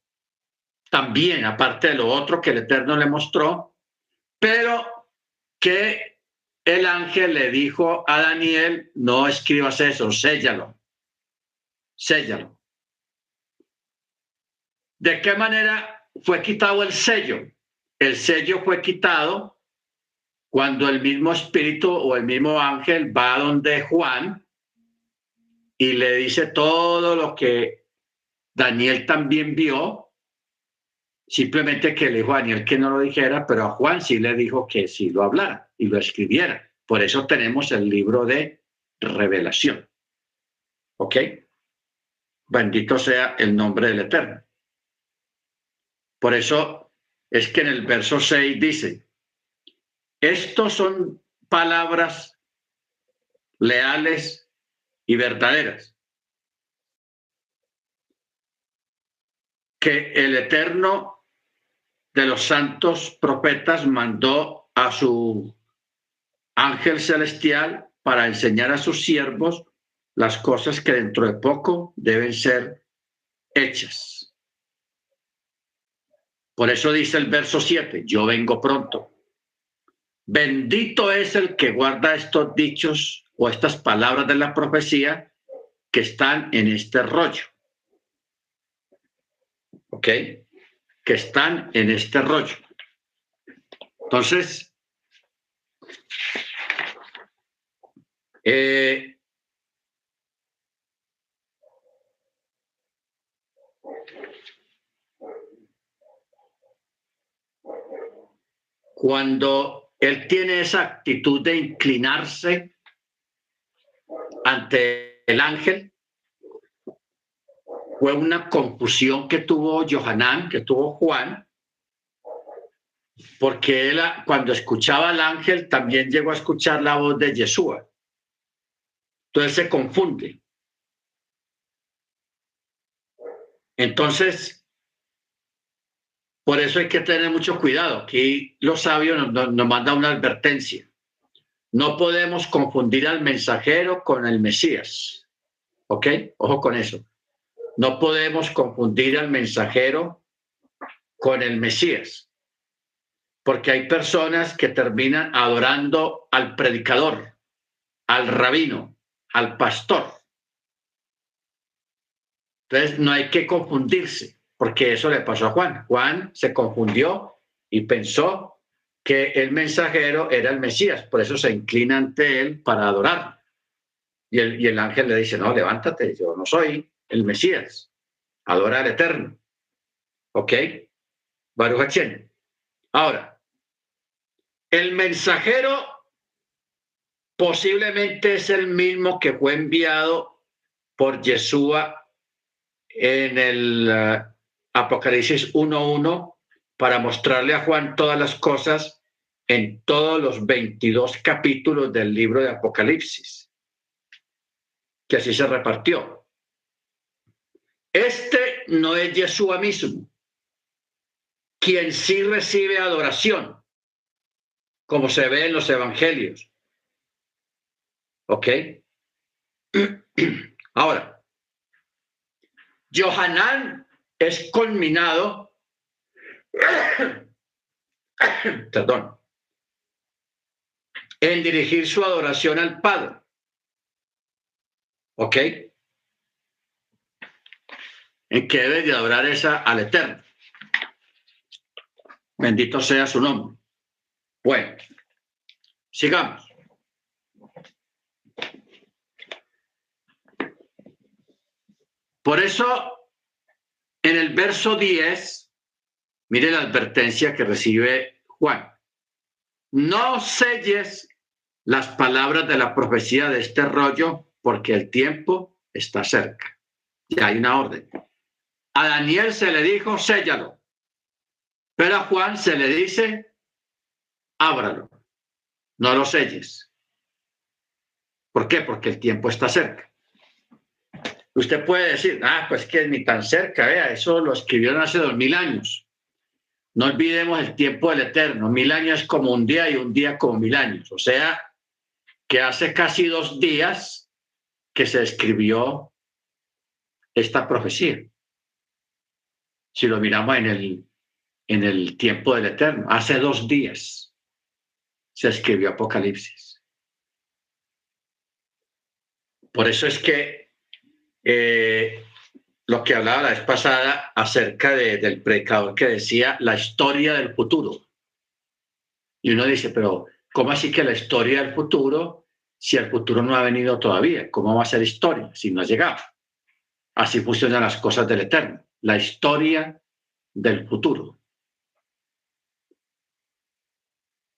También, 0.90 1.46
aparte 1.46 1.90
de 1.90 1.96
lo 1.96 2.08
otro 2.08 2.42
que 2.42 2.52
el 2.52 2.60
Eterno 2.60 2.98
le 2.98 3.06
mostró, 3.06 3.76
pero 4.40 4.86
que 5.60 6.20
el 6.66 6.86
ángel 6.86 7.34
le 7.36 7.52
dijo 7.52 8.04
a 8.08 8.22
Daniel, 8.22 8.92
no 8.96 9.28
escribas 9.28 9.80
eso, 9.80 10.12
séllalo, 10.12 10.80
séllalo. 11.96 12.55
¿De 15.06 15.22
qué 15.22 15.36
manera 15.36 16.10
fue 16.24 16.42
quitado 16.42 16.82
el 16.82 16.92
sello? 16.92 17.48
El 18.00 18.16
sello 18.16 18.64
fue 18.64 18.82
quitado 18.82 19.62
cuando 20.50 20.90
el 20.90 21.00
mismo 21.00 21.32
espíritu 21.32 21.92
o 21.92 22.16
el 22.16 22.24
mismo 22.24 22.60
ángel 22.60 23.16
va 23.16 23.38
donde 23.38 23.84
Juan 23.84 24.44
y 25.78 25.94
le 25.94 26.16
dice 26.16 26.48
todo 26.48 27.16
lo 27.16 27.36
que 27.36 27.86
Daniel 28.56 29.06
también 29.06 29.54
vio, 29.54 30.10
simplemente 31.28 31.94
que 31.94 32.10
le 32.10 32.18
dijo 32.24 32.34
a 32.34 32.40
Daniel 32.40 32.66
que 32.66 32.80
no 32.80 32.90
lo 32.90 33.02
dijera, 33.02 33.46
pero 33.46 33.66
a 33.66 33.72
Juan 33.74 34.02
sí 34.02 34.18
le 34.18 34.34
dijo 34.34 34.66
que 34.66 34.88
sí 34.88 35.12
lo 35.12 35.22
hablara 35.22 35.70
y 35.78 35.86
lo 35.86 36.00
escribiera. 36.00 36.68
Por 36.88 37.04
eso 37.04 37.28
tenemos 37.28 37.72
el 37.72 37.88
libro 37.88 38.26
de 38.26 38.60
revelación. 39.00 39.88
¿Ok? 40.98 41.16
Bendito 42.48 42.98
sea 42.98 43.36
el 43.38 43.56
nombre 43.56 43.90
del 43.90 44.00
Eterno. 44.00 44.45
Por 46.26 46.34
eso 46.34 46.92
es 47.30 47.50
que 47.50 47.62
en 47.62 47.68
el 47.68 47.86
verso 47.86 48.20
6 48.20 48.60
dice, 48.60 49.08
estos 50.20 50.74
son 50.74 51.22
palabras 51.48 52.36
leales 53.60 54.50
y 55.06 55.18
verdaderas 55.18 55.96
que 59.80 60.14
el 60.14 60.36
Eterno 60.36 61.24
de 62.16 62.26
los 62.26 62.42
santos 62.42 63.16
profetas 63.22 63.86
mandó 63.86 64.72
a 64.74 64.92
su 64.92 65.56
ángel 66.56 67.00
celestial 67.00 67.88
para 68.02 68.26
enseñar 68.26 68.72
a 68.72 68.80
sus 68.80 69.06
siervos 69.06 69.64
las 70.16 70.40
cosas 70.40 70.82
que 70.82 70.94
dentro 70.94 71.28
de 71.28 71.36
poco 71.36 71.94
deben 71.96 72.34
ser 72.34 72.84
hechas. 73.54 74.15
Por 76.56 76.70
eso 76.70 76.94
dice 76.94 77.18
el 77.18 77.26
verso 77.28 77.60
7, 77.60 78.04
yo 78.06 78.26
vengo 78.26 78.62
pronto. 78.62 79.12
Bendito 80.26 81.12
es 81.12 81.36
el 81.36 81.56
que 81.56 81.72
guarda 81.72 82.16
estos 82.16 82.56
dichos 82.56 83.26
o 83.38 83.50
estas 83.50 83.76
palabras 83.76 84.26
de 84.28 84.36
la 84.36 84.54
profecía 84.54 85.32
que 85.92 86.00
están 86.00 86.50
en 86.54 86.68
este 86.70 87.04
rollo. 87.04 87.44
¿Ok? 89.90 90.08
Que 91.04 91.14
están 91.14 91.70
en 91.74 91.92
este 91.92 92.22
rollo. 92.22 92.56
Entonces, 94.00 94.74
eh, 98.44 99.15
cuando 108.96 109.92
él 110.00 110.28
tiene 110.28 110.62
esa 110.62 110.82
actitud 110.82 111.42
de 111.42 111.58
inclinarse 111.58 112.76
ante 114.46 115.30
el 115.30 115.42
ángel, 115.42 115.92
fue 118.00 118.14
una 118.14 118.50
confusión 118.50 119.28
que 119.28 119.40
tuvo 119.40 119.86
Johanán, 119.88 120.48
que 120.50 120.62
tuvo 120.62 120.94
Juan, 120.94 121.46
porque 123.40 123.98
cuando 124.26 124.54
escuchaba 124.54 125.10
al 125.10 125.20
ángel 125.20 125.68
también 125.68 126.10
llegó 126.10 126.32
a 126.32 126.36
escuchar 126.36 126.82
la 126.82 126.98
voz 126.98 127.18
de 127.20 127.34
Yeshua. 127.34 127.88
Entonces 129.28 129.56
se 129.56 129.70
confunde. 129.70 130.42
Entonces, 133.78 134.55
por 136.46 136.60
eso 136.60 136.78
hay 136.78 136.88
que 136.88 137.02
tener 137.02 137.32
mucho 137.32 137.60
cuidado. 137.60 138.04
Aquí 138.04 138.56
los 138.60 138.84
sabios 138.84 139.18
nos, 139.18 139.52
nos, 139.52 139.68
mandan 139.68 139.98
una 139.98 140.12
advertencia. 140.12 140.88
No 141.72 141.98
podemos 141.98 142.46
confundir 142.46 143.08
al 143.08 143.22
mensajero 143.22 144.04
con 144.04 144.28
el 144.28 144.40
Mesías. 144.40 145.28
¿Ok? 145.88 146.08
Ojo 146.38 146.62
con 146.62 146.76
eso. 146.76 147.04
No 147.78 147.98
podemos 147.98 148.52
confundir 148.52 149.18
al 149.18 149.32
mensajero 149.32 150.24
con 151.18 151.42
el 151.42 151.58
Mesías. 151.58 152.30
Porque 153.44 153.72
hay 153.72 153.88
personas 153.88 154.56
que 154.56 154.70
terminan 154.70 155.34
adorando 155.34 156.28
al 156.30 156.56
predicador, 156.56 157.38
al 158.06 158.28
rabino, 158.28 158.96
al 159.34 159.58
pastor. 159.58 160.14
Entonces 162.70 163.00
no 163.00 163.12
hay 163.12 163.32
que 163.32 163.48
confundirse 163.48 164.35
porque 164.58 164.94
eso 164.94 165.10
le 165.10 165.22
pasó 165.22 165.48
a 165.48 165.52
Juan. 165.52 165.86
Juan 165.88 166.32
se 166.34 166.54
confundió 166.54 167.36
y 167.70 167.82
pensó 167.82 168.60
que 169.04 169.32
el 169.34 169.52
mensajero 169.52 170.32
era 170.32 170.50
el 170.50 170.60
Mesías, 170.60 171.04
por 171.04 171.22
eso 171.22 171.38
se 171.38 171.52
inclina 171.52 171.98
ante 171.98 172.42
él 172.42 172.62
para 172.62 172.88
adorar. 172.88 173.42
Y 174.32 174.40
el, 174.40 174.60
y 174.60 174.68
el 174.68 174.80
ángel 174.80 175.08
le 175.08 175.18
dice, 175.18 175.38
no, 175.38 175.54
levántate, 175.54 176.16
yo 176.16 176.36
no 176.36 176.46
soy 176.46 176.90
el 177.08 177.24
Mesías, 177.24 177.92
adora 178.46 178.80
al 178.80 178.88
Eterno. 178.88 179.38
¿Ok? 180.32 180.54
Baruch 181.54 181.98
Ahora, 182.92 183.40
el 184.72 184.94
mensajero 184.94 185.86
posiblemente 187.38 188.36
es 188.36 188.50
el 188.50 188.68
mismo 188.68 189.20
que 189.20 189.34
fue 189.34 189.54
enviado 189.54 190.42
por 190.96 191.22
Yeshua 191.22 192.10
en 192.90 193.38
el 193.38 194.26
Apocalipsis 194.76 195.54
1.1 195.54 196.36
para 196.76 197.00
mostrarle 197.00 197.54
a 197.54 197.64
Juan 197.64 197.96
todas 197.96 198.20
las 198.20 198.36
cosas 198.36 199.02
en 199.48 199.82
todos 199.84 200.22
los 200.22 200.46
22 200.46 201.18
capítulos 201.24 201.94
del 201.94 202.14
libro 202.14 202.42
de 202.42 202.50
Apocalipsis, 202.50 203.50
que 205.08 205.16
así 205.16 205.34
se 205.34 205.48
repartió. 205.48 206.28
Este 207.94 208.64
no 208.68 208.98
es 208.98 209.14
Yeshua 209.14 209.60
mismo, 209.60 210.12
quien 211.58 211.94
sí 211.94 212.24
recibe 212.24 212.78
adoración, 212.78 213.56
como 214.86 215.08
se 215.08 215.30
ve 215.30 215.46
en 215.46 215.54
los 215.54 215.70
evangelios. 215.70 216.52
¿Ok? 218.28 218.48
Ahora, 220.74 221.24
Johanán 222.94 223.85
es 224.20 224.52
culminado 224.52 225.56
perdón, 228.72 229.20
en 231.20 231.44
dirigir 231.44 231.86
su 231.88 232.04
adoración 232.04 232.58
al 232.60 232.82
Padre. 232.82 233.20
¿Ok? 235.18 235.38
En 238.30 238.48
que 238.48 238.62
debe 238.62 238.82
de 238.82 238.94
adorar 238.94 239.26
esa 239.26 239.58
al 239.58 239.80
Eterno. 239.80 240.24
Bendito 242.38 242.82
sea 242.82 243.08
su 243.08 243.22
nombre. 243.22 243.58
Bueno, 244.44 244.76
sigamos. 245.90 246.46
Por 252.22 252.42
eso, 252.42 252.95
en 254.06 254.18
el 254.18 254.36
verso 254.36 254.76
10, 254.76 255.52
mire 256.30 256.52
la 256.52 256.62
advertencia 256.62 257.34
que 257.34 257.44
recibe 257.44 258.22
Juan. 258.28 258.72
No 259.72 260.20
selles 260.20 261.10
las 261.64 261.88
palabras 261.88 262.48
de 262.48 262.56
la 262.56 262.76
profecía 262.76 263.30
de 263.30 263.40
este 263.40 263.64
rollo 263.64 264.32
porque 264.42 264.76
el 264.76 264.92
tiempo 264.92 265.58
está 265.74 266.04
cerca. 266.04 266.60
Ya 267.10 267.28
hay 267.28 267.40
una 267.40 267.60
orden. 267.60 267.90
A 268.76 268.88
Daniel 268.88 269.34
se 269.34 269.52
le 269.52 269.64
dijo, 269.64 269.98
séllalo. 269.98 270.62
Pero 271.76 271.96
a 271.96 272.02
Juan 272.02 272.38
se 272.38 272.56
le 272.56 272.68
dice, 272.68 273.34
ábralo. 274.40 274.88
No 275.80 275.96
lo 275.96 276.06
selles. 276.06 276.72
¿Por 278.32 278.48
qué? 278.48 278.62
Porque 278.62 278.90
el 278.90 279.00
tiempo 279.00 279.30
está 279.30 279.50
cerca. 279.50 279.92
Usted 281.36 281.66
puede 281.66 281.92
decir, 281.92 282.22
ah, 282.24 282.46
pues 282.48 282.66
que 282.66 282.88
ni 282.88 283.04
tan 283.04 283.22
cerca, 283.22 283.68
vea, 283.68 283.92
eso 283.92 284.22
lo 284.22 284.32
escribieron 284.32 284.82
hace 284.82 285.00
dos 285.00 285.16
mil 285.18 285.34
años. 285.34 285.86
No 286.76 286.86
olvidemos 286.86 287.40
el 287.40 287.56
tiempo 287.56 287.90
del 287.90 288.02
eterno. 288.02 288.50
Mil 288.50 288.72
años 288.72 289.04
como 289.04 289.34
un 289.34 289.46
día 289.46 289.70
y 289.70 289.76
un 289.76 289.94
día 289.94 290.18
como 290.18 290.40
mil 290.40 290.56
años. 290.56 290.92
O 290.92 290.98
sea, 290.98 291.42
que 292.28 292.42
hace 292.42 292.74
casi 292.74 293.08
dos 293.08 293.40
días 293.40 294.10
que 294.74 294.86
se 294.86 295.04
escribió 295.04 295.94
esta 297.14 297.48
profecía. 297.48 298.06
Si 299.74 299.88
lo 299.88 300.00
miramos 300.00 300.38
en 300.38 300.46
el, 300.46 300.86
en 301.48 301.64
el 301.64 301.98
tiempo 301.98 302.36
del 302.36 302.46
eterno, 302.46 302.88
hace 302.90 303.20
dos 303.20 303.48
días 303.48 304.14
se 305.14 305.30
escribió 305.30 305.70
Apocalipsis. 305.70 306.62
Por 309.52 309.68
eso 309.70 309.88
es 309.88 310.00
que 310.00 310.45
eh, 311.26 312.06
lo 312.68 312.84
que 312.84 312.96
hablaba 312.96 313.24
la 313.24 313.30
vez 313.32 313.42
pasada 313.42 314.12
acerca 314.16 314.72
del 314.76 315.22
predicador 315.22 315.76
que 315.76 315.88
decía 315.88 316.38
la 316.40 316.56
historia 316.56 317.14
del 317.14 317.34
futuro. 317.34 317.82
Y 319.22 319.32
uno 319.32 319.46
dice, 319.46 319.72
pero 319.72 320.06
¿cómo 320.32 320.52
así 320.52 320.72
que 320.72 320.84
la 320.84 320.94
historia 320.94 321.44
del 321.44 321.54
futuro 321.54 322.26
si 322.58 322.78
el 322.78 322.90
futuro 322.90 323.22
no 323.22 323.36
ha 323.36 323.44
venido 323.44 323.80
todavía? 323.80 324.32
¿Cómo 324.32 324.56
va 324.56 324.64
a 324.64 324.66
ser 324.66 324.82
historia 324.82 325.30
si 325.34 325.52
no 325.52 325.62
ha 325.62 325.66
llegado? 325.66 325.98
Así 326.96 327.20
funcionan 327.20 327.62
las 327.62 327.78
cosas 327.78 328.08
del 328.08 328.22
eterno, 328.22 328.64
la 328.82 328.98
historia 328.98 329.80
del 330.34 330.68
futuro. 330.68 331.20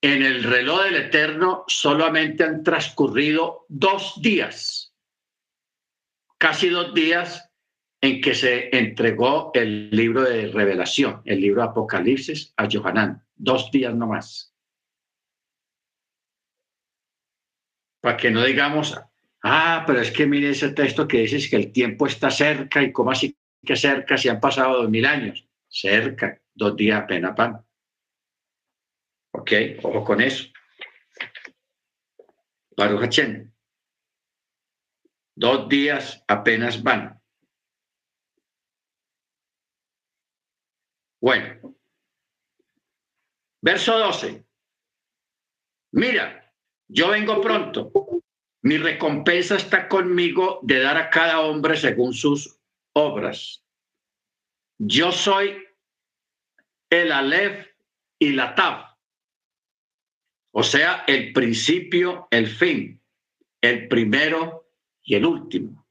En 0.02 0.24
el 0.24 0.44
reloj 0.44 0.84
del 0.84 0.96
eterno 0.96 1.64
solamente 1.68 2.44
han 2.44 2.64
transcurrido 2.64 3.66
dos 3.68 4.14
días, 4.22 4.87
casi 6.38 6.70
dos 6.70 6.94
días 6.94 7.50
en 8.02 8.22
que 8.22 8.36
se 8.36 8.76
entregó 8.78 9.52
el 9.54 9.90
libro 9.90 10.24
de 10.24 10.48
revelación, 10.48 11.22
el 11.26 11.42
libro 11.42 11.62
de 11.62 11.70
Apocalipsis 11.70 12.54
a 12.58 12.68
Johanán, 12.72 13.24
dos 13.36 13.72
días 13.72 13.94
nomás. 13.96 14.54
Para 18.02 18.18
que 18.18 18.30
no 18.30 18.44
digamos, 18.44 18.96
ah, 19.44 19.84
pero 19.88 20.00
es 20.02 20.12
que 20.12 20.28
mire 20.28 20.52
ese 20.52 20.70
texto 20.70 21.08
que 21.08 21.22
dice 21.22 21.50
que 21.50 21.56
el 21.56 21.72
tiempo 21.72 22.06
está 22.06 22.30
cerca 22.30 22.84
y 22.84 22.92
cómo 22.92 23.12
así 23.12 23.36
que 23.66 23.76
cerca 23.76 24.18
si 24.18 24.30
han 24.30 24.40
pasado 24.40 24.84
dos 24.84 24.90
mil 24.90 25.06
años. 25.06 25.46
Cerca, 25.68 26.40
dos 26.54 26.76
días 26.76 27.02
apenas 27.02 27.36
pan. 27.36 27.66
Ok, 29.32 29.52
ojo 29.84 30.04
con 30.04 30.22
eso. 30.22 30.46
Baruch 32.78 33.20
Dos 35.40 35.70
días 35.70 36.24
apenas 36.28 36.82
van. 36.82 37.22
Bueno, 41.22 41.76
verso 43.62 44.00
12. 44.00 44.44
Mira, 45.92 46.52
yo 46.88 47.10
vengo 47.10 47.40
pronto. 47.40 47.92
Mi 48.64 48.80
recompensa 48.80 49.58
está 49.58 49.88
conmigo 49.88 50.60
de 50.64 50.80
dar 50.80 50.98
a 50.98 51.12
cada 51.12 51.42
hombre 51.42 51.78
según 51.78 52.16
sus 52.16 52.60
obras. 52.94 53.64
Yo 54.80 55.12
soy 55.12 55.64
el 56.90 57.12
Aleph 57.12 57.68
y 58.20 58.34
la 58.34 58.56
Tav. 58.56 58.98
O 60.52 60.64
sea, 60.64 61.04
el 61.06 61.32
principio, 61.32 62.28
el 62.32 62.48
fin, 62.48 63.04
el 63.62 63.88
primero 63.88 64.67
y 65.08 65.16
el 65.16 65.26
último. 65.26 65.88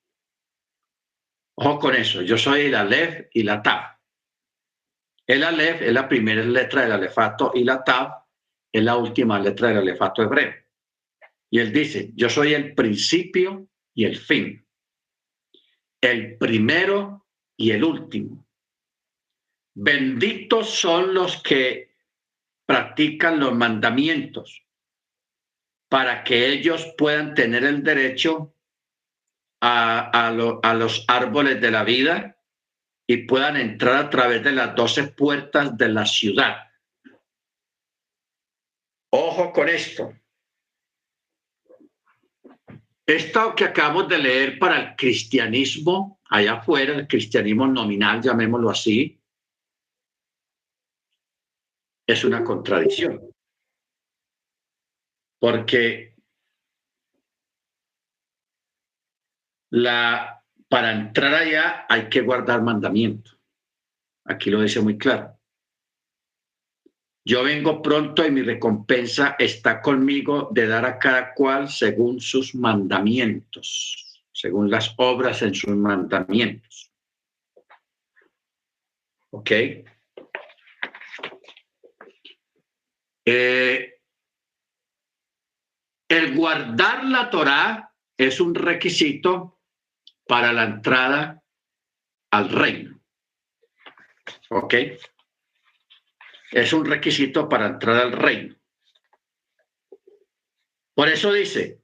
Ojo 1.59 1.79
con 1.79 1.95
eso, 1.97 2.21
yo 2.21 2.37
soy 2.37 2.67
el 2.67 2.75
Aleph 2.75 3.29
y 3.33 3.43
la 3.43 3.63
Tav. 3.63 3.99
El 5.27 5.43
Aleph 5.43 5.81
es 5.81 5.93
la 5.93 6.07
primera 6.07 6.45
letra 6.45 6.83
del 6.83 6.93
alefato 6.93 7.51
y 7.55 7.65
la 7.65 7.83
Tav 7.83 8.13
es 8.71 8.85
la 8.85 8.97
última 8.97 9.41
letra 9.41 9.69
del 9.69 9.79
alefato 9.79 10.23
hebreo. 10.23 10.55
Y 11.51 11.59
él 11.61 11.73
dice, 11.73 12.11
yo 12.15 12.29
soy 12.29 12.53
el 12.53 12.75
principio 12.75 13.71
y 13.95 14.05
el 14.05 14.19
fin, 14.19 14.67
el 16.03 16.37
primero 16.37 17.27
y 17.57 17.71
el 17.71 17.85
último. 17.85 18.47
Benditos 19.75 20.69
son 20.69 21.15
los 21.15 21.43
que 21.43 21.97
practican 22.67 23.41
los 23.41 23.55
mandamientos 23.55 24.63
para 25.89 26.23
que 26.23 26.49
ellos 26.49 26.93
puedan 26.99 27.35
tener 27.35 27.65
el 27.65 27.83
derecho 27.83 28.56
a, 29.61 30.75
los 30.77 31.05
árboles 31.09 31.61
de 31.61 31.71
la 31.71 31.85
vida 31.85 32.37
y 33.07 33.19
puedan 33.19 33.57
entrar 33.57 33.97
a 33.97 34.11
través 34.11 34.43
de 34.43 34.53
las 34.53 34.75
doce 34.75 35.09
puertas 35.09 35.77
de 35.77 35.89
la 35.89 36.07
ciudad. 36.07 36.57
Ojo 39.13 39.53
con 39.53 39.69
esto. 39.69 40.13
Esto 43.07 43.55
que 43.55 43.65
acabamos 43.65 44.09
de 44.09 44.19
leer 44.19 44.59
para 44.59 44.81
el 44.81 44.97
cristianismo 44.97 46.21
allá 46.29 46.55
afuera, 46.55 46.93
el 46.93 47.07
cristianismo 47.07 47.67
nominal, 47.69 48.21
llamémoslo 48.21 48.69
así, 48.69 49.21
es 52.07 52.25
una 52.25 52.43
contradicción. 52.43 53.31
Porque 55.39 56.16
la 59.77 60.43
para 60.69 60.91
entrar 60.93 61.35
allá 61.35 61.85
hay 61.89 62.09
que 62.09 62.23
guardar 62.23 62.63
mandamiento. 62.63 63.33
Aquí 64.25 64.51
lo 64.51 64.63
dice 64.63 64.81
muy 64.81 64.97
claro. 64.97 65.39
Yo 67.25 67.45
vengo 67.45 67.83
pronto 67.83 68.25
y 68.25 68.31
mi 68.31 68.43
recompensa 68.43 69.37
está 69.39 69.83
conmigo 69.83 70.49
de 70.53 70.67
dar 70.67 70.87
a 70.87 70.99
cada 70.99 71.35
cual 71.35 71.69
según 71.69 72.21
sus 72.21 72.55
mandamientos, 72.55 74.23
según 74.33 74.71
las 74.71 74.95
obras 74.97 75.43
en 75.43 75.55
sus 75.55 75.77
mandamientos. 75.77 76.91
¿Ok? 79.31 79.51
Eh, 83.27 84.01
el 86.09 86.35
guardar 86.35 87.05
la 87.05 87.29
Torah 87.29 87.93
es 88.17 88.41
un 88.41 88.55
requisito 88.55 89.56
para 90.27 90.53
la 90.53 90.65
entrada 90.65 91.43
al 92.31 92.49
reino. 92.51 93.01
¿Ok? 94.51 94.75
Es 96.53 96.73
un 96.73 96.85
requisito 96.85 97.49
para 97.49 97.67
entrar 97.67 97.97
al 97.97 98.13
reino. 98.13 98.57
Por 100.95 101.09
eso 101.09 101.33
dice, 101.33 101.83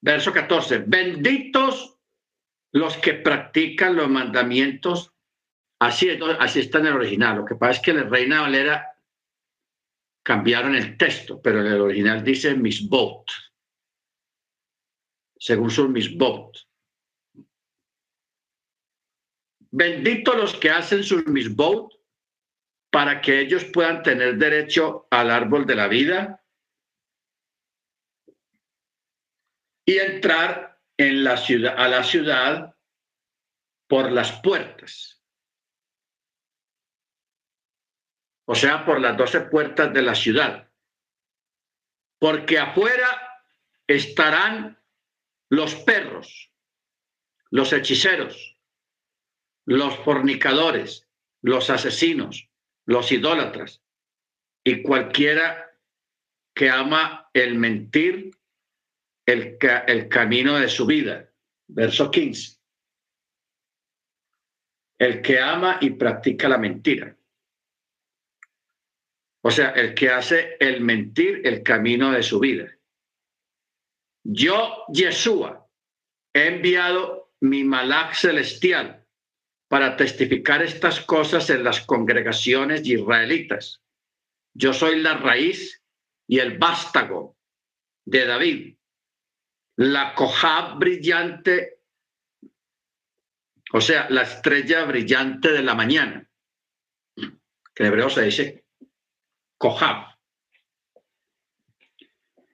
verso 0.00 0.32
14, 0.32 0.78
benditos 0.86 1.96
los 2.72 2.96
que 2.96 3.14
practican 3.14 3.96
los 3.96 4.08
mandamientos. 4.08 5.12
Así, 5.78 6.08
así 6.38 6.60
está 6.60 6.78
en 6.78 6.86
el 6.86 6.94
original. 6.94 7.38
Lo 7.38 7.44
que 7.44 7.54
pasa 7.54 7.72
es 7.72 7.80
que 7.80 7.90
en 7.92 7.98
el 7.98 8.10
Reina 8.10 8.42
Valera 8.42 8.88
cambiaron 10.22 10.74
el 10.74 10.96
texto, 10.96 11.40
pero 11.40 11.60
en 11.60 11.66
el 11.66 11.80
original 11.80 12.22
dice 12.22 12.54
misbot, 12.54 13.26
según 15.36 15.70
su 15.70 15.88
misbot. 15.88 16.56
Bendito 19.72 20.34
los 20.34 20.54
que 20.56 20.70
hacen 20.70 21.02
sus 21.02 21.26
misbot 21.26 21.90
para 22.90 23.22
que 23.22 23.40
ellos 23.40 23.64
puedan 23.64 24.02
tener 24.02 24.36
derecho 24.36 25.08
al 25.10 25.30
árbol 25.30 25.66
de 25.66 25.74
la 25.74 25.88
vida 25.88 26.44
y 29.86 29.96
entrar 29.96 30.78
en 30.98 31.24
la 31.24 31.38
ciudad, 31.38 31.74
a 31.78 31.88
la 31.88 32.04
ciudad 32.04 32.76
por 33.88 34.12
las 34.12 34.40
puertas. 34.42 35.22
O 38.44 38.54
sea, 38.54 38.84
por 38.84 39.00
las 39.00 39.16
doce 39.16 39.40
puertas 39.40 39.90
de 39.94 40.02
la 40.02 40.14
ciudad. 40.14 40.70
Porque 42.18 42.58
afuera 42.58 43.40
estarán 43.86 44.78
los 45.48 45.74
perros, 45.76 46.52
los 47.50 47.72
hechiceros, 47.72 48.51
los 49.64 49.96
fornicadores, 49.98 51.08
los 51.40 51.70
asesinos, 51.70 52.48
los 52.86 53.12
idólatras 53.12 53.82
y 54.64 54.82
cualquiera 54.82 55.78
que 56.54 56.70
ama 56.70 57.30
el 57.32 57.56
mentir 57.56 58.36
el, 59.26 59.58
el 59.86 60.08
camino 60.08 60.58
de 60.58 60.68
su 60.68 60.86
vida. 60.86 61.30
Verso 61.68 62.10
15. 62.10 62.58
El 64.98 65.22
que 65.22 65.40
ama 65.40 65.78
y 65.80 65.90
practica 65.90 66.48
la 66.48 66.58
mentira. 66.58 67.16
O 69.44 69.50
sea, 69.50 69.70
el 69.70 69.94
que 69.94 70.10
hace 70.10 70.56
el 70.60 70.80
mentir 70.80 71.40
el 71.44 71.62
camino 71.62 72.12
de 72.12 72.22
su 72.22 72.38
vida. 72.38 72.70
Yo, 74.22 74.84
Yeshua, 74.92 75.68
he 76.32 76.46
enviado 76.46 77.34
mi 77.40 77.64
malach 77.64 78.14
celestial 78.14 79.01
para 79.72 79.96
testificar 79.96 80.62
estas 80.62 81.00
cosas 81.00 81.48
en 81.48 81.64
las 81.64 81.80
congregaciones 81.80 82.86
israelitas. 82.86 83.80
Yo 84.52 84.74
soy 84.74 85.00
la 85.00 85.14
raíz 85.14 85.82
y 86.28 86.40
el 86.40 86.58
vástago 86.58 87.38
de 88.04 88.26
David, 88.26 88.76
la 89.76 90.14
coja 90.14 90.74
brillante, 90.74 91.78
o 93.72 93.80
sea, 93.80 94.10
la 94.10 94.24
estrella 94.24 94.84
brillante 94.84 95.50
de 95.50 95.62
la 95.62 95.74
mañana, 95.74 96.28
que 97.16 97.82
en 97.82 97.86
hebreo 97.86 98.10
se 98.10 98.24
dice 98.24 98.66
Kohab. 99.56 100.18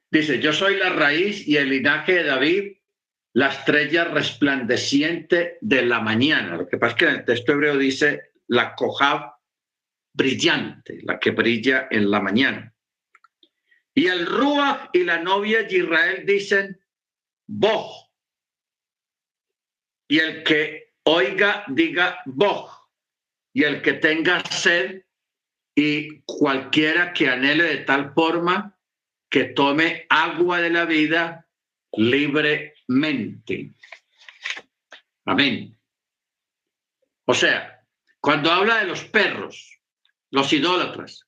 Dice, 0.09 0.39
yo 0.39 0.53
soy 0.53 0.77
la 0.77 0.91
raíz 0.91 1.49
y 1.49 1.57
el 1.57 1.71
linaje 1.71 2.13
de 2.13 2.23
David, 2.23 2.78
la 3.39 3.51
estrella 3.51 4.03
resplandeciente 4.03 5.59
de 5.61 5.83
la 5.83 6.01
mañana. 6.01 6.57
Lo 6.57 6.67
que 6.67 6.77
pasa 6.77 6.91
es 6.91 6.99
que 6.99 7.05
en 7.05 7.15
el 7.15 7.25
texto 7.25 7.53
hebreo 7.53 7.79
dice 7.79 8.33
la 8.49 8.75
Kohab 8.75 9.33
brillante, 10.13 10.99
la 11.05 11.21
que 11.21 11.31
brilla 11.31 11.87
en 11.89 12.11
la 12.11 12.19
mañana. 12.19 12.75
Y 13.95 14.09
el 14.09 14.27
Ruach 14.27 14.91
y 14.93 15.05
la 15.05 15.23
novia 15.23 15.63
de 15.63 15.77
Israel 15.77 16.27
dicen, 16.27 16.81
Boj. 17.47 18.11
Y 20.09 20.19
el 20.19 20.43
que 20.43 20.95
oiga, 21.05 21.63
diga 21.69 22.21
Boj. 22.27 22.89
Y 23.53 23.63
el 23.63 23.83
que 23.83 23.93
tenga 23.93 24.43
sed 24.47 25.05
y 25.77 26.23
cualquiera 26.23 27.13
que 27.13 27.29
anhele 27.29 27.63
de 27.63 27.79
tal 27.85 28.13
forma 28.15 28.77
que 29.31 29.45
tome 29.45 30.07
agua 30.09 30.61
de 30.61 30.71
la 30.71 30.87
vida 30.87 31.49
libremente. 32.89 33.75
Amén. 35.27 35.77
O 37.27 37.35
sea, 37.35 37.85
cuando 38.21 38.51
habla 38.51 38.79
de 38.79 38.87
los 38.87 39.05
perros, 39.05 39.79
los 40.31 40.53
idólatras, 40.53 41.27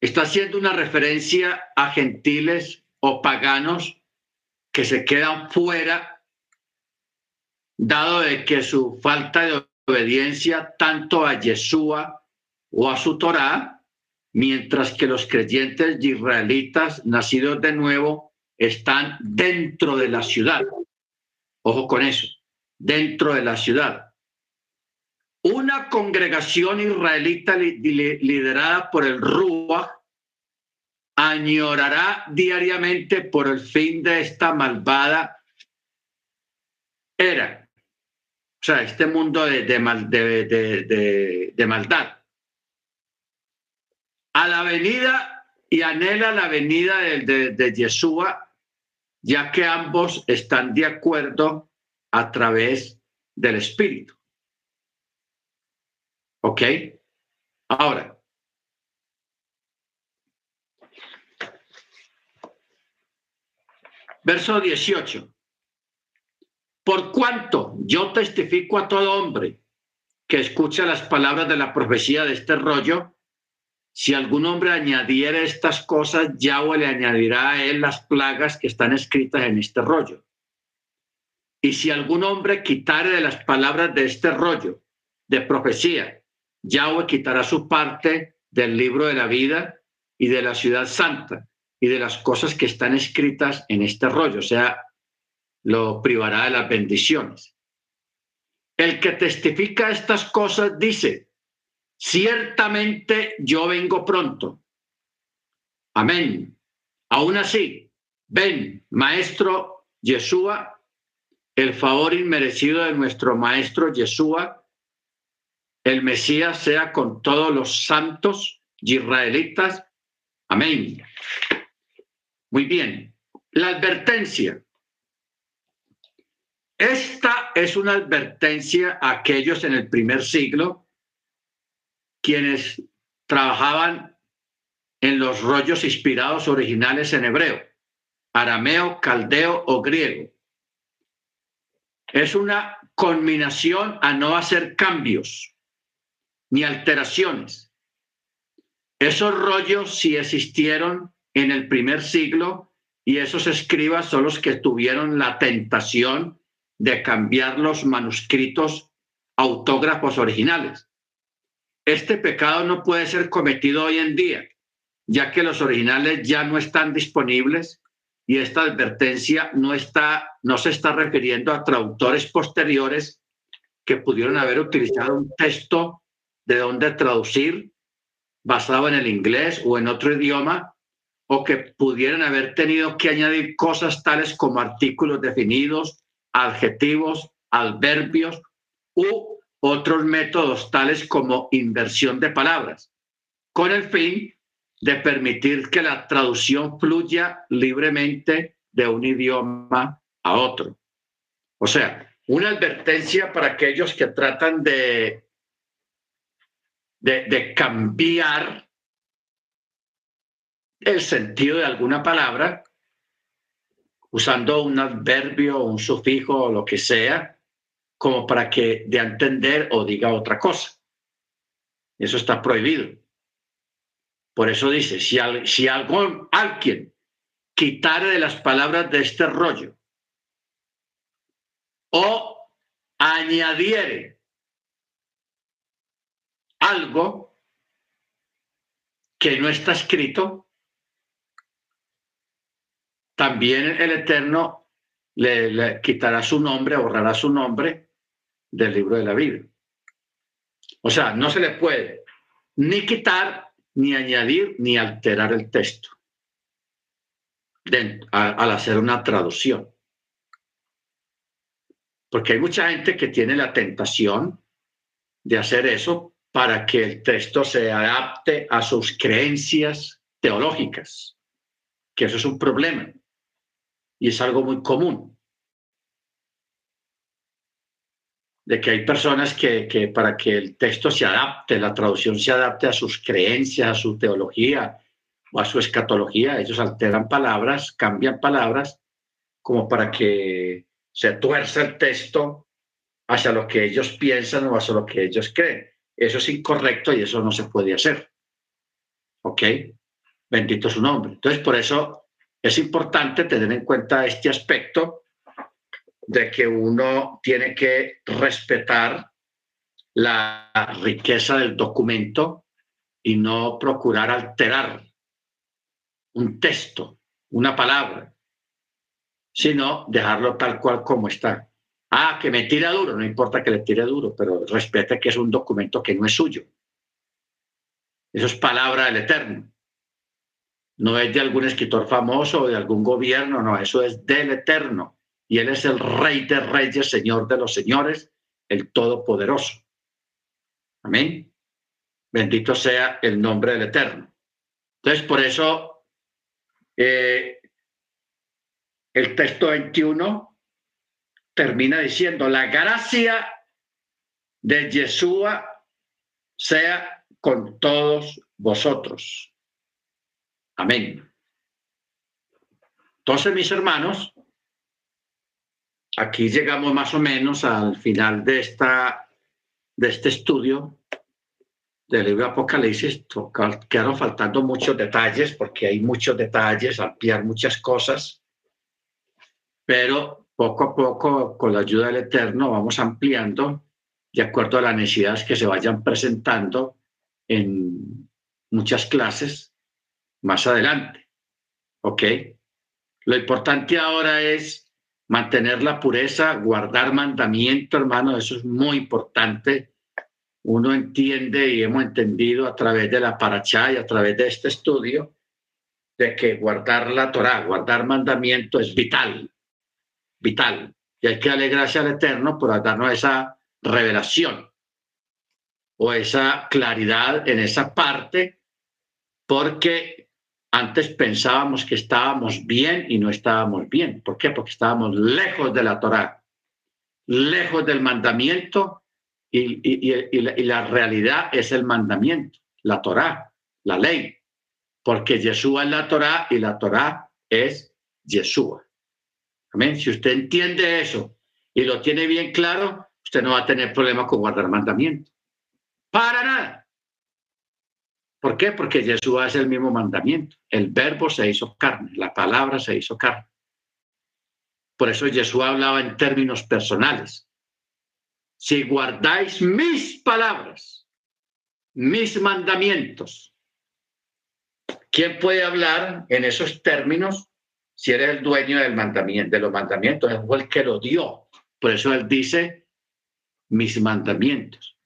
está 0.00 0.22
haciendo 0.22 0.58
una 0.58 0.72
referencia 0.72 1.64
a 1.76 1.92
gentiles 1.92 2.84
o 3.00 3.22
paganos 3.22 4.00
que 4.72 4.84
se 4.84 5.04
quedan 5.04 5.50
fuera, 5.50 6.22
dado 7.76 8.20
de 8.20 8.44
que 8.44 8.62
su 8.62 8.98
falta 9.00 9.46
de 9.46 9.66
obediencia 9.86 10.74
tanto 10.78 11.26
a 11.26 11.38
Yeshua 11.38 12.22
o 12.70 12.90
a 12.90 12.96
su 12.96 13.18
Torá, 13.18 13.84
mientras 14.32 14.92
que 14.92 15.06
los 15.06 15.26
creyentes 15.26 16.04
israelitas 16.04 17.06
nacidos 17.06 17.60
de 17.60 17.72
nuevo 17.72 18.33
están 18.58 19.18
dentro 19.20 19.96
de 19.96 20.08
la 20.08 20.22
ciudad. 20.22 20.62
Ojo 21.62 21.88
con 21.88 22.02
eso, 22.02 22.26
dentro 22.78 23.34
de 23.34 23.42
la 23.42 23.56
ciudad. 23.56 24.12
Una 25.42 25.88
congregación 25.90 26.80
israelita 26.80 27.56
liderada 27.56 28.90
por 28.90 29.04
el 29.04 29.20
Ruach 29.20 29.90
añorará 31.16 32.24
diariamente 32.30 33.22
por 33.22 33.48
el 33.48 33.60
fin 33.60 34.02
de 34.02 34.20
esta 34.20 34.54
malvada 34.54 35.36
era. 37.16 37.68
O 37.70 38.64
sea, 38.64 38.82
este 38.82 39.06
mundo 39.06 39.44
de, 39.44 39.64
de, 39.64 41.52
de, 41.54 41.66
maldad. 41.66 42.18
A 44.32 44.48
la 44.48 44.62
venida 44.62 45.33
y 45.74 45.82
anhela 45.82 46.30
la 46.30 46.46
venida 46.46 46.98
de, 46.98 47.50
de 47.50 47.72
Yeshua, 47.72 48.48
ya 49.22 49.50
que 49.50 49.64
ambos 49.64 50.22
están 50.28 50.72
de 50.72 50.86
acuerdo 50.86 51.68
a 52.12 52.30
través 52.30 53.02
del 53.34 53.56
Espíritu. 53.56 54.14
¿Ok? 56.42 56.62
Ahora, 57.70 58.16
Verso 64.22 64.60
18. 64.60 65.34
Por 66.84 67.10
cuanto 67.10 67.76
yo 67.80 68.12
testifico 68.12 68.78
a 68.78 68.86
todo 68.86 69.12
hombre 69.12 69.60
que 70.28 70.38
escucha 70.38 70.86
las 70.86 71.02
palabras 71.02 71.48
de 71.48 71.56
la 71.56 71.74
profecía 71.74 72.24
de 72.24 72.34
este 72.34 72.54
rollo, 72.56 73.13
si 73.96 74.12
algún 74.12 74.44
hombre 74.44 74.72
añadiera 74.72 75.38
estas 75.38 75.86
cosas, 75.86 76.32
Yahweh 76.36 76.78
le 76.78 76.86
añadirá 76.86 77.50
a 77.50 77.64
él 77.64 77.80
las 77.80 78.00
plagas 78.00 78.58
que 78.58 78.66
están 78.66 78.92
escritas 78.92 79.44
en 79.44 79.56
este 79.56 79.80
rollo. 79.82 80.24
Y 81.62 81.74
si 81.74 81.92
algún 81.92 82.24
hombre 82.24 82.64
quitare 82.64 83.10
de 83.10 83.20
las 83.20 83.44
palabras 83.44 83.94
de 83.94 84.04
este 84.04 84.32
rollo 84.32 84.82
de 85.28 85.42
profecía, 85.42 86.20
Yahweh 86.62 87.06
quitará 87.06 87.44
su 87.44 87.68
parte 87.68 88.36
del 88.50 88.76
libro 88.76 89.06
de 89.06 89.14
la 89.14 89.28
vida 89.28 89.80
y 90.18 90.26
de 90.26 90.42
la 90.42 90.56
ciudad 90.56 90.86
santa 90.86 91.48
y 91.78 91.86
de 91.86 92.00
las 92.00 92.18
cosas 92.18 92.56
que 92.56 92.66
están 92.66 92.94
escritas 92.94 93.64
en 93.68 93.82
este 93.82 94.08
rollo, 94.08 94.40
o 94.40 94.42
sea, 94.42 94.76
lo 95.62 96.02
privará 96.02 96.44
de 96.44 96.50
las 96.50 96.68
bendiciones. 96.68 97.54
El 98.76 98.98
que 98.98 99.12
testifica 99.12 99.90
estas 99.90 100.24
cosas 100.24 100.78
dice, 100.80 101.28
ciertamente 101.96 103.34
yo 103.38 103.68
vengo 103.68 104.04
pronto. 104.04 104.60
Amén. 105.94 106.58
Aún 107.10 107.36
así, 107.36 107.90
ven, 108.26 108.84
maestro 108.90 109.86
Yeshua, 110.00 110.80
el 111.54 111.72
favor 111.72 112.14
inmerecido 112.14 112.84
de 112.84 112.92
nuestro 112.92 113.36
maestro 113.36 113.92
Yeshua, 113.92 114.64
el 115.84 116.02
Mesías 116.02 116.58
sea 116.58 116.92
con 116.92 117.22
todos 117.22 117.54
los 117.54 117.86
santos 117.86 118.62
israelitas. 118.78 119.84
Amén. 120.48 121.02
Muy 122.50 122.64
bien. 122.64 123.14
La 123.52 123.68
advertencia. 123.68 124.62
Esta 126.76 127.52
es 127.54 127.76
una 127.76 127.92
advertencia 127.92 128.98
a 129.00 129.10
aquellos 129.10 129.62
en 129.62 129.74
el 129.74 129.88
primer 129.88 130.24
siglo 130.24 130.83
quienes 132.24 132.82
trabajaban 133.26 134.16
en 135.02 135.18
los 135.18 135.42
rollos 135.42 135.84
inspirados 135.84 136.48
originales 136.48 137.12
en 137.12 137.26
hebreo, 137.26 137.62
arameo, 138.32 138.98
caldeo 139.02 139.62
o 139.66 139.82
griego. 139.82 140.32
Es 142.10 142.34
una 142.34 142.78
conminación 142.94 143.98
a 144.00 144.14
no 144.14 144.36
hacer 144.36 144.74
cambios 144.74 145.54
ni 146.50 146.64
alteraciones. 146.64 147.70
Esos 148.98 149.34
rollos, 149.34 149.98
si 149.98 150.16
existieron, 150.16 151.12
en 151.34 151.50
el 151.50 151.68
primer 151.68 152.02
siglo 152.02 152.72
y 153.04 153.18
esos 153.18 153.46
escribas 153.46 154.06
son 154.06 154.24
los 154.24 154.38
que 154.38 154.54
tuvieron 154.54 155.18
la 155.18 155.38
tentación 155.38 156.40
de 156.78 157.02
cambiar 157.02 157.58
los 157.58 157.84
manuscritos 157.84 158.90
autógrafos 159.36 160.16
originales. 160.16 160.88
Este 161.86 162.16
pecado 162.16 162.64
no 162.64 162.82
puede 162.82 163.06
ser 163.06 163.28
cometido 163.28 163.84
hoy 163.84 163.98
en 163.98 164.16
día, 164.16 164.48
ya 165.06 165.30
que 165.30 165.42
los 165.42 165.60
originales 165.60 166.26
ya 166.26 166.44
no 166.44 166.56
están 166.56 166.94
disponibles 166.94 167.82
y 168.26 168.38
esta 168.38 168.62
advertencia 168.62 169.50
no 169.52 169.74
está 169.74 170.30
no 170.42 170.56
se 170.56 170.70
está 170.70 170.92
refiriendo 170.92 171.52
a 171.52 171.62
traductores 171.62 172.30
posteriores 172.30 173.20
que 173.84 173.98
pudieron 173.98 174.38
haber 174.38 174.60
utilizado 174.60 175.14
un 175.14 175.30
texto 175.36 176.02
de 176.46 176.58
dónde 176.58 176.92
traducir 176.92 177.70
basado 178.44 178.88
en 178.88 178.94
el 178.94 179.06
inglés 179.06 179.62
o 179.64 179.78
en 179.78 179.88
otro 179.88 180.14
idioma, 180.14 180.74
o 181.26 181.42
que 181.42 181.56
pudieran 181.56 182.22
haber 182.22 182.54
tenido 182.54 182.98
que 182.98 183.08
añadir 183.08 183.56
cosas 183.56 184.02
tales 184.02 184.36
como 184.36 184.60
artículos 184.60 185.20
definidos, 185.22 186.04
adjetivos, 186.34 187.30
adverbios 187.50 188.42
u 188.94 189.33
otros 189.66 190.04
métodos 190.04 190.70
tales 190.70 191.08
como 191.08 191.48
inversión 191.50 192.20
de 192.20 192.28
palabras, 192.28 192.92
con 193.50 193.72
el 193.72 193.84
fin 193.84 194.34
de 194.82 194.96
permitir 194.96 195.70
que 195.70 195.80
la 195.80 196.06
traducción 196.06 196.78
fluya 196.78 197.46
libremente 197.48 198.58
de 198.72 198.86
un 198.86 199.02
idioma 199.02 200.02
a 200.22 200.32
otro. 200.34 200.78
O 201.56 201.66
sea, 201.66 202.14
una 202.26 202.50
advertencia 202.50 203.32
para 203.32 203.46
aquellos 203.46 203.94
que 203.94 204.08
tratan 204.08 204.62
de, 204.62 205.24
de, 207.00 207.54
cambiar 207.54 208.68
el 210.78 211.00
sentido 211.00 211.56
de 211.56 211.64
alguna 211.64 212.02
palabra 212.02 212.64
usando 214.10 214.62
un 214.62 214.78
adverbio, 214.78 215.64
un 215.64 215.78
sufijo 215.78 216.44
o 216.44 216.52
lo 216.52 216.66
que 216.66 216.76
sea, 216.76 217.33
como 217.98 218.26
para 218.26 218.50
que 218.50 218.84
de 218.86 218.98
entender 218.98 219.68
o 219.72 219.84
diga 219.84 220.12
otra 220.12 220.38
cosa. 220.38 220.72
Eso 221.98 222.16
está 222.16 222.42
prohibido. 222.42 222.98
Por 224.34 224.50
eso 224.50 224.68
dice, 224.68 224.98
si, 224.98 225.18
si 225.46 225.68
algo, 225.68 226.28
alguien 226.32 226.92
quitare 227.54 228.08
de 228.08 228.18
las 228.18 228.40
palabras 228.40 228.90
de 228.90 229.00
este 229.00 229.26
rollo 229.26 229.78
o 231.90 232.50
añadiere 232.98 234.20
algo 236.58 237.38
que 239.18 239.38
no 239.38 239.48
está 239.48 239.72
escrito, 239.72 240.48
también 243.14 243.80
el 243.80 243.92
Eterno 243.92 244.68
le, 245.14 245.80
quitará 245.80 246.22
su 246.22 246.40
nombre, 246.40 246.76
borrará 246.76 247.14
su 247.14 247.30
nombre 247.30 247.83
del 248.56 248.72
libro 248.72 248.96
de 248.96 249.04
la 249.04 249.14
Biblia. 249.14 249.46
O 250.82 250.90
sea, 250.90 251.14
no 251.14 251.30
se 251.30 251.40
le 251.40 251.50
puede 251.50 252.04
ni 252.56 252.86
quitar, 252.86 253.52
ni 253.74 253.94
añadir, 253.94 254.56
ni 254.58 254.76
alterar 254.76 255.32
el 255.32 255.50
texto 255.50 255.90
al 258.12 258.50
hacer 258.50 258.78
una 258.78 259.02
traducción. 259.02 259.68
Porque 262.10 262.34
hay 262.34 262.40
mucha 262.40 262.70
gente 262.70 262.96
que 262.96 263.08
tiene 263.08 263.34
la 263.34 263.52
tentación 263.52 264.40
de 265.24 265.38
hacer 265.38 265.66
eso 265.66 266.14
para 266.30 266.66
que 266.66 266.84
el 266.84 267.02
texto 267.02 267.42
se 267.42 267.72
adapte 267.72 268.46
a 268.50 268.60
sus 268.60 268.96
creencias 268.98 270.00
teológicas, 270.20 271.16
que 271.96 272.04
eso 272.04 272.16
es 272.16 272.24
un 272.24 272.38
problema 272.38 272.92
y 273.98 274.08
es 274.08 274.20
algo 274.20 274.44
muy 274.44 274.62
común. 274.62 275.13
De 278.46 278.60
que 278.60 278.70
hay 278.70 278.84
personas 278.84 279.34
que, 279.34 279.66
que 279.66 279.88
para 279.88 280.16
que 280.16 280.36
el 280.36 280.56
texto 280.56 280.90
se 280.90 281.06
adapte, 281.06 281.58
la 281.58 281.72
traducción 281.72 282.18
se 282.18 282.30
adapte 282.30 282.66
a 282.66 282.72
sus 282.72 283.02
creencias, 283.02 283.68
a 283.68 283.74
su 283.74 283.96
teología 283.98 284.78
o 285.32 285.40
a 285.40 285.44
su 285.44 285.58
escatología, 285.58 286.38
ellos 286.38 286.60
alteran 286.60 287.08
palabras, 287.08 287.72
cambian 287.72 288.20
palabras 288.20 288.80
como 289.42 289.68
para 289.68 289.90
que 289.90 290.66
se 290.92 291.12
tuerza 291.14 291.62
el 291.62 291.76
texto 291.76 292.46
hacia 293.08 293.32
lo 293.32 293.46
que 293.46 293.64
ellos 293.64 293.96
piensan 293.98 294.46
o 294.46 294.56
hacia 294.56 294.74
lo 294.74 294.86
que 294.86 295.04
ellos 295.04 295.32
creen. 295.34 295.68
Eso 295.96 296.18
es 296.18 296.28
incorrecto 296.28 296.92
y 296.92 297.02
eso 297.02 297.20
no 297.20 297.30
se 297.30 297.44
puede 297.44 297.74
hacer. 297.74 298.10
¿Ok? 299.22 299.42
Bendito 300.30 300.68
su 300.68 300.80
nombre. 300.80 301.12
Entonces, 301.12 301.40
por 301.42 301.56
eso 301.56 302.06
es 302.42 302.58
importante 302.58 303.24
tener 303.24 303.50
en 303.52 303.64
cuenta 303.64 304.06
este 304.06 304.28
aspecto 304.28 305.03
de 306.06 306.30
que 306.30 306.46
uno 306.46 307.20
tiene 307.22 307.54
que 307.54 308.00
respetar 308.04 309.10
la 309.94 310.50
riqueza 310.82 311.38
del 311.38 311.56
documento 311.56 312.46
y 313.02 313.16
no 313.16 313.58
procurar 313.58 314.10
alterar 314.10 314.84
un 316.14 316.40
texto, 316.40 316.98
una 317.30 317.54
palabra, 317.54 318.14
sino 319.32 319.84
dejarlo 319.88 320.36
tal 320.36 320.60
cual 320.60 320.82
como 320.82 321.08
está. 321.08 321.48
Ah, 321.90 322.18
que 322.20 322.30
me 322.30 322.44
tira 322.44 322.72
duro, 322.72 322.96
no 322.96 323.04
importa 323.04 323.42
que 323.42 323.50
le 323.50 323.60
tire 323.60 323.82
duro, 323.82 324.14
pero 324.16 324.44
respete 324.46 324.98
que 324.98 325.10
es 325.10 325.16
un 325.16 325.30
documento 325.30 325.82
que 325.82 325.94
no 325.94 326.06
es 326.06 326.14
suyo. 326.14 326.42
Eso 328.12 328.26
es 328.26 328.34
palabra 328.36 328.86
del 328.86 328.96
Eterno. 328.96 329.52
No 330.78 330.98
es 330.98 331.12
de 331.12 331.20
algún 331.20 331.44
escritor 331.44 331.86
famoso 331.88 332.42
o 332.42 332.48
de 332.48 332.56
algún 332.56 332.82
gobierno, 332.82 333.42
no, 333.42 333.58
eso 333.58 333.82
es 333.82 334.04
del 334.06 334.30
Eterno. 334.30 334.98
Y 335.28 335.38
Él 335.38 335.48
es 335.48 335.64
el 335.64 335.78
Rey 335.78 336.26
de 336.26 336.40
Reyes, 336.40 336.90
Señor 336.90 337.26
de 337.28 337.36
los 337.36 337.54
Señores, 337.54 338.12
el 338.48 338.72
Todopoderoso. 338.72 339.54
Amén. 340.82 341.32
Bendito 342.12 342.54
sea 342.54 342.98
el 343.02 343.20
nombre 343.20 343.54
del 343.54 343.68
Eterno. 343.68 344.14
Entonces, 344.82 345.06
por 345.06 345.20
eso 345.20 345.86
eh, 346.76 347.40
el 348.92 349.16
texto 349.16 349.48
21 349.48 350.38
termina 351.34 351.80
diciendo, 351.80 352.28
la 352.28 352.46
gracia 352.46 353.26
de 354.40 354.70
Yeshua 354.70 355.44
sea 356.36 357.04
con 357.20 357.58
todos 357.58 358.20
vosotros. 358.36 359.34
Amén. 360.56 361.12
Entonces, 362.98 363.34
mis 363.34 363.50
hermanos, 363.50 364.13
aquí 365.96 366.28
llegamos 366.28 366.72
más 366.72 366.94
o 366.94 366.98
menos 366.98 367.44
al 367.44 367.76
final 367.76 368.24
de, 368.24 368.40
esta, 368.40 369.08
de 369.76 369.88
este 369.88 370.08
estudio 370.08 370.78
del 371.88 372.06
libro 372.06 372.26
Apocalipsis. 372.26 373.04
Quedaron 373.68 373.96
faltando 373.96 374.42
muchos 374.42 374.76
detalles 374.76 375.34
porque 375.34 375.66
hay 375.66 375.80
muchos 375.80 376.16
detalles, 376.16 376.80
ampliar 376.80 377.24
muchas 377.24 377.58
cosas 377.58 378.24
pero 379.64 380.28
poco 380.36 380.64
a 380.64 380.74
poco, 380.74 381.38
con 381.38 381.52
la 381.52 381.60
ayuda 381.60 381.86
del 381.86 381.96
Eterno, 381.96 382.50
vamos 382.50 382.78
ampliando 382.78 383.64
de 384.12 384.22
acuerdo 384.22 384.58
a 384.58 384.62
las 384.62 384.76
necesidades 384.76 385.24
que 385.24 385.36
se 385.36 385.46
vayan 385.46 385.82
presentando 385.82 386.76
en 387.28 388.08
muchas 388.50 388.86
clases 388.86 389.54
más 390.22 390.46
adelante. 390.46 391.08
¿Ok? 391.82 392.02
Lo 393.06 393.16
importante 393.16 393.78
ahora 393.78 394.22
es 394.22 394.63
mantener 395.08 395.62
la 395.62 395.78
pureza, 395.78 396.34
guardar 396.34 396.92
mandamiento, 396.92 397.76
hermano, 397.76 398.16
eso 398.16 398.36
es 398.36 398.44
muy 398.44 398.76
importante. 398.78 399.72
Uno 400.44 400.74
entiende 400.74 401.48
y 401.48 401.62
hemos 401.62 401.82
entendido 401.82 402.46
a 402.46 402.54
través 402.54 402.90
de 402.90 403.00
la 403.00 403.16
paracha 403.16 403.72
y 403.72 403.76
a 403.76 403.86
través 403.86 404.16
de 404.16 404.28
este 404.28 404.48
estudio 404.48 405.14
de 405.96 406.16
que 406.16 406.36
guardar 406.36 406.90
la 406.90 407.10
Torah, 407.12 407.44
guardar 407.44 407.86
mandamiento 407.86 408.60
es 408.60 408.74
vital, 408.74 409.30
vital. 410.18 410.74
Y 411.00 411.06
hay 411.06 411.18
que 411.18 411.28
darle 411.28 411.48
gracias 411.48 411.84
al 411.84 411.92
Eterno 411.92 412.38
por 412.38 412.62
darnos 412.62 412.92
esa 412.92 413.38
revelación 413.62 414.50
o 415.76 415.92
esa 415.92 416.48
claridad 416.50 417.28
en 417.28 417.38
esa 417.40 417.74
parte, 417.74 418.40
porque 419.26 420.03
antes 420.54 420.88
pensábamos 420.90 421.64
que 421.64 421.74
estábamos 421.74 422.46
bien 422.46 422.86
y 422.88 422.98
no 422.98 423.10
estábamos 423.10 423.68
bien. 423.68 424.00
¿Por 424.02 424.16
qué? 424.16 424.30
Porque 424.30 424.52
estábamos 424.52 424.94
lejos 424.94 425.52
de 425.52 425.64
la 425.64 425.80
Torá, 425.80 426.22
lejos 427.08 427.66
del 427.66 427.80
mandamiento 427.80 428.84
y, 429.32 430.20
la, 430.20 430.38
y 430.38 430.44
la 430.44 430.64
realidad 430.66 431.28
es 431.32 431.50
el 431.50 431.64
mandamiento, 431.64 432.38
la 432.62 432.80
Torá, 432.80 433.32
la 433.64 433.78
ley, 433.78 434.16
porque 434.84 435.18
Yeshua 435.18 435.64
es 435.64 435.70
la 435.70 435.88
Torá 435.88 436.28
y 436.30 436.38
la 436.38 436.56
Torá 436.56 437.10
es 437.28 437.74
Yeshua. 438.04 438.64
Si 439.74 439.90
usted 439.90 440.12
entiende 440.12 440.80
eso 440.80 441.16
y 441.52 441.64
lo 441.64 441.80
tiene 441.80 442.06
bien 442.06 442.30
claro, 442.30 442.86
usted 443.02 443.22
no 443.22 443.32
va 443.32 443.40
a 443.40 443.46
tener 443.46 443.72
problemas 443.72 444.06
con 444.06 444.20
guardar 444.20 444.48
mandamiento. 444.48 445.10
Para 445.90 446.22
nada. 446.22 446.63
¿Por 448.24 448.38
qué? 448.38 448.52
Porque 448.52 448.82
Jesús 448.82 449.22
es 449.22 449.34
el 449.34 449.50
mismo 449.50 449.70
mandamiento. 449.70 450.34
El 450.48 450.70
verbo 450.70 451.10
se 451.10 451.28
hizo 451.28 451.54
carne, 451.58 451.90
la 451.94 452.14
palabra 452.14 452.58
se 452.58 452.74
hizo 452.74 452.96
carne. 452.96 453.28
Por 454.78 454.88
eso 454.88 455.04
Jesús 455.04 455.42
hablaba 455.42 455.78
en 455.82 455.94
términos 455.98 456.42
personales. 456.44 457.28
Si 458.38 458.62
guardáis 458.62 459.42
mis 459.42 460.00
palabras, 460.02 460.88
mis 461.74 462.18
mandamientos, 462.18 463.34
¿quién 464.90 465.18
puede 465.18 465.44
hablar 465.44 466.06
en 466.08 466.24
esos 466.24 466.62
términos 466.62 467.28
si 467.74 467.92
eres 467.92 468.08
el 468.08 468.22
dueño 468.22 468.58
del 468.58 468.74
mandamiento, 468.74 469.36
de 469.36 469.40
los 469.42 469.52
mandamientos, 469.52 470.10
es 470.10 470.20
el 470.30 470.48
que 470.48 470.64
lo 470.64 470.80
dio. 470.80 471.28
Por 471.60 471.72
eso 471.72 471.92
él 471.92 472.08
dice 472.08 472.68
mis 473.50 473.78
mandamientos. 473.82 474.78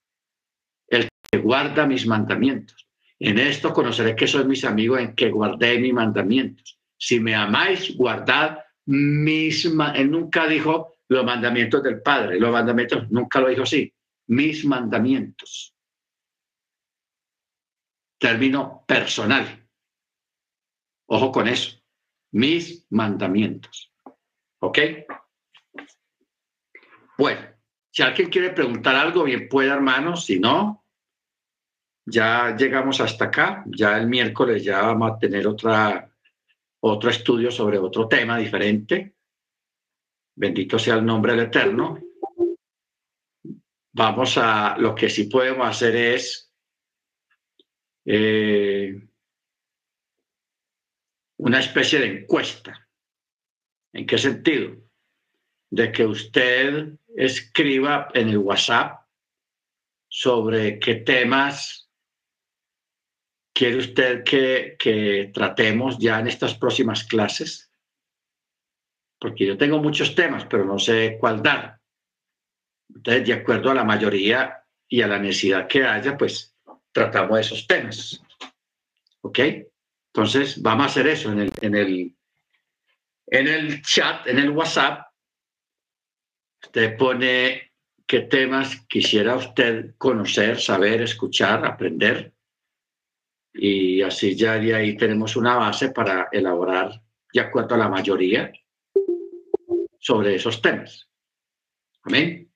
El 0.89 1.09
que 1.31 1.39
guarda 1.39 1.86
mis 1.86 2.05
mandamientos. 2.05 2.88
En 3.20 3.39
esto 3.39 3.73
conoceré 3.73 4.15
que 4.15 4.27
sois 4.27 4.47
mis 4.47 4.65
amigos 4.65 5.01
en 5.01 5.15
que 5.15 5.31
guardé 5.31 5.78
mis 5.78 5.93
mandamientos. 5.93 6.78
Si 6.97 7.19
me 7.20 7.35
amáis, 7.35 7.97
guardad 7.97 8.59
mis... 8.86 9.65
Él 9.65 10.11
nunca 10.11 10.47
dijo 10.47 10.95
los 11.09 11.24
mandamientos 11.24 11.82
del 11.82 12.01
Padre, 12.03 12.39
los 12.39 12.53
mandamientos, 12.53 13.11
nunca 13.11 13.40
lo 13.40 13.49
dijo 13.49 13.62
así, 13.62 13.93
mis 14.28 14.65
mandamientos. 14.65 15.74
Término 18.19 18.85
personal. 18.86 19.66
Ojo 21.07 21.32
con 21.32 21.49
eso. 21.49 21.81
Mis 22.32 22.86
mandamientos. 22.90 23.93
¿Ok? 24.61 24.78
Bueno, 27.16 27.40
si 27.90 28.03
alguien 28.03 28.28
quiere 28.28 28.51
preguntar 28.51 28.95
algo, 28.95 29.24
bien 29.24 29.49
puede, 29.49 29.70
hermanos. 29.70 30.27
Si 30.27 30.39
no, 30.39 30.85
ya 32.11 32.57
llegamos 32.57 33.01
hasta 33.01 33.27
acá. 33.27 33.65
Ya 33.67 33.99
el 33.99 34.07
miércoles 34.07 34.65
ya 34.65 34.83
vamos 34.83 35.13
a 35.13 35.19
tener 35.19 35.47
otra, 35.47 36.11
otro 36.81 37.11
estudio 37.11 37.51
sobre 37.51 37.79
otro 37.79 38.09
tema 38.09 38.39
diferente. 38.39 39.15
Bendito 40.35 40.79
sea 40.79 40.95
el 40.95 41.05
nombre 41.05 41.33
del 41.33 41.47
Eterno. 41.47 42.01
Vamos 43.93 44.39
a, 44.39 44.77
lo 44.79 44.95
que 44.95 45.09
sí 45.11 45.25
podemos 45.25 45.69
hacer 45.69 45.97
es 45.97 46.53
eh, 48.05 49.09
una 51.39 51.61
especie 51.61 51.99
de 51.99 52.21
encuesta. 52.21 52.89
¿En 53.93 54.07
qué 54.07 54.19
sentido? 54.19 54.77
De 55.71 55.91
que 55.91 56.07
usted 56.07 56.95
escriba 57.17 58.09
en 58.15 58.29
el 58.29 58.39
WhatsApp 58.39 59.05
sobre 60.09 60.79
qué 60.79 60.97
temas 60.97 61.88
quiere 63.59 63.79
usted 63.79 64.23
que, 64.23 64.77
que 64.79 65.33
tratemos 65.35 65.99
ya 65.99 66.21
en 66.21 66.29
estas 66.29 66.55
próximas 66.55 67.03
clases. 67.03 67.73
Porque 69.19 69.47
yo 69.47 69.59
tengo 69.59 69.83
muchos 69.83 70.15
temas, 70.15 70.45
pero 70.45 70.65
no 70.65 70.79
sé 70.79 71.17
cuál 71.19 71.43
dar. 71.43 71.81
Entonces, 72.95 73.27
de 73.27 73.33
acuerdo 73.33 73.73
a 73.73 73.75
la 73.75 73.83
mayoría 73.83 74.65
y 74.87 75.03
a 75.03 75.09
la 75.09 75.19
necesidad 75.19 75.67
que 75.67 75.83
haya, 75.83 76.17
pues 76.17 76.55
tratamos 76.93 77.41
esos 77.41 77.67
temas. 77.67 78.23
¿Ok? 79.23 79.41
Entonces, 80.15 80.63
vamos 80.63 80.87
a 80.87 80.91
hacer 80.91 81.09
eso 81.09 81.33
en 81.33 81.41
el, 81.41 81.53
en 81.61 81.75
el, 81.75 82.17
en 83.27 83.49
el 83.49 83.83
chat, 83.83 84.25
en 84.29 84.39
el 84.39 84.51
WhatsApp. 84.51 85.09
Usted 86.63 86.97
pone 86.97 87.73
qué 88.07 88.21
temas 88.21 88.87
quisiera 88.89 89.35
usted 89.35 89.97
conocer, 89.99 90.61
saber, 90.61 91.03
escuchar, 91.03 91.67
aprender. 91.67 92.38
Y 93.53 94.03
así 94.03 94.35
ya 94.37 94.59
de 94.59 94.75
ahí 94.75 94.97
tenemos 94.97 95.37
una 95.37 95.57
base 95.57 95.91
para 95.91 96.29
elaborar, 96.33 97.03
de 97.33 97.41
acuerdo 97.41 97.75
a 97.75 97.79
la 97.79 97.89
mayoría, 97.89 98.53
sobre 99.99 100.37
esos 100.37 100.62
temas. 100.62 101.09
Amén. 102.03 102.48